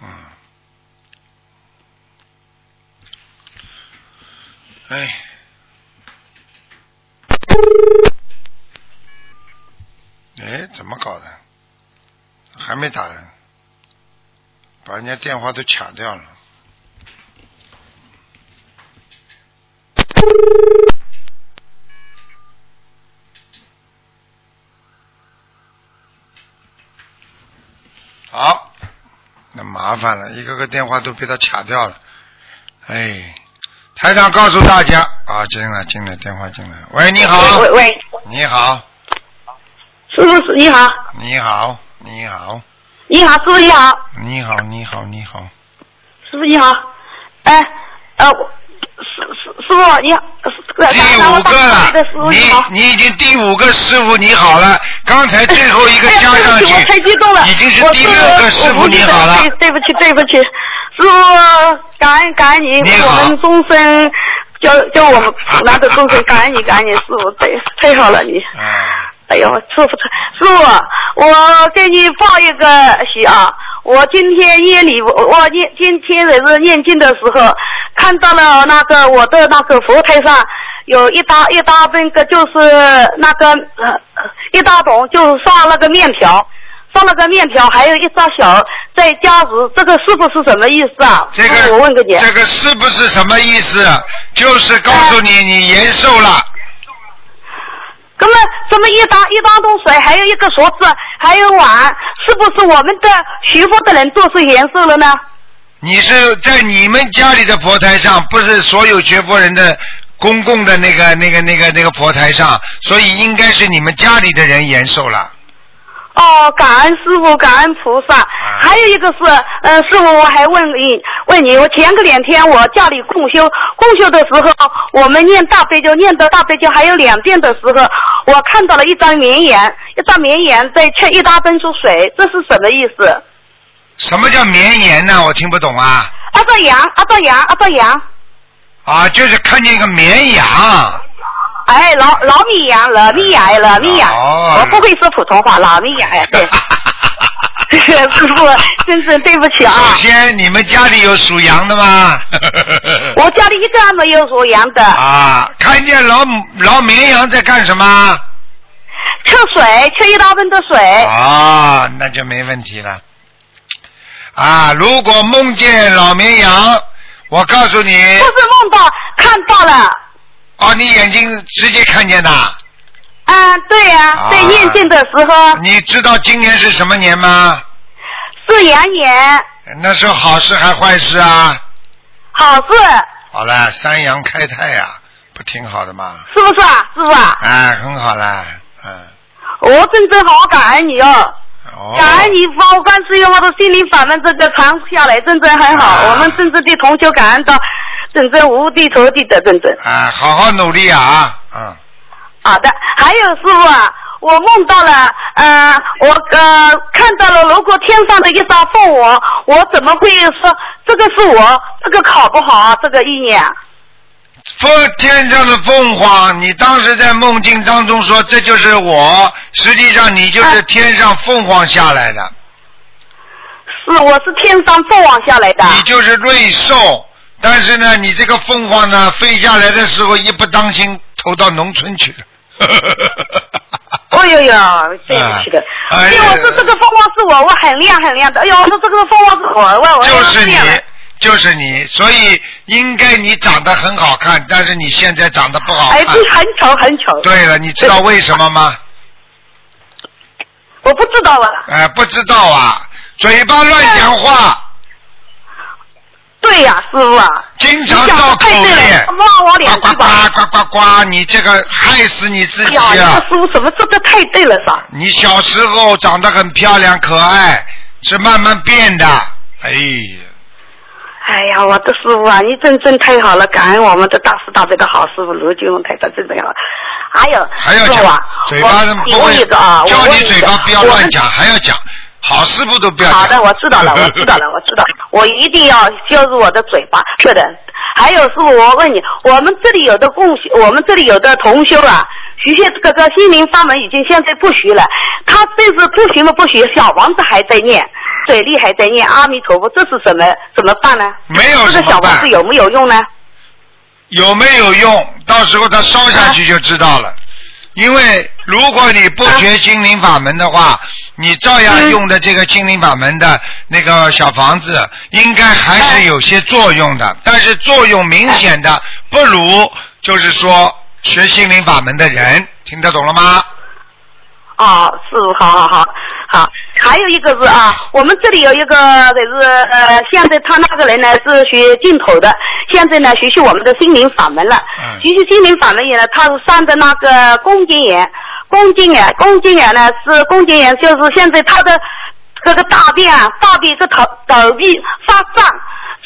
[0.00, 0.08] 嗯。
[4.88, 5.24] 哎。
[10.40, 11.26] 哎，怎么搞的？
[12.56, 13.28] 还没打呢，
[14.84, 16.22] 把人家电话都卡掉了。
[28.30, 28.74] 好，
[29.52, 32.00] 那麻烦了，一个个电话都被他卡掉了。
[32.86, 33.34] 哎，
[34.00, 36.76] 台长告诉大家啊，进来进来，电话进来。
[36.92, 38.80] 喂，你好，喂喂，你好，
[40.08, 40.88] 师傅是你好，
[41.18, 42.60] 你好，你好，
[43.08, 45.40] 你好，师傅你好，你好，你好，你好。
[46.30, 46.72] 师傅你好，
[47.42, 47.60] 哎
[48.18, 48.30] 呃，
[49.02, 50.52] 师师师傅你好，师
[50.92, 52.64] 第五个了你好。
[52.70, 59.38] 你已经第五个师傅你好了，刚才最后一个加上去，我太激动了，已经是第六个师傅你好了。
[59.42, 61.10] 对对不起对不起，师傅
[61.98, 64.10] 感恩感恩你，你我们终身
[64.60, 68.38] 叫叫我们苦难的众生感恩你感恩你，师傅对太好了你。
[68.58, 70.64] 啊，哎呦，我师傅，师傅，
[71.16, 72.66] 我给你报一个
[73.12, 73.52] 喜啊！
[73.84, 77.54] 我今天夜里，我我念今天也是念经的时候，
[77.98, 80.38] 看到了那个我的那个佛台上
[80.86, 82.52] 有一大一大那个就是
[83.18, 83.92] 那个呃
[84.52, 86.46] 一大桶，就是上那个面条，
[86.94, 91.26] 上那个面条，还有一张小在加值，这个是不是什么意思啊？
[91.32, 92.16] 这师傅我问个你。
[92.18, 93.84] 这个是不是什么意思？
[94.32, 96.40] 就是告诉你你延寿了。
[98.20, 98.34] 那么
[98.70, 101.94] 这么一大一大桶水，还有一个勺子，还有碗，
[102.26, 103.08] 是不是我们的
[103.44, 105.14] 学佛的人都是延寿了呢？
[105.80, 109.78] 你是在你们家里的佛台上，不是所有学佛人的
[110.18, 115.30] 公共的那个、那个、那个、那个佛台上，所以应该是你们家里的人延寿了。
[116.14, 118.26] 哦，感恩师傅，感恩菩萨。
[118.58, 119.24] 还有一个是，
[119.62, 124.52] 呃，师傅，我还问你，问你，我前个两天我家里共修，共修的时候，
[124.94, 127.72] 我们念大悲咒，念到大悲咒还有两遍的时候，
[128.26, 129.56] 我看到了一张绵延，
[129.96, 133.22] 一张绵延在切一大盆出水，这是什么意思？
[133.98, 135.24] 什么叫绵延呢？
[135.24, 136.10] 我听不懂啊。
[136.32, 138.02] 阿张羊，阿张羊，阿张羊。
[138.84, 140.46] 啊，就是看见一个绵羊。
[141.66, 146.48] 哎，老老绵羊，老绵羊，老绵羊，哦我不会说普通话，老绵羊，哎，对，
[147.78, 148.46] 师傅，
[148.86, 152.18] 真是对不起啊首啊，先，你们家里有属羊的吗？
[153.16, 156.24] 我家里一个还没有属羊的，啊，看见老
[156.60, 158.18] 老绵羊在干什么？
[159.24, 160.78] 缺水，缺一大盆的水。
[161.02, 162.98] 啊，那就没问题了。
[164.38, 166.82] 啊，如果梦见老绵羊，
[167.28, 169.90] 我告诉你，不是梦到，看到了。
[170.58, 172.30] 哦，你眼睛直接看见的。
[173.26, 177.60] 嗯，对呀、啊在念经的时候你知道今年是什么年吗？
[178.48, 179.44] 是羊年，
[179.82, 181.60] 那是好事还坏事啊？
[182.32, 182.62] 好事，
[183.32, 184.86] 好了，三羊开泰呀、
[185.34, 186.14] 不挺好的吗？
[186.32, 187.36] 是不是啊，是不是啊？
[187.42, 188.44] 哎，很好啦，
[188.86, 189.06] 嗯，
[189.60, 191.34] 我真正好感恩你哦，
[191.76, 195.86] 哦，感恩你帮我观世音菩萨心灵法门这个传下来，真正很好。
[195.86, 197.54] 啊我们真正的同修感恩到
[198.12, 199.72] 真正无地投地的真正。
[199.84, 201.76] 啊，好好努力啊，嗯，
[202.42, 210.10] 好的，还有师傅啊，我梦到了，呃，我呃看到了，如果天上的一张凤凰，我怎么会
[210.40, 210.56] 说
[210.86, 212.76] 这个是我，这个考不好啊？
[212.82, 213.50] 这个意念啊？
[214.58, 222.32] 凤天上的凤凰，你当时在梦境当中说这就是我，实际上你就是天上凤凰下来的，
[223.86, 225.64] 是，我是天上凤凰下来的。
[225.76, 227.04] 你就是瑞兽。
[227.40, 232.18] 但是呢，你这个凤凰呢，飞下来的时候一不当心投到农村去了。
[234.08, 234.52] 哎呦呦，
[235.06, 235.64] 对不起的。
[235.90, 238.40] 哎因为我说这个凤凰是我，我很亮很亮的。
[238.40, 240.56] 哎呦，我说这个凤凰是我，我我就是你
[241.20, 246.14] 就是你，所以应该你长得很好看，但是你现在长得不好哎，看。
[246.14, 247.20] 很丑很丑。
[247.22, 248.76] 对了，你知道为什么吗？
[250.82, 251.48] 我不知道啊。
[251.68, 252.80] 哎、不知道啊，
[253.18, 254.64] 嘴巴乱讲话，
[256.40, 257.26] 对呀、师傅啊。
[257.58, 260.04] 经常你讲造口业了，骂我脸呱呱。
[260.04, 263.14] 呱呱呱呱，你这个害死你自己哎呀！
[263.16, 267.66] 师傅怎么说的太对了是你小时候长得很漂亮可爱，
[268.02, 269.04] 是慢慢变的。
[269.62, 270.24] 哎呀，
[271.28, 276.50] 哎呀，我的师傅啊，你真真太好了，感恩我们的大师大这个好师傅卢金龙太太真的好。
[277.12, 281.76] 还有，还要讲师傅啊，嘴巴我不会问一个啊，叫你嘴巴不要乱讲，还要讲，
[282.24, 283.18] 好师傅都不要讲。
[283.18, 285.76] 好的，我知道了，我知道了，我知道，我一定要
[286.08, 287.02] 修住我的嘴巴。
[287.18, 287.42] 是的，
[287.96, 292.06] 还有师傅，我问你，我们这里有的共修，我们这里有的同修啊，
[292.42, 294.82] 学学这个心灵法门已经现在不学了，
[295.26, 297.84] 他这是不学嘛不学，小王子还在念，
[298.28, 300.24] 嘴里还在念阿弥陀佛，这是什么
[300.54, 301.10] 怎么办呢？
[301.26, 303.00] 没有这个小王什么办子有没有用呢？
[304.10, 305.14] 有没有用？
[305.26, 307.14] 到时候他烧下去就知道了。
[307.74, 310.78] 因为如果你不学心灵法门的话，
[311.14, 317.16] 你照样用的这个心灵法门的那个小房子，应该还是有些作用的。
[317.24, 319.72] 但是作用明显的不如
[320.02, 323.44] 就是说学心灵法门的人，听得懂了吗？
[324.58, 325.84] 哦，是，好好好
[326.28, 326.48] 好。
[326.80, 328.74] 还有一个是啊，我们这里有一个
[329.14, 332.32] 就是呃，现在他那个人呢是学净土的，
[332.68, 334.56] 现在呢学习我们的心灵法门了。
[334.56, 338.10] 嗯学习心灵法门也呢，他是上的那个宫颈炎，
[338.48, 341.78] 宫颈眼，宫颈眼呢是宫颈炎，就是现在他的
[342.44, 345.46] 这个大便啊，大便是头头皮发胀，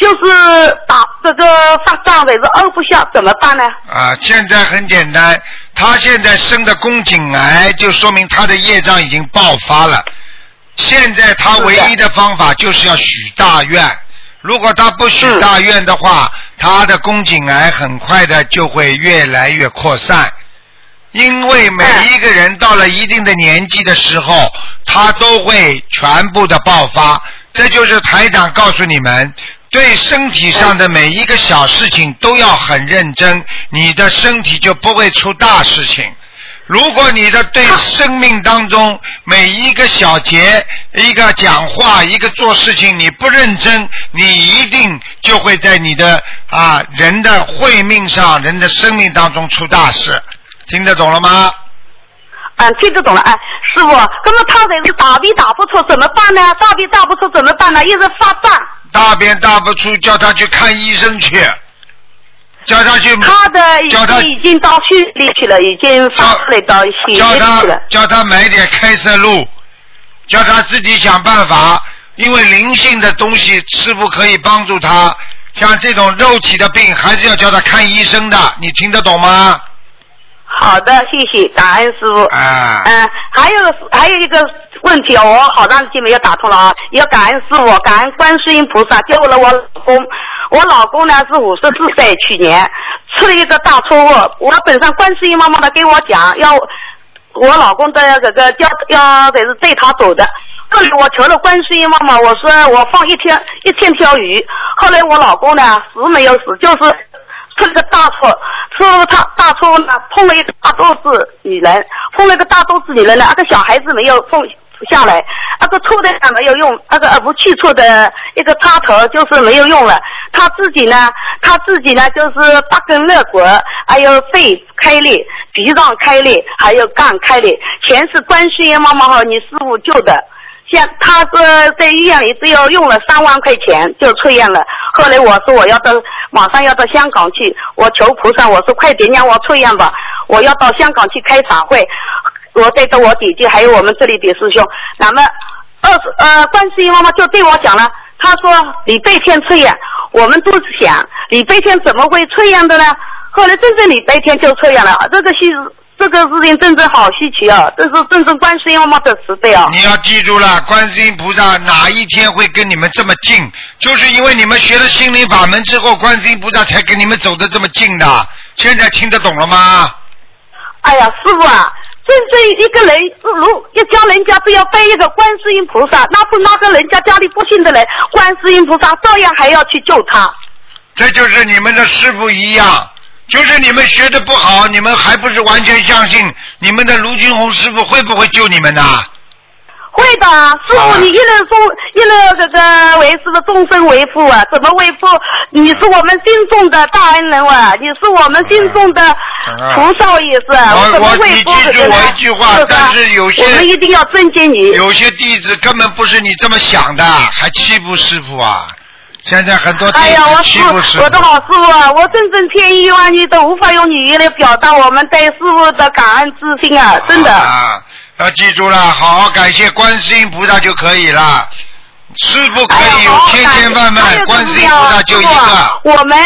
[0.00, 1.44] 就是打这个
[1.86, 3.64] 发胀的是饿不下，怎么办呢？
[3.88, 5.40] 啊，现在很简单，
[5.74, 10.04] 他现在生的宫颈癌，就说明他的业障已经爆发了。
[10.76, 13.84] 现在他唯一的方法就是要许大愿，
[14.40, 20.32] 如果他不许大愿的话，他的宫颈癌很快的就会越来越扩散。
[21.10, 24.50] 因为每一个人到了一定的年纪的时候，
[24.86, 27.22] 他都会全部的爆发。
[27.52, 29.34] 这就是台长告诉你们，
[29.72, 36.14] 对身体上的每一个小事情都要很认真，你的身体就不会出大事情。
[36.66, 40.64] 如果你的对生命当中每一个小节、
[40.94, 50.22] 一个讲话、一个做事情你不认真，你一定就会在你的啊人的慧命上、人的生命当中出大事。
[50.68, 51.50] 听得懂了吗？
[52.56, 53.20] 嗯，听得懂了。
[53.22, 53.32] 哎，
[53.74, 56.54] 师傅，那么他这是大便打不出怎么办呢？
[56.60, 57.82] 大便打不出怎么办呢？
[57.84, 58.52] 一直发胀。
[58.92, 61.34] 大便大不出，叫他去看医生去，
[62.64, 63.16] 叫他去。
[63.16, 67.82] 他的已叫他经已经到血里去了，已经发出来到血液里叫他去了。
[67.88, 69.48] 叫他买点开塞露，
[70.28, 71.82] 叫他自己想办法，
[72.16, 75.16] 因为灵性的东西是不可以帮助他。
[75.58, 79.60] 像这种肉体的病，还是要叫他看医生的，你听得懂吗？
[80.44, 82.22] 好的，谢谢，感恩师傅。
[82.34, 82.82] 啊。
[82.84, 84.38] 嗯，还有还有一个
[84.82, 90.06] 问题哦，我好长时间没有打通了啊，要感恩师傅，感恩观世音菩萨救了我老公。
[90.50, 92.68] 我老公呢是五十四岁，去年
[93.14, 94.08] 出了一个大错误。
[94.38, 96.54] 我本上观世音妈妈的给我讲，要
[97.32, 100.28] 我老公的这个要要得是带他走的。
[100.68, 104.44] 后来我求了观世音妈妈，我说我放一天一千条鱼。
[104.78, 106.76] 后来我老公呢死没有死，就是
[107.56, 108.30] 出了个大错，
[108.76, 114.40] 出了他大错呢碰了一个大肚子女人，碰了个大肚子女人呢，那个小孩子没有碰
[114.90, 115.24] 下来，
[115.60, 120.00] 那个错的没有用，那个呃不去错的一个插头就是没有用了。
[120.32, 121.10] 他自己呢，
[121.40, 123.40] 他自己呢就是八根肋骨，
[123.86, 130.14] 还有肺开裂、脾脏开裂，还有肝开裂，全是观世音妈妈和你师傅救的。
[130.70, 134.64] 现他是在医院里只有用了三万块钱就出院了。
[134.94, 135.92] 后来我说我要到
[136.30, 139.92] 马上要到香港去，我求菩萨，我说快点让我出院吧，
[140.28, 141.86] 我要到香港去开法会。
[142.54, 144.66] 我带着我姐姐还有我们这里的师兄，
[144.98, 145.22] 那么
[145.80, 148.50] 二十呃观世音妈妈就对我讲了，她说
[148.84, 149.74] 礼拜天出院，
[150.10, 150.98] 我们都是想
[151.28, 152.84] 礼拜天怎么会这样的呢？
[153.30, 155.46] 后来真正礼拜天就这样了，这个是
[155.98, 157.70] 这个事情真正好稀奇啊！
[157.78, 159.68] 这是真正观世音妈妈的慈悲啊！
[159.70, 163.50] 你要记住了，观世音菩萨哪一天会跟你们这么近？
[163.78, 168.28] 就是因为你们学了心灵法门之后，观世音菩萨才跟你们走得这么近的。
[168.56, 169.94] 现在听得懂了吗？
[170.82, 171.72] 哎呀，师傅啊，
[172.04, 180.32] 甚至一个人如一家人家都要拜一个观世音菩萨，那不那个人家家里不幸的人，观世音菩萨照样还要去救他。
[180.94, 182.88] 这就是你们的师傅一样，
[183.28, 188.82] 就是你们学的不好，你们还不是完全相信你们的卢军红师傅会不会救你们的？
[189.92, 190.26] 会的，
[190.66, 191.58] 师傅，你一人送
[191.94, 195.06] 一人这个为师的终身为父啊，怎么为父？
[195.50, 199.16] 你是我们心中的大恩人啊，你是我们心中的
[199.74, 204.70] 菩萨也是，我我你记住我一句话是但是有些我们一定要尊敬你。
[204.72, 208.66] 有些弟子根本不是你这么想的，还欺负师傅啊！
[209.24, 211.04] 现在很多弟哎呀，我欺负师傅。
[211.04, 217.32] 我的好师傅啊，我真正千言万语都无法用语言来表达我们对师傅的感恩之心啊，真的。
[217.32, 217.80] 啊，
[218.18, 221.48] 要记住了，好好感谢观世音菩萨就可以了。
[222.16, 225.80] 师傅可以有千千万万，观世音菩萨就一个。
[225.84, 226.18] 我们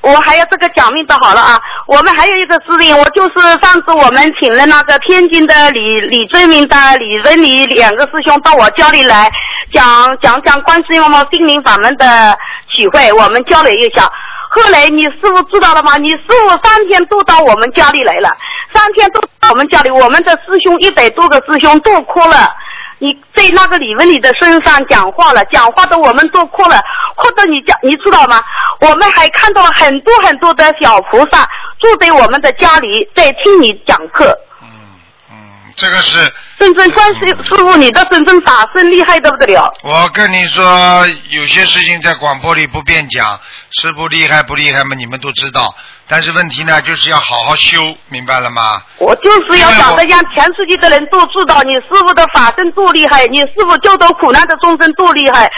[0.00, 9.30] 我还有这个讲命的好了啊，我们还有一个事情，我就是上次我们请了那个天津的李李尊明的李文礼两个师兄到我家里来
[9.72, 12.36] 讲讲讲观世音妈妈心灵法门的
[12.74, 14.10] 体会，我们交流一下。
[14.54, 15.96] 后来你师傅知道了吗？
[15.96, 18.36] 你师傅三天都到我们家里来了，
[18.72, 22.54] 三天都到我们家里，我们的师兄一百多个师兄都哭了。
[22.98, 26.80] 你在那个李文礼的身上讲话了，讲话的我们都哭了，
[27.16, 28.40] 哭的你讲，你知道吗？
[28.80, 31.42] 我们还看到很多很多的小菩萨
[31.80, 34.38] 住在我们的家里，在听你讲课。
[34.62, 34.68] 嗯
[35.30, 35.36] 嗯
[35.76, 36.32] 这个是
[36.64, 39.70] 真正观世师傅，你的真正法身厉害的不得了。
[39.82, 40.64] 我跟你说，
[41.28, 43.38] 有些事情在广播里不便讲，
[43.70, 45.74] 师傅厉害不厉害嘛，你们都知道。
[46.08, 48.80] 但是问题呢，就是要好好修，明白了吗？
[48.98, 55.50] 我就是要讲的，让全世界的人都知道你师傅的法身多厉害，你师傅救度苦难的众生多厉害，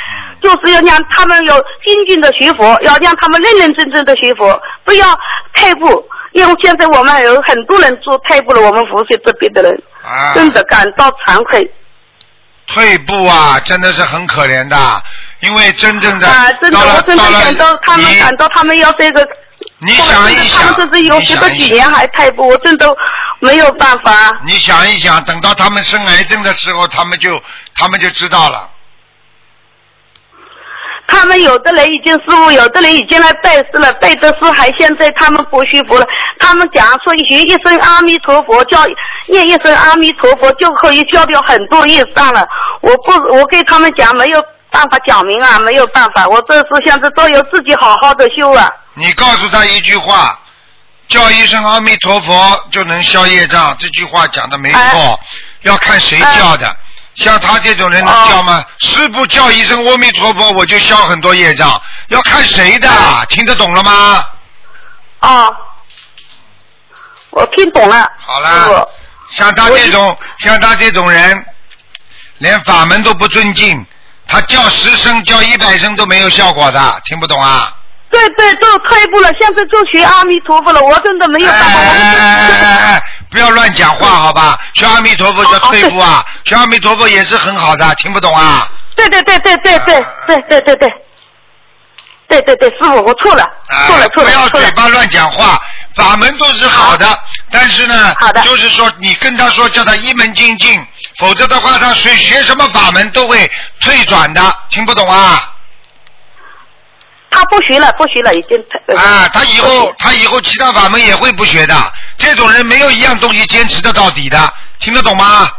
[0.42, 1.54] 就是要让他们有
[1.86, 5.16] 精进的学佛，要让他们认认真真的学佛，不要
[5.54, 6.04] 退步。
[6.36, 9.72] 因为现在我们有很多人做退步了，我们无锡这边的人，
[10.04, 11.68] 啊，真的感到惭愧。
[12.66, 14.76] 退步啊，真的是很可怜的，
[15.40, 19.26] 因为真正的、啊，真的，我真的感到他们你感到他们要这个，
[19.78, 22.86] 你想一想他们这是有学个你想一几年还退步，我真的
[23.40, 24.38] 没有办法。
[24.44, 27.40] 你想一想，等到他们生癌症的时候，他们就
[27.76, 28.68] 他们就知道了。
[31.06, 36.06] 他们有的人已经师傅，有的人已经来拜师了，拜的师还现在他们不学佛了。
[36.38, 38.84] 他们讲说学一声阿弥陀佛，叫
[39.28, 42.46] 念一声阿弥陀佛就可以消掉很多业障了。
[42.80, 46.26] 我不，我给他们讲没有办法讲明啊，没有办法。
[46.26, 48.70] 我这是现在都有自己好好的修啊。
[48.94, 50.38] 你告诉他一句话，
[51.08, 52.34] 叫一声阿弥陀佛
[52.70, 55.18] 就能消业障，这句话讲的没错，哎
[55.62, 56.76] 要看谁叫的。
[57.16, 58.64] 像他这种人能叫吗？
[58.78, 61.70] 师傅叫一声阿弥陀佛，我就消很多业障，
[62.08, 62.88] 要看谁的，
[63.30, 64.24] 听得懂了吗？
[65.20, 65.50] 啊，
[67.30, 68.06] 我听懂了。
[68.18, 68.88] 好了，
[69.32, 71.46] 像他这种，像他这种人，
[72.38, 73.84] 连法门都不尊敬，
[74.28, 77.72] 他叫十声、叫一百声都没有效果的，听不懂啊？
[78.08, 81.80] 对对，都退步了，现在就学阿弥陀佛了，我真的没有办法。
[81.80, 83.02] 哎哎哎哎，
[83.36, 84.58] 不要乱讲话，好吧？
[84.72, 88.66] 学阿弥陀佛叫退步啊，学阿弥陀佛也是很好的，听不懂啊？
[88.94, 90.94] 对对对对对对对对对对，
[92.28, 93.44] 对对对，师傅，我错了，
[93.86, 94.48] 错了错了不要。
[94.48, 95.60] 嘴巴乱讲话，
[95.94, 97.06] 法门都是好的，
[97.50, 100.82] 但是呢，好的就是说你跟他说叫他一门精进，
[101.18, 105.52] 否则的话他学学什么法门都会退转的，听不懂啊？
[107.36, 108.56] 他不学了，不学了，已经
[108.86, 108.96] 退。
[108.96, 111.74] 啊，他以后他以后其他法门也会不学的，
[112.16, 115.50] 这种人没有一样东西坚持的到底的，听得懂吗？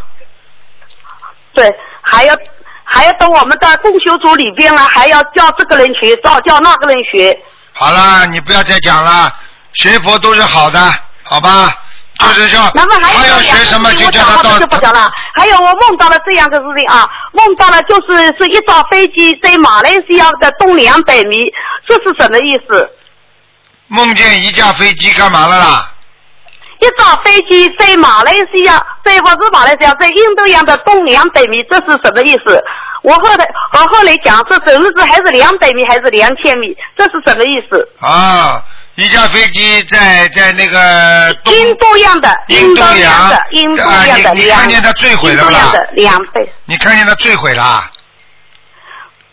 [1.53, 1.71] 对，
[2.01, 2.36] 还要
[2.84, 7.38] 还要等我们到共修组里边了，还要叫这个人学，叫叫那个人学。
[7.73, 9.32] 好了，你不要再讲了，
[9.73, 10.80] 学佛都是好的，
[11.23, 11.75] 好吧？
[12.20, 15.11] 就是说，那么还有他要学什么就叫他到不讲了。
[15.34, 21.36] 还有我梦到了这样个事情啊，梦到了就是是一架飞机在马来西亚的东两百米，
[21.88, 22.89] 这是什么意思？
[23.88, 25.91] 梦见一架飞机干嘛了啦？
[26.80, 32.63] 一架飞机在马来西亚，在不是马来西亚，在印度洋的东两百米，这是什么意思？
[33.03, 36.76] 我后来我后来讲，这整日是还是两百米还是两千米？
[36.97, 37.88] 这是什么意思？
[38.01, 38.61] 啊，
[38.98, 45.45] 一架飞机在在那个东印度洋的，印度洋洋的，印度啊洋的两，你你看见它坠毁了
[46.34, 46.52] 倍。
[46.66, 47.91] 你看见它坠毁了？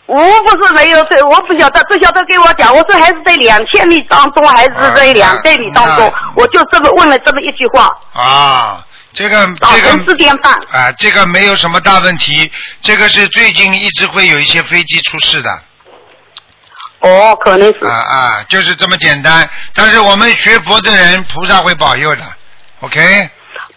[0.05, 10.53] 我不是没有对，我不晓得，只晓得给我讲，我说还是在两千米当中，还是在两百米当中，我就这么问了这么一句话，啊，这个早这个晨四点半。
[10.53, 12.51] 啊，这个没有什么大问题，
[12.83, 15.49] 这个是最近一直会有一些飞机出事的。
[17.05, 17.85] 哦，可能是。
[17.85, 19.47] 啊啊，就是这么简单。
[19.73, 22.23] 但是我们学佛的人，菩萨会保佑的。
[22.81, 23.29] OK。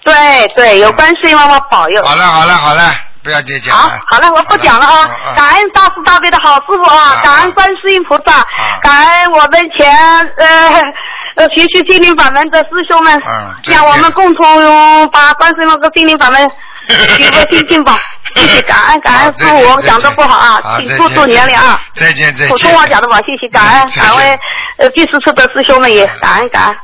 [0.05, 2.03] 对对，有观世音妈妈保佑。
[2.03, 2.91] 好了好了好了，
[3.22, 5.07] 不要再讲好了。，好了，我不讲了啊！
[5.37, 8.47] 感恩大慈大悲的好师傅啊，感恩观世音菩萨，
[8.81, 9.93] 感恩我们前
[10.39, 10.83] 呃
[11.35, 13.22] 呃学习心灵法门的师兄们，
[13.66, 16.51] 让我们共同把观世音那个心灵法门
[16.89, 17.99] 学佛精进吧。
[18.34, 21.80] 谢谢，感恩感恩师傅，我讲的不好啊，请多多原谅啊。
[21.95, 22.49] 再见再见。
[22.49, 24.39] 普通话讲的不好，谢谢，感恩感恩
[24.78, 26.76] 呃第四次的师兄们也感恩感恩。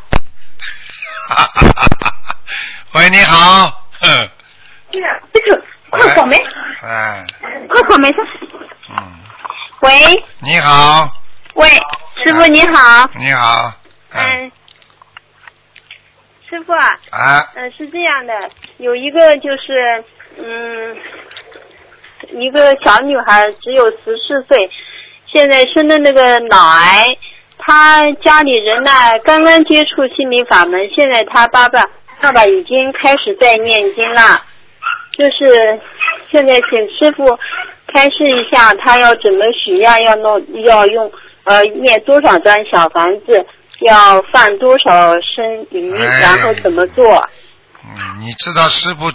[2.95, 3.83] 喂，你好。
[4.03, 4.29] 嗯
[4.93, 6.37] 这个快扫眉，
[6.83, 7.27] 哎，
[7.69, 8.25] 快扫眉上。
[8.91, 8.97] 嗯，
[9.81, 11.11] 喂你好，
[11.55, 11.69] 喂，
[12.25, 13.09] 师傅你好。
[13.19, 13.73] 你好。
[14.13, 14.53] 嗯，
[16.55, 18.33] 师傅啊，啊，嗯、是这样的，
[18.79, 20.05] 有一个就是
[20.39, 20.97] 嗯，
[22.31, 24.71] 一个小女孩只有十四岁，
[25.27, 27.09] 现在生的那个脑癌，
[27.59, 28.91] 她家里人呢
[29.25, 31.83] 刚刚接触心灵法门，现在她爸爸
[32.23, 34.41] 爸爸已经开始在念经了，
[35.11, 35.81] 就是
[36.31, 37.37] 现在请师傅
[37.89, 41.11] 开示一下，他要怎么许愿，要弄要用
[41.43, 43.45] 呃念多少张小房子，
[43.85, 47.28] 要放多少生鱼，哎然后怎么做？
[47.85, 49.12] 嗯，你知道师傅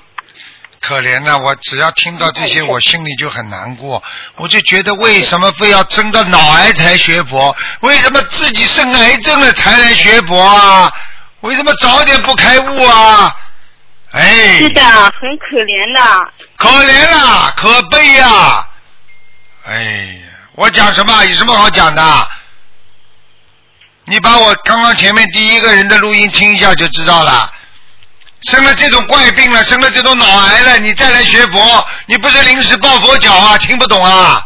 [0.80, 4.01] 可怜呐、我只要听到这些，我心里就很难过。
[4.38, 7.55] 我就觉得为什么非要争到脑癌才学佛？
[7.82, 10.93] 为什么自己生癌症了才来学佛啊？
[11.41, 13.36] 为什么早点不开悟啊？
[14.11, 16.32] 哎，是的，很可怜的。
[16.57, 18.67] 可怜啦，可悲呀、
[19.65, 21.26] 哎呀，我讲什么？
[21.26, 22.01] 有什么好讲的？
[24.10, 27.53] 你把我刚刚前面第一个人的录音听一下就知道了。
[28.41, 33.57] 生了这种怪病了，生了这种脑癌了，你再来学佛，你不是临时抱佛脚啊？
[33.60, 34.45] 听不懂啊？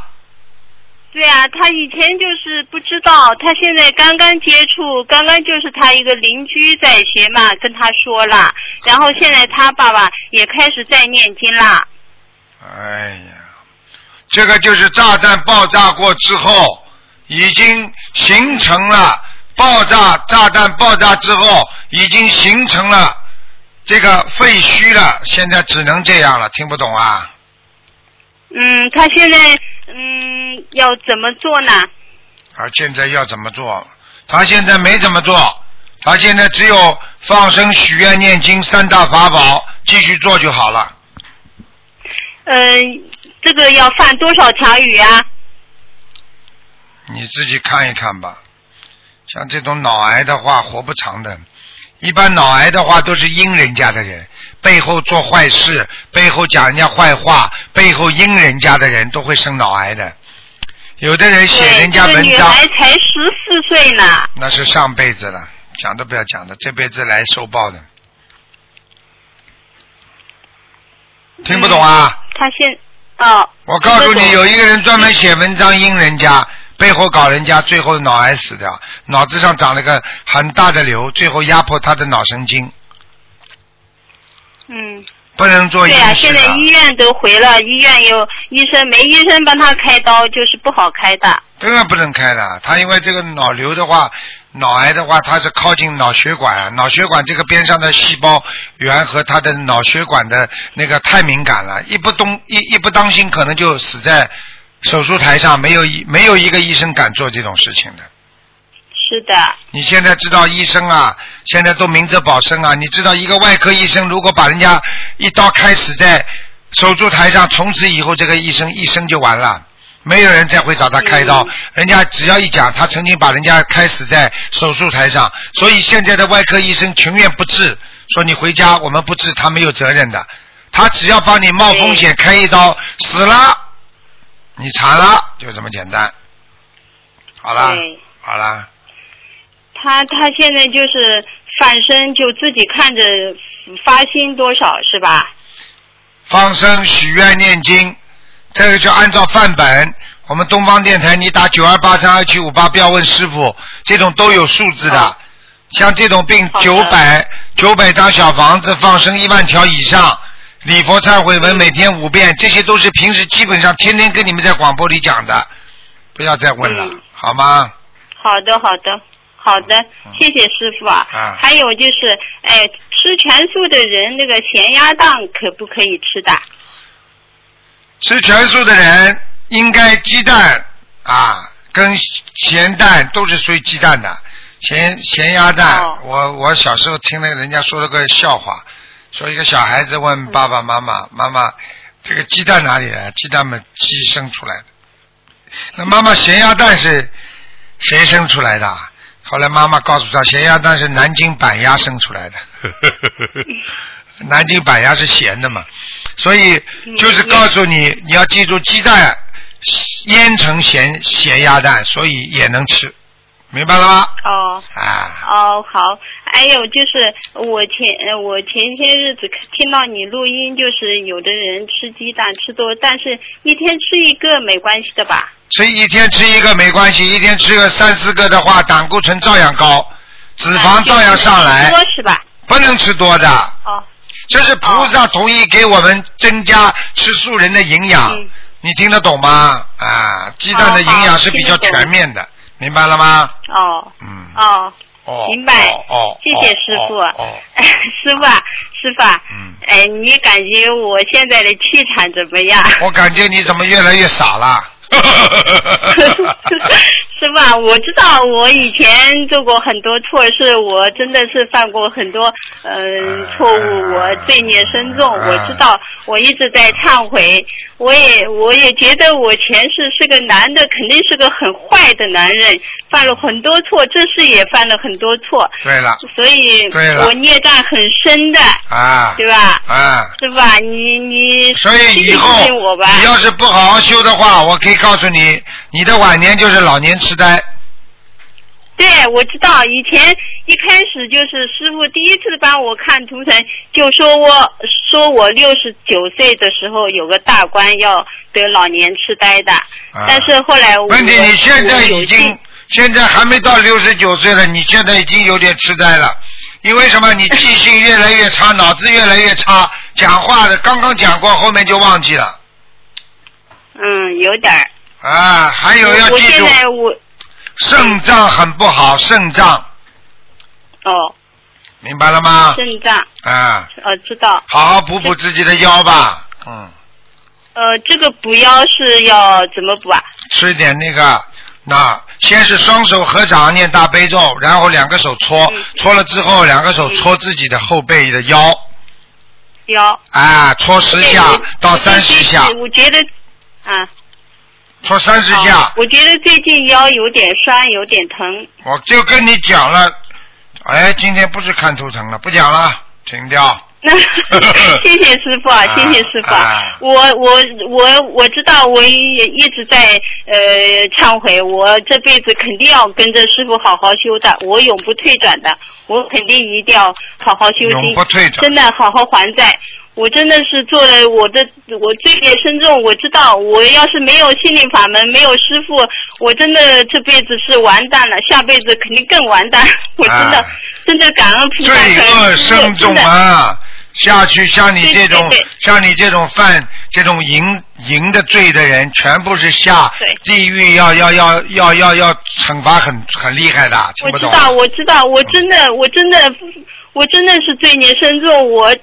[1.14, 8.51] 对啊，他以前就是不知道，他现在刚刚接触，刚刚就是他一个邻居在学嘛，跟他说了，
[8.86, 11.88] 然后现在他爸爸也开始在念经啦。
[12.68, 13.36] 哎呀，
[14.30, 16.84] 这个就是炸弹爆炸过之后，
[17.28, 19.16] 已经形成了
[19.56, 23.16] 爆炸，炸弹爆炸之后已经形成了
[23.84, 27.30] 这个废墟了，现在只能这样了，听不懂啊？
[28.56, 29.38] 嗯，他现在
[29.88, 31.84] 嗯要怎么做呢？
[32.56, 33.88] 他现在要怎么做？
[34.28, 35.64] 他现在没怎么做，
[36.01, 40.95] 他现在只有放生、许愿、念经三大法宝，继续做就好了。
[42.45, 43.04] 嗯，
[43.41, 45.26] 这个要放多少条鱼啊？
[47.08, 48.38] 你自己看一看吧。
[49.34, 51.36] 像这种脑癌的话，活不长的。
[51.98, 54.28] 一般脑癌的话都是阴人家的人，
[54.62, 60.16] 背后做坏事，背后讲人家坏话，背后阴人家的人都会生脑癌的。
[60.98, 63.00] 有的人写人家这个文章，女孩才十
[63.43, 64.04] 四岁呢。
[64.36, 65.50] 那是上辈子了，
[65.80, 67.84] 讲都不要讲的，这辈子来受报的。
[71.43, 72.16] 听不懂啊？
[72.38, 72.78] 他现
[73.18, 73.50] 哦。
[73.66, 76.47] 我告诉你，有一个人专门写文章阴人家，
[76.84, 82.70] 背后搞人家，最后脑癌死掉，脑子上长了个很大的瘤，最后压迫他的脑神经，
[84.68, 85.05] 嗯。
[85.36, 86.39] 不能做对啊，阴事的。
[86.39, 91.42] 现在医院都回了，医院有医生，没医生帮他开刀，就是不好开的。
[91.58, 94.12] 当然不能开了，他因为这个脑瘤的话，
[94.51, 98.43] 脑癌的话，它是靠近脑血管啊，脑血管这个边上的细胞
[98.78, 104.30] 源和他的脑血管的那个太敏感了，一不动一一不当心，可能就死在
[104.84, 108.04] 手术台上，没有一没有一个医生敢做这种事情的。
[108.93, 111.16] 是的，你现在知道医生啊，
[111.46, 112.74] 现在都明哲保身啊。
[112.76, 114.82] 你知道一个外科医生如果把人家
[115.18, 116.26] 一刀开死在
[116.72, 119.62] 手术台上，从此以后这个医生一生就完了。
[120.05, 127.78] 没有人再会找他开刀，人家只要一讲，他曾经把人家开死在手术台上，所以现在的外科医生情愿不治，
[128.10, 130.28] 说你回家我们不治，他没有责任的，
[130.74, 133.58] 他只要帮你冒风险开一刀，死了，
[134.55, 136.13] 你查了，就这么简单。
[137.42, 137.75] 好啦，
[138.21, 138.67] 好啦，
[139.74, 141.25] 他他现在就是
[141.59, 143.04] 放生，就自己看着
[143.84, 145.30] 发心多少是吧？
[146.28, 147.96] 放生、许愿、念经，
[148.54, 149.93] 这个就按照范本。
[150.28, 153.54] 我们东方电台，你打九二八三二七五八，不要问师傅，
[153.84, 155.17] 这种都有数字的。
[155.71, 160.17] 像这种病，九百九百张小房子放生一万条以上，
[160.64, 165.48] 礼佛忏悔文每天五遍，这些都是平时基本上天天跟你们在广播里讲的，
[166.14, 167.72] 不要再问了，好吗？
[168.16, 169.02] 好的，好的，
[169.36, 169.76] 好的，
[170.18, 171.06] 谢谢师傅啊。
[171.12, 176.32] 啊还有就是，哎，吃全素的人，那个咸鸭蛋可不可以吃的？
[178.00, 179.20] 吃全素的人
[179.50, 180.66] 应该鸡蛋
[181.04, 181.94] 啊跟
[182.36, 184.18] 咸蛋都是属于鸡蛋的，
[184.62, 185.82] 咸咸鸭蛋。
[185.82, 188.64] 哦我我小时候听那个人家说了个笑话，
[189.14, 191.54] 说一个小孩子问爸爸妈妈：“妈妈，
[192.02, 193.12] 这个鸡蛋哪里来？
[193.12, 194.66] 鸡蛋嘛，鸡生出来的。
[195.76, 197.12] 那妈妈咸鸭蛋是
[197.78, 198.76] 谁生出来的？
[199.22, 202.36] 后来妈妈告诉他，咸鸭蛋是南京板鸭生出来的。
[204.26, 205.64] 南京板鸭是咸的嘛，
[206.18, 206.60] 所以
[206.98, 209.16] 就是告诉你，你要记住鸡蛋
[210.06, 212.94] 腌成咸咸鸭蛋，所以也能吃，
[213.52, 214.08] 明白了吗？
[214.24, 214.64] 哦。
[214.74, 215.80] 啊，哦，好。
[216.34, 219.22] 还有就是，我前呃我前些日子
[219.55, 225.32] 听到你录音，就是有的人吃鸡蛋吃多，但是一天吃一个没关系的吧？
[225.50, 229.88] 吃一天吃一个没关系，一天吃个三四个的话，胆固醇照样高，
[230.36, 232.20] 脂肪照样上来，多是吧？
[232.47, 233.30] 不能吃多的。
[233.64, 233.84] 哦。
[234.28, 238.28] 这是菩萨同意给我们增加吃素人的营养，嗯
[238.62, 239.64] 你听得懂吗？
[239.78, 242.28] 啊，鸡蛋的营养是比较全面的，
[242.58, 243.30] 明白了吗？
[243.50, 243.92] 哦。
[244.01, 244.26] 嗯。
[244.36, 244.74] 哦。
[245.05, 245.28] 哦。
[245.30, 245.70] 明白。
[245.89, 246.17] 哦。
[246.24, 246.96] 谢谢师傅。
[246.97, 247.13] 哦。
[247.17, 247.28] 哦
[248.04, 248.42] 师傅啊，
[248.74, 249.21] 师傅啊。
[249.32, 249.54] 嗯。
[249.67, 252.63] 哎，你感觉我现在的气场怎么样？
[252.82, 254.59] 我感觉你怎么越来越傻了？
[257.20, 258.86] 师傅啊，我知道我以前
[259.30, 262.32] 做过很多错事，我真的是犯过很多
[262.64, 265.10] 嗯、错误，我罪孽深重。
[265.10, 267.46] 我知道，我一直在忏悔，
[267.78, 275.97] 我也我也觉得我前世是个男的，肯定是个很坏的男人，犯了很多错，这事也犯了很多错，对了。
[276.16, 278.39] 所以对了我孽障很深的，
[278.70, 279.16] 啊。
[279.18, 279.62] 对吧？
[279.68, 280.05] 啊。
[280.20, 282.97] 师傅啊，你你所以以后信我吧。
[283.00, 285.41] 你要是不好好修的话，我可以告诉你，
[285.71, 287.41] 你的晚年就是老年痴呆。
[288.75, 293.39] 对，我知道，以前一开始就是师傅第一次帮我看图腾，
[293.71, 294.51] 就说我
[294.89, 302.37] 说我六十九岁的时候有个大官要得老年痴呆的，啊但是后来我问题你现在已经
[302.70, 306.12] 现在还没到六十九岁了，你现在已经有点痴呆了。
[306.63, 307.13] 因为什么？
[307.13, 312.39] 你记性越来越差， 脑子越来越差，讲话的刚刚讲过，后面就忘记了。
[313.75, 314.70] 嗯有点儿。
[315.09, 316.95] 啊，还有要我现记住，在我
[317.58, 319.66] 肾脏很不好，肾脏。
[320.83, 320.93] 哦。
[321.79, 322.55] 明白了吗？
[322.55, 322.95] 肾脏。
[323.24, 324.41] 啊，呃知道。
[324.47, 326.71] 好好补补自己的腰吧，嗯，
[327.54, 330.01] 呃这个补腰是要怎么补啊？
[330.32, 331.21] 吃点那个，
[331.66, 335.63] 那先是双手合掌念大悲咒，然后两个手搓，嗯。
[335.75, 338.37] 搓了之后两个手搓自己的后背的腰，
[339.66, 340.00] 腰。
[340.12, 341.21] 啊，搓十下
[341.59, 343.05] 到三十下，我觉得
[343.64, 343.88] 啊。
[344.84, 348.48] 搓三十下哦，我觉得最近腰有点酸，有点疼。
[348.66, 349.90] 我就跟你讲了，
[350.66, 353.58] 哎，今天不是看图腾了，不讲了，停掉。
[353.86, 353.92] 那
[354.82, 356.78] 谢谢师傅啊，谢谢师傅啊！
[356.80, 360.38] 我我我我知道，我也一直在呃
[360.98, 365.50] 忏悔，我这辈子肯定要跟着师傅好好修的，我永不退转的，
[365.88, 369.58] 我肯定一定要好好修心，永不退转真的好好还债。
[369.95, 371.47] 我真的是做了我的，
[371.79, 372.82] 我罪孽深重。
[372.83, 375.75] 我知道，我要是没有心灵法门，没有师傅，
[376.20, 379.65] 我真的这辈子是完蛋了，下辈子肯定更完蛋。
[379.97, 380.45] 我真的、啊
[380.86, 383.57] 真的感恩菩萨，罪恶深重啊！
[383.93, 387.41] 下去像你这种对对对像你这种犯这种淫
[387.87, 389.89] 淫的罪的人，全部是下
[390.25, 394.29] 地狱要要要要要要惩罚很很厉害的，听不懂？
[394.29, 396.17] 我知道，我知道，我真的，我真的，
[396.91, 398.75] 我真的是罪孽深重，我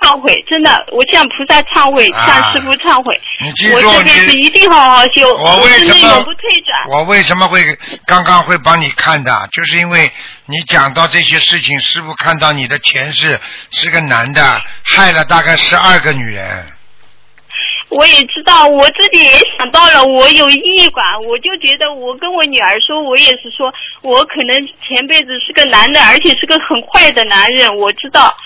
[0.00, 6.88] 忏悔，真的，我向菩萨忏悔，啊向师傅忏悔，你记住我这辈子一定好好修，我为什么永不退转。
[6.88, 7.60] 我为什么会
[8.06, 9.48] 刚刚会帮你看的？
[9.52, 10.10] 就是因为
[10.46, 13.38] 你讲到这些事情，师傅看到你的前世
[13.70, 14.42] 是个男的，
[14.84, 16.46] 害了大概十二个女人。
[17.90, 23.72] 我也知道，我自己也想到了，我有抑郁感，我就觉得我跟我女儿说，我也是说，
[24.02, 28.36] 我可能前辈子是个男的，而且是个很坏的男人，我知道，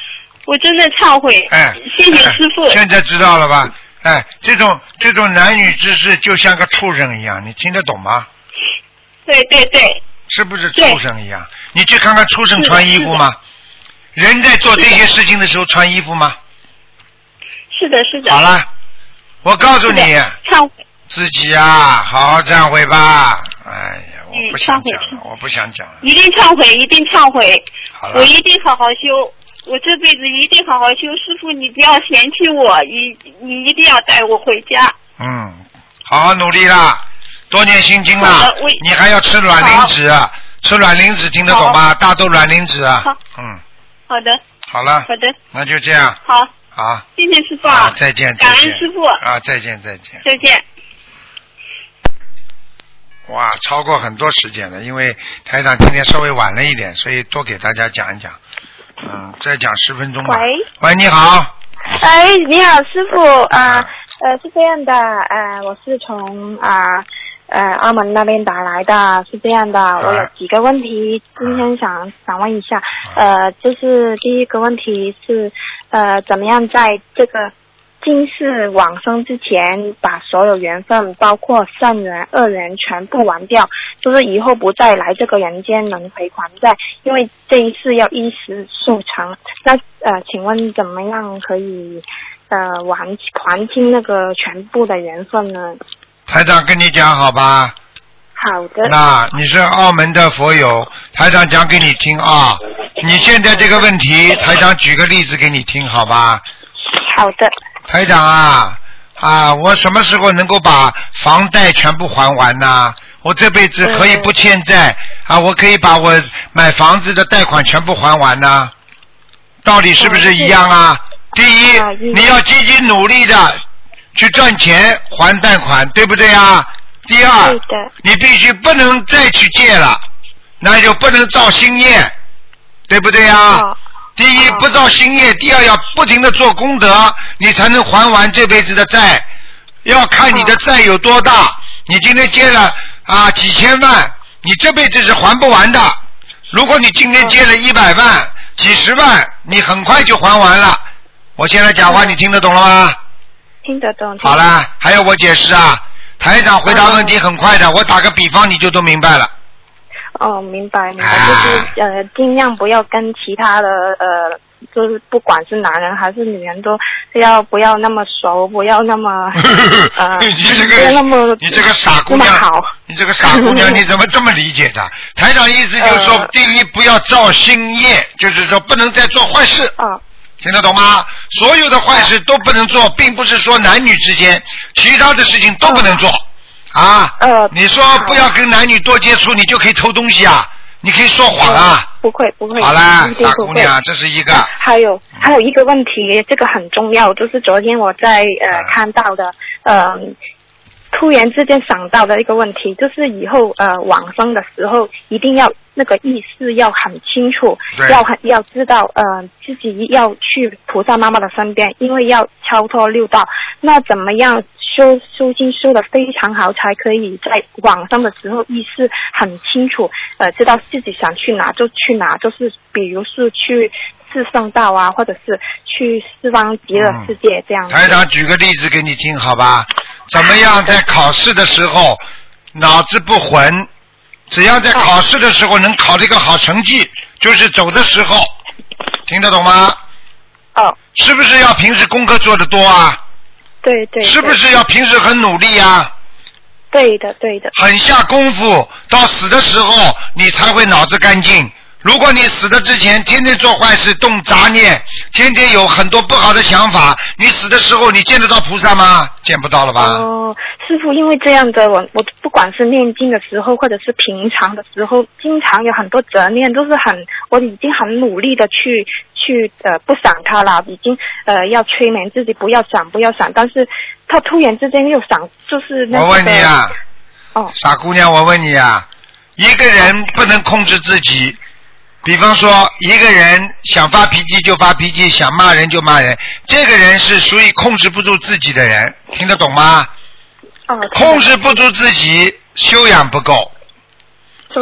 [0.47, 2.69] 我真的忏悔，哎，谢谢师傅。
[2.71, 3.73] 现在知道了吧？
[4.03, 8.27] 哎，这种这种男女之事就像个畜生一样，你听得懂吗？
[9.25, 11.47] 对对对，是不是畜生一样？
[11.73, 13.31] 你去看看畜生穿衣服吗？
[14.15, 16.37] 人在做这些事情的时候穿衣服吗？
[17.79, 18.33] 是的，是的。
[18.33, 18.65] 好了，
[19.43, 20.71] 我告诉你，忏悔。
[21.07, 23.43] 自己啊，好好忏悔吧。
[23.65, 23.73] 哎
[24.17, 25.95] 呀，我嗯不想讲了，我不想讲了。
[26.03, 27.63] 一定忏悔，一定忏悔，
[27.93, 29.33] 好了我一定好好修，
[29.65, 30.97] 我这辈子一定好好修。
[31.17, 34.93] 师傅，你不要嫌弃我，你你一定要带我回家。
[35.19, 35.55] 嗯，
[36.05, 37.05] 好好努力啦，
[37.49, 38.53] 多念心经好啦。
[38.83, 40.11] 你还要吃卵磷脂，
[40.63, 41.95] 吃卵磷脂听得懂吗？
[41.95, 42.83] 大豆卵磷脂。
[42.83, 43.05] 啊
[43.39, 43.61] 嗯，
[44.09, 46.17] 好的，好了，好的，那就这样。
[46.25, 48.71] 好，好，谢谢师傅，啊，再见，感再见。
[48.71, 50.21] 恩师傅，啊，再见，再见。
[50.25, 50.65] 再见。
[53.29, 58.33] 哇，超过很多时间了，因为台长今天稍微晚了一点，所以多给大家讲一讲。
[59.05, 60.37] 嗯，再讲十分钟吧。
[60.41, 60.49] 喂，
[60.83, 61.57] 喂，你好。
[62.01, 63.21] 哎，你好，师傅。
[63.51, 63.85] 啊，
[64.21, 67.05] 呃，是这样的，呃，我是从啊
[67.49, 72.81] 呃澳门那边打来的，是这样的，我有几个问题，今天想想问一下，
[73.17, 75.51] 呃，就是第一个问题是，
[75.91, 77.51] 呃，怎么样在这个
[78.05, 83.69] 今世往生之前，把所有缘分，包括善缘、恶缘全部完掉，
[84.01, 89.37] 就是以后不再来这个人间轮回还债，因为这一次要一时速成。
[89.65, 92.03] 那呃，请问怎么样可以
[92.49, 92.59] 呃
[92.95, 95.75] 还还清那个全部的缘分呢？
[96.27, 97.73] 台长跟你讲好吧？
[98.35, 98.89] 好的。
[98.89, 102.59] 那你是澳门的佛友，台长讲给你听啊。
[103.03, 106.41] 你现在这个问题，台长举个例子给你听，好吧？
[107.17, 107.49] 好的。
[107.87, 108.79] 台长啊
[109.19, 112.95] 啊，我什么时候能够把房贷全部还完呢？
[113.23, 114.97] 我这辈子可以不欠债
[115.27, 116.21] 啊，我可以把我
[116.53, 118.71] 买房子的贷款全部还完呢。
[119.63, 120.99] 道理是不是一样啊？
[121.35, 121.81] 第一，
[122.15, 123.61] 你要积极努力的
[124.15, 126.67] 去赚钱还贷款，对不对啊？
[127.07, 127.53] 第二，
[128.03, 130.01] 你必须不能再去借了，
[130.59, 132.13] 那就不能造新业，
[132.89, 133.61] 对不对啊？
[134.15, 139.25] 第一不造新业，第二要不停的做功德，你才能还完这辈子的债。
[139.85, 141.51] 要看你的债有多大，
[141.87, 142.75] 你今天借了
[143.05, 144.13] 啊几千万，
[144.43, 145.81] 你这辈子是还不完的。
[146.53, 150.79] 如果你今天借了一百万、几十万，你很快就还完了。
[151.37, 152.95] 我现在讲话你听得懂了吗？
[153.65, 154.19] 听得懂。
[154.19, 155.77] 好了，还要我解释啊？
[156.19, 159.29] 台长回答问题很快的，我打个比方你就都明白了。
[160.23, 163.69] 哦，明白明白，啊就是呃，尽量不要跟其他的
[163.99, 164.39] 呃，
[164.75, 166.79] 就是不管是男人还是女人都
[167.21, 169.11] 要不要那么熟，不要那么
[169.99, 174.81] 呃，你这不要那么个你这个傻姑娘好，你这个傻姑娘，你怎么这么理解的？
[175.17, 179.67] 台长意思就是说，呃第一不要造新业，就是说不能再做坏事。
[179.77, 180.01] 啊。
[180.39, 181.05] 听得懂吗？
[181.39, 184.43] 所有的坏事都不能做，并不是说男女之间，
[184.75, 186.11] 其他的事情都不能做。
[186.73, 187.15] 啊。
[187.21, 187.49] 呃。
[187.53, 190.45] 你说不要跟男女多接触，你就可以偷东西啊？
[190.85, 191.79] 你可以说谎啊？
[192.01, 192.61] 不会不会。
[192.61, 194.33] 好啦傻姑娘，这是一个。
[194.33, 199.33] 还有还有一个问题，这个很重要，就是昨天我在啊呃看到的，
[199.63, 199.95] 呃，
[200.91, 207.57] 突然之间想到的一个问题，就是以后呃往生的时候，一定要那个意识要很清楚，
[207.89, 213.29] 要很要知道呃自己要去菩萨妈妈的身边，因为要超脱六道。
[213.61, 214.43] 那怎么样
[214.75, 223.71] 修修经修的非常好，才可以在网上的时候意识很清楚，呃，知道自己想去哪就去哪，就是比如是去
[224.13, 227.73] 四圣道啊，或者是去四方极乐世界这样子。
[227.73, 229.67] 台长举个例子给你听，好吧？
[230.09, 231.99] 怎么样在考试的时候
[232.53, 233.69] 脑子不混？
[234.29, 236.89] 只要在考试的时候能考一个好成绩，
[237.21, 238.17] 就是走的时候，
[239.07, 239.75] 听得懂吗？
[240.55, 240.77] 哦。
[240.95, 242.93] 是不是要平时功课做的多啊？
[243.63, 244.03] 对对。
[244.03, 245.91] 是不是要平时很努力啊？
[246.71, 247.51] 对的对的。
[247.55, 251.51] 很下功夫，到死的时候你才会脑子干净。
[251.81, 254.81] 如果你死的之前天天做坏事、动杂念，
[255.13, 259.11] 天天有很多不好的想法，你死的时候你见得到菩萨吗？
[259.23, 259.83] 见不到了吧？
[259.99, 260.37] 哦，
[260.67, 268.87] 师傅，因为这样的我我不管是念经的时候，或者是平常的时候，经常有很多杂念，都是很我已经很努力的去
[269.25, 273.69] 去呃不想他了，已经呃要催眠自己不要想不要想，但是
[274.09, 276.05] 他突然之间又想，就是那个。
[276.05, 276.71] 我问你啊，
[277.35, 278.89] 哦，傻姑娘，我问你啊，
[279.37, 281.37] 一个人不能控制自己，
[282.05, 282.51] 比方说，
[282.81, 289.87] 一个人想发脾气就发脾气，想骂人就骂人，这个人是属于控制不住自己的人，听得懂吗？
[290.67, 293.51] 哦，控制不住自己，修养不够。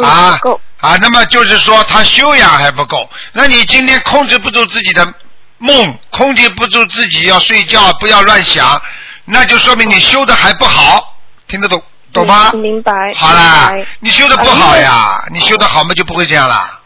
[0.01, 0.39] 啊
[0.81, 3.09] 啊，那么就是说他修养还不够。
[3.33, 5.13] 那你今天控制不住自己的
[5.59, 8.81] 梦，控制不住自己要睡觉，不要乱想，
[9.25, 11.17] 那就说明你修的还不好，
[11.47, 11.81] 听得懂
[12.11, 12.51] 懂吗？
[12.53, 13.13] 明白。
[13.15, 16.80] 好啦，你修的不好呀，你修的好嘛就不会这样啦。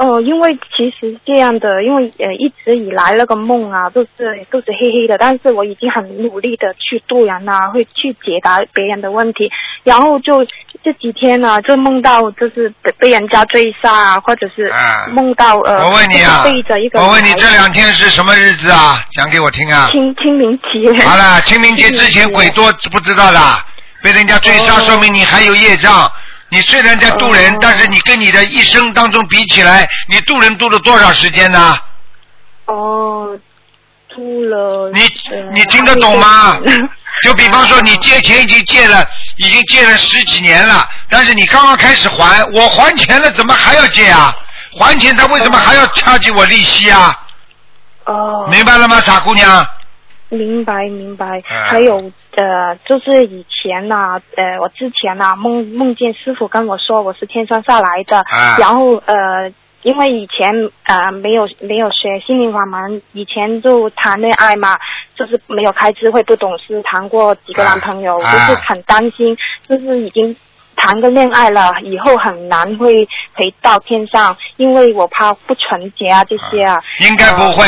[0.00, 9.50] 哦，因为其实这样的，因为呃一直以来那个梦啊都是都是黑黑的，但是我已经很努力的去度人啊，会去解答别人的问题，
[9.84, 10.42] 然后就
[10.82, 14.72] 这几天呢、就梦到就是被被人家追杀啊，或者是
[15.12, 19.04] 梦到呃，我问你啊背着一个我问你这两天是什么日子啊？
[19.12, 19.90] 讲给我听啊。
[19.90, 21.04] 清清明节。
[21.04, 23.62] 好了，清明节之前鬼多知不知道啦？
[24.02, 26.10] 被人家追杀，说明你还有业障。
[26.50, 31.78] 你虽然在渡人，但是你跟你的一生当中比起来，你渡人渡了多少时间呢？
[32.66, 33.38] 哦，
[34.08, 34.90] 吐了。
[34.92, 35.02] 你
[35.52, 36.58] 你听得懂吗？
[37.22, 39.06] 就比方说，你借钱已经借了，
[39.36, 44.34] 已经借了十几年了，但是你刚刚开始还，我还钱了，怎么还要借啊？
[44.78, 47.16] 还钱他为什么还要掐起我利息啊？
[48.06, 48.46] 哦。
[48.50, 49.66] 明白了吗，傻姑娘？
[50.30, 52.10] 明白明白，嗯还有
[52.40, 59.52] 呃，就是以前呐、呃，我之前呐、梦梦见师傅跟我说我是天上下来的，啊然后呃，
[59.82, 64.78] 因为以前呃没有没有学心灵法门，以前就谈恋爱嘛，
[65.14, 69.36] 就是没有开智慧，不懂事，谈过几个男朋友，啊就是很担心，
[69.68, 70.34] 就是已经。
[70.76, 76.80] 谈个恋爱了，以后很难会回到天上，因为我怕不纯洁啊这些啊。
[77.00, 77.66] 应该不会，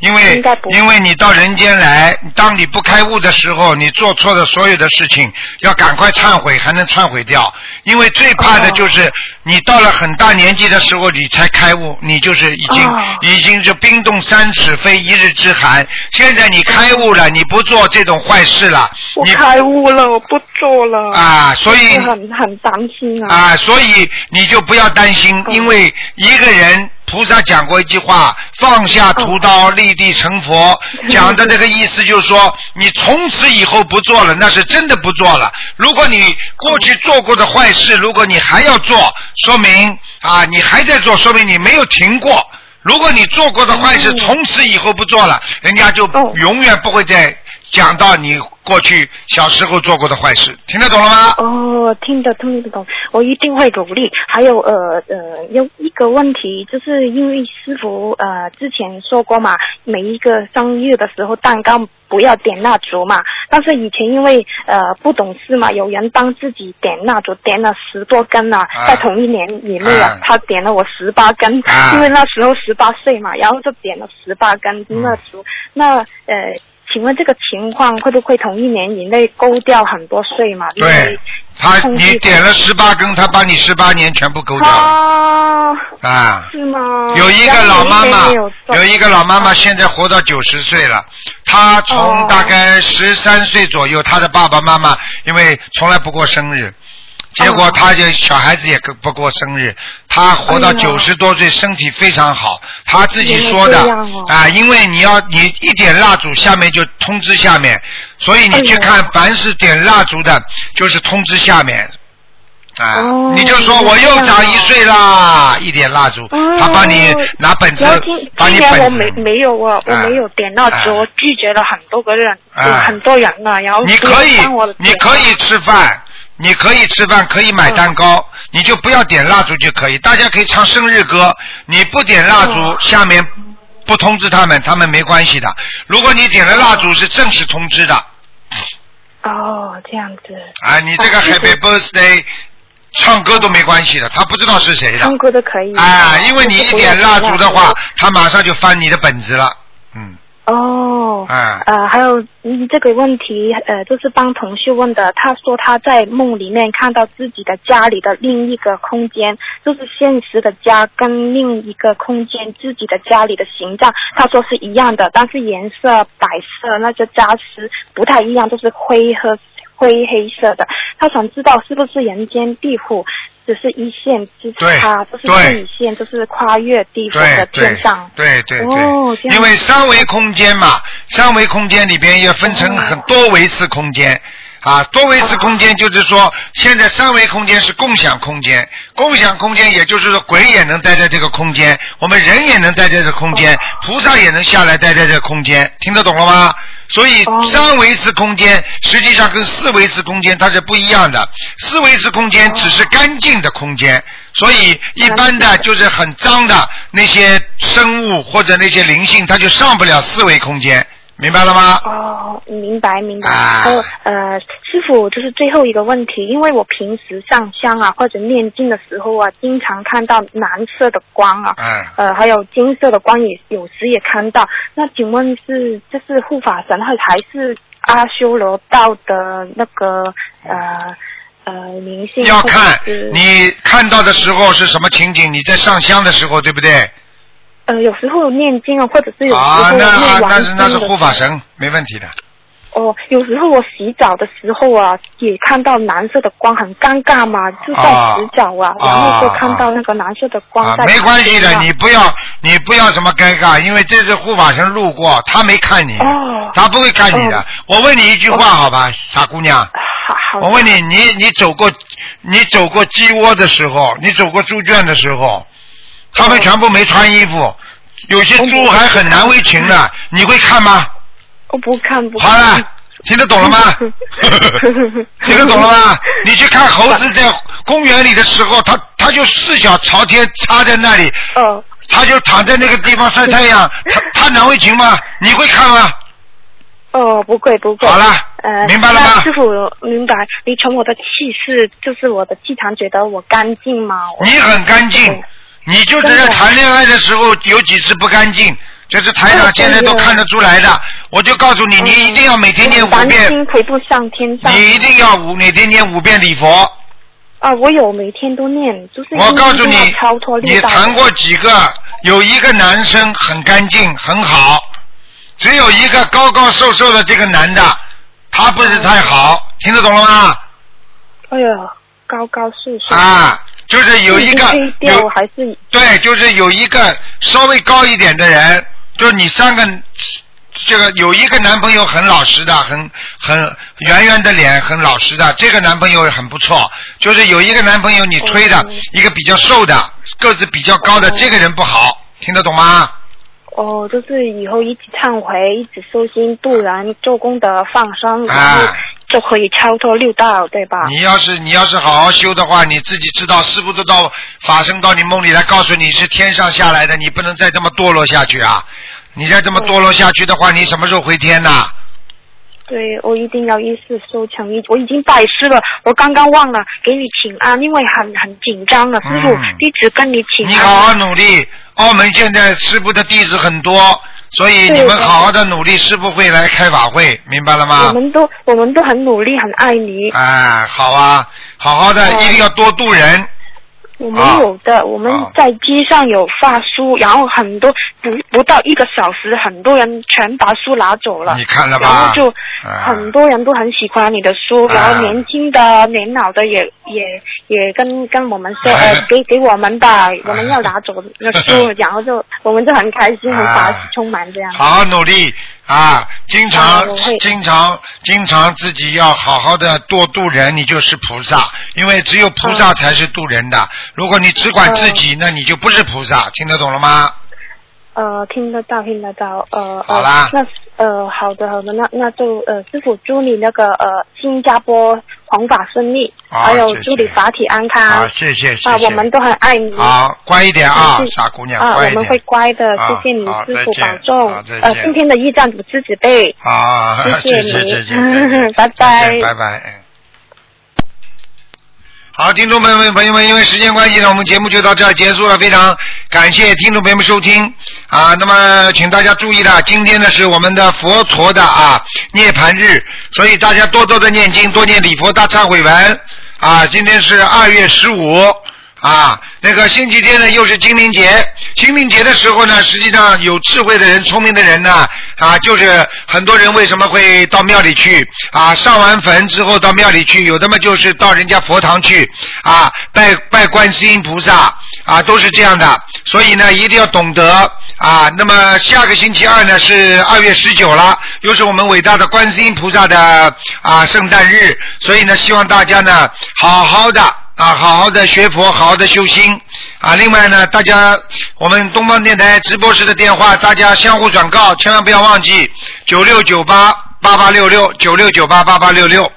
[0.00, 7.52] 因为因为你到人间来，当你不开悟的时候，你做错的所有的事情，要赶快忏悔，还能忏悔掉。
[7.84, 9.10] 因为最怕的就是
[9.42, 15.86] 你到了很大年纪的时候，你才开悟，你就是已经、哦已经是冰冻三尺非一日之寒。
[16.12, 21.16] 现在你开悟了，你不做这种坏事了，我你开悟了，我不做了。
[21.16, 23.34] 啊所以很很担心啊。
[23.34, 30.78] 啊，所以你就不要担心，因为一个人，菩萨讲过一句话：放下屠刀，立地成佛。
[31.08, 35.52] 讲的这个意思就是说，你从此以后不做了，那是真的不做了。
[35.76, 39.12] 如果你过去做过的坏事，如果你还要做，
[39.44, 42.44] 说明啊，你还在做，说明你没有停过。
[42.82, 46.06] 如果你做过的坏事，从此以后不做了，人家就
[46.36, 47.36] 永远不会再
[47.76, 50.50] 讲到你过去小时候做过的坏事。
[50.66, 51.34] 听得懂了吗？
[51.36, 54.10] 哦，听得听得懂，我一定会努力。
[54.26, 63.22] 还有呃呃，有一个问题，就是因为师傅呃之前说过嘛，每一个生日的时候蛋糕不要点蜡烛嘛。
[63.50, 69.90] 但是以前因为呃不懂事嘛，有人帮自己点蜡烛，点了十多根啊，啊在同一年以内
[70.22, 75.44] 他点了我十八根，啊因为那时候十八岁嘛，然后就点了十八根蜡烛。
[75.74, 76.56] 那呃。
[76.92, 80.66] 请问这个情况会不会同一年以内勾掉很多税嘛？
[80.76, 81.18] 对，
[81.58, 85.72] 他你点了十八根，他把你十八年全部勾掉了啊，
[86.02, 86.48] 啊。
[86.52, 86.78] 是吗？
[87.16, 91.04] 有一个老妈妈有，有一个老妈妈现在活到九十岁了。
[91.44, 96.72] 她从哦大概十三岁左右，她的爸爸妈妈因为从来不过生日，
[97.36, 99.76] 结果他就小孩子也不过生日。
[100.08, 102.60] 他活到九十多岁，身体非常好。
[102.84, 103.78] 他自己说的
[104.28, 107.80] 啊，因为你要你一点蜡烛，下面就通知下面，
[108.18, 110.42] 所以你去哎看，凡是点蜡烛的，
[110.74, 111.90] 就是通知下面。
[112.78, 116.56] 啊，哦你就说我又长一岁啦，一点蜡烛，哦。
[116.58, 117.84] 他帮你拿本子
[118.36, 118.80] 把你本子。
[118.80, 120.92] 我本没子，没有啊，我啊没有点蜡烛，啊。
[120.94, 122.84] 我拒绝了很多个人，啊。
[122.86, 124.36] 很多人了，然后你可以，
[124.76, 126.02] 你可以吃饭，
[126.38, 129.98] 你可以吃饭，可以买蛋糕，你就不要点蜡烛就可以。
[129.98, 131.34] 大家可以唱生日歌，
[131.66, 133.26] 你不点蜡烛，哦下面
[133.86, 135.56] 不通知他们，他们没关系的。
[135.86, 137.94] 如果你点了蜡烛，是正式通知的。
[139.22, 140.34] 哦，这样子。
[140.66, 142.24] 啊，你这个 Happy Birthday
[142.92, 144.98] 唱歌都没关系的，他不知道是谁的。
[144.98, 145.76] 唱歌都可以。
[145.76, 149.50] 啊，因为你一点蜡烛的话他马上就翻你的本子了。
[149.94, 150.16] 嗯，
[150.46, 155.12] 哦，啊呃，还有嗯这个问题，呃，就是帮同事问的。
[155.16, 169.36] 他说他在梦里面看到自己的家里的另一个空间，就是现实的家跟另一个空间自己的家里的形状，他说是一样的，但是颜色、摆设那些家私不太一样，就是灰和
[169.76, 170.66] 灰黑色的。
[170.98, 173.04] 他想知道是不是人间地府
[173.46, 178.10] 只是一线之差，就是一线就是跨越地府的天上。
[178.16, 180.80] 对对对，哦因为三维空间嘛，
[181.10, 184.20] 三维空间里边要分成很多维次空间。
[184.62, 196.52] 啊，多维次空间就是说，现在三维空间是共享空间，共享空间也就是说鬼也能待在这个空间，我们人也能待在这个空间，菩萨也能下来待在这个空间，听得懂了吗？
[196.88, 204.02] 所以三维次空间实际上跟四维次空间它是不一样的，四维次空间只是干净的空间，
[204.34, 210.86] 所以一般的就是很脏的那些生物或者那些灵性，它就上不了四维空间。
[211.18, 211.80] 明白了吗？
[211.84, 213.30] 哦，明白明白。
[213.30, 221.54] 还有呃，师傅，就是最后一个问题，因为我平时上香啊或者念经的时候啊，经常看到蓝色的光啊，
[221.96, 224.46] 呃，还有金色的光也有时也看到。
[224.74, 230.02] 那请问是这是护法神还还是阿修罗道的那个
[230.44, 230.94] 呃
[231.44, 232.24] 呃灵性？
[232.24, 232.78] 要看
[233.12, 235.32] 你看到的时候是什么情景？
[235.32, 236.90] 你在上香的时候，对不对？
[237.66, 239.86] 呃，有时候念经啊，或者是有时候念
[240.20, 242.06] 完经那是那是护法神，没问题的。
[242.72, 247.82] 哦，有时候我洗澡的时候啊，也看到蓝色的光，很尴尬嘛，就在
[248.14, 250.84] 洗澡啊，然后就看到那个蓝色的光在。
[250.84, 252.02] 没关系的，你不要
[252.42, 255.96] 你不要什么尴尬，因为这是护法神路过，他没看你，
[256.52, 257.44] 他不会看你的。
[257.66, 259.58] 我问你一句话，好吧，傻姑娘。
[259.58, 260.46] 好好。
[260.46, 261.72] 我问你，你你走过
[262.20, 265.44] 你走过鸡窝的时候，你走过猪圈的时候。
[266.16, 267.54] 他们全部没穿衣服，
[268.08, 270.86] 有些猪还很难为情呢，你会看吗？
[271.48, 272.18] 我不看不。
[272.18, 272.60] 好了，
[273.04, 273.58] 听得懂了吗？
[275.22, 275.98] 听得懂了吗？
[276.24, 277.22] 你去看猴子在
[277.64, 284.98] 公园里的时候，它它就四脚朝天插在那里，哦，它就躺在那个地方晒太阳， 它它难为情吗？
[285.20, 285.92] 你会看吗？
[286.92, 287.86] 哦，不会不会。
[287.86, 288.06] 好了，
[288.42, 289.22] 呃，明白了吗？
[289.22, 289.42] 师傅
[289.86, 290.14] 明白，
[290.46, 291.00] 你从我的气
[291.44, 293.96] 势，就是我的气场，觉得我干净吗？
[294.22, 295.22] 你很干净。
[295.68, 298.56] 你就是在谈恋爱的时候有几次不干净，
[298.88, 300.80] 就是台长现在都看得出来的。
[301.10, 303.46] 我就告诉你，你一定要每天念五遍。
[303.52, 304.54] 回不上天上。
[304.54, 306.72] 你一定要五每天念五遍礼佛。
[307.40, 309.76] 啊，我有每天都念，就是我告诉你，
[310.42, 311.50] 你谈过几个？
[312.02, 314.62] 有一个男生很干净很好，
[315.36, 317.78] 只有一个高高瘦瘦的这个男的，
[318.30, 320.38] 他不是太好，听得懂了吗？
[321.30, 321.46] 哎呀，
[322.06, 322.94] 高高瘦瘦。
[322.94, 323.42] 啊。
[323.66, 324.42] 就是有一个
[324.80, 328.64] 有还是对，就是有一个稍微高一点的人，
[328.96, 329.62] 就是你三个
[330.66, 336.70] 这个有一个男朋友很老实的，很很圆圆的脸，很老实的，这个男朋友很不错。
[336.98, 339.74] 就是有一个男朋友你吹的一个比较瘦的，
[340.18, 342.90] 个子比较高的，这个人不好，听得懂吗？
[343.56, 348.62] 哦，就是以后一起忏悔，一起修心度人，做功德放生，然后。
[349.08, 350.86] 就可以超脱六道，对吧？
[350.88, 358.64] 你要是你要是好好修的话，你自己知道，师傅都到法身到你梦里来告诉你是天上下来的，你不能再这么堕落下去啊！
[359.14, 361.68] 你再这么堕落下去的话，你什么时候回天呐？
[362.66, 370.52] 对，我一定要一世收成，一我已经拜师了，我刚刚忘了给你请安，因为很很紧张了，师傅一直跟你请安。
[370.52, 374.02] 你好好努力，澳门现在师傅的弟子很多。
[374.30, 377.88] 所以你们好好的努力，师傅会来开法会，明白了吗？
[377.88, 380.10] 我们都我们都很努力，很爱你。
[380.10, 383.26] 哎，好啊，好好的，一定要多度人。
[383.98, 387.72] 我们有的，我们在街上有发书，然后很多
[388.02, 391.34] 不不到一个小时，很多人全把书拿走了。
[391.38, 391.88] 你看了吧？
[391.88, 397.02] 然后就很多人都很喜欢你的书，然后年轻的、年老的也也
[397.48, 404.52] 也跟跟我们说，呃，给给我们吧，我们要拿走 那书，然后就我们就很开心，很充满这样。
[404.52, 405.34] 好好努力。
[405.66, 406.86] 啊，经常
[407.18, 413.68] 经常经常自己要好好的多度人，你就是菩萨，因为只有菩萨才是度人的。
[413.94, 417.12] 如果你只管自己，那你就不是菩萨，听得懂了吗？
[417.96, 420.46] 呃，听得到，听得到，呃，好啦，那
[420.76, 423.88] 呃，好的，好的，那那就呃，师傅祝你那个呃，
[424.20, 439.85] 新加坡弘法顺利，还有祝你法体安康，啊，谢谢，谢谢，啊，我们都很爱你，好，乖一点啊，傻姑娘，啊，我们会乖的，谢谢你，师傅保重，呃，今天的驿站主持子辈，好，谢谢你，拜拜，拜拜。
[442.18, 445.36] 好，听众朋友们，朋友们，因为时间关系呢，我们节目就到这儿结束了。
[445.36, 445.76] 非常
[446.08, 447.44] 感谢听众朋友们收听
[447.88, 448.16] 啊！
[448.18, 451.78] 那么，请大家注意了，今天呢是我们的佛陀的啊
[452.12, 452.82] 涅槃日，
[453.12, 456.00] 所以大家多多的念经，多念礼佛大忏悔文
[456.40, 456.66] 啊！
[456.66, 458.34] 今天是二月十五。
[458.86, 461.08] 啊，那个星期天呢又是清明节，
[461.56, 464.88] 清明节的时候呢，实际上有智慧的人、聪明的人呢，
[465.18, 468.54] 啊，就是很多人为什么会到庙里去啊？
[468.54, 472.08] 上完坟之后到庙里去，有的嘛就是到人家佛堂去
[472.42, 475.82] 啊，拜拜观世音菩萨啊，都是这样的。
[476.04, 477.28] 所以呢，一定要懂得
[477.78, 478.08] 啊。
[478.16, 487.25] 那么下个星期二呢是二月十九了，又是我们伟大的观世音菩萨的啊圣诞日，所以呢，希望大家呢好好的。
[487.36, 489.38] 啊，好好的学佛，好好的修心
[489.80, 489.94] 啊！
[489.94, 490.98] 另外呢，大家
[491.36, 495.50] 我们东方电台直播室的电话，大家相互转告，千万不要忘记
[495.84, 496.72] 九六九八
[497.02, 499.12] 八八六六九六九八八八六六。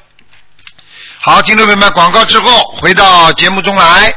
[1.22, 4.14] 好，听众朋友们，广告之后回到节目中来。